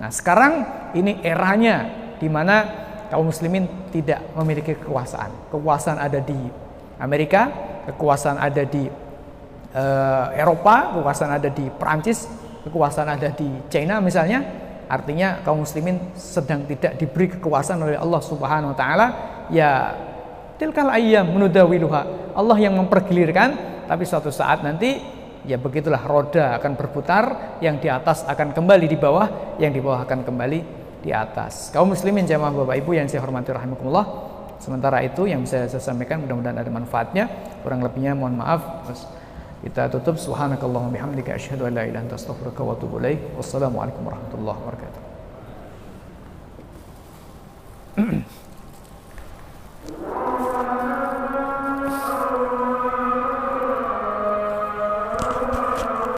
Nah, 0.00 0.08
sekarang 0.08 0.64
ini 0.96 1.20
eranya 1.20 1.76
di 2.16 2.30
mana 2.32 2.87
kaum 3.08 3.28
muslimin 3.28 3.68
tidak 3.92 4.20
memiliki 4.36 4.76
kekuasaan. 4.76 5.52
Kekuasaan 5.52 5.98
ada 5.98 6.20
di 6.20 6.36
Amerika, 7.00 7.48
kekuasaan 7.88 8.36
ada 8.36 8.62
di 8.64 8.88
uh, 9.72 10.26
Eropa, 10.36 10.92
kekuasaan 10.96 11.32
ada 11.40 11.48
di 11.48 11.66
Perancis, 11.72 12.28
kekuasaan 12.68 13.08
ada 13.08 13.28
di 13.32 13.48
China 13.72 14.00
misalnya. 14.04 14.44
Artinya 14.88 15.44
kaum 15.44 15.68
muslimin 15.68 16.16
sedang 16.16 16.64
tidak 16.64 16.96
diberi 16.96 17.28
kekuasaan 17.36 17.80
oleh 17.84 18.00
Allah 18.00 18.22
Subhanahu 18.24 18.72
wa 18.72 18.78
taala. 18.78 19.06
Ya 19.52 19.92
tilkal 20.56 20.88
ayyam 20.88 21.28
menudawiluha. 21.28 22.32
Allah 22.32 22.56
yang 22.56 22.76
mempergilirkan, 22.76 23.56
tapi 23.84 24.08
suatu 24.08 24.32
saat 24.32 24.64
nanti 24.64 24.96
ya 25.44 25.60
begitulah 25.60 26.00
roda 26.08 26.56
akan 26.56 26.72
berputar, 26.76 27.24
yang 27.60 27.76
di 27.80 27.88
atas 27.92 28.24
akan 28.24 28.56
kembali 28.56 28.86
di 28.88 28.96
bawah, 28.96 29.56
yang 29.60 29.72
di 29.72 29.80
bawah 29.80 30.08
akan 30.08 30.24
kembali 30.24 30.77
di 31.02 31.10
atas. 31.14 31.70
Kaum 31.70 31.94
muslimin 31.94 32.26
jamaah 32.26 32.52
Bapak 32.52 32.76
Ibu 32.82 32.94
yang 32.98 33.06
saya 33.06 33.22
hormati 33.22 33.54
rahimakumullah. 33.54 34.06
Sementara 34.58 34.98
itu 35.06 35.30
yang 35.30 35.46
bisa 35.46 35.70
saya 35.70 35.82
sampaikan 35.82 36.18
mudah-mudahan 36.26 36.58
ada 36.58 36.70
manfaatnya. 36.70 37.30
Kurang 37.62 37.82
lebihnya 37.82 38.18
mohon 38.18 38.34
maaf. 38.38 38.90
Kita 39.62 39.90
tutup 39.90 40.18
subhanakallahumma 40.18 40.94
bihamdika 40.94 41.34
asyhadu 41.34 41.66
an 41.66 41.74
la 41.74 41.82
ilaha 41.86 41.90
illa 41.90 42.00
anta 42.06 42.14
astaghfiruka 42.18 42.62
wa 42.62 42.74
atubu 42.74 42.98
ilaik. 43.02 43.38
Wassalamualaikum 43.38 44.02
warahmatullahi 44.06 44.58
wabarakatuh. 44.58 45.02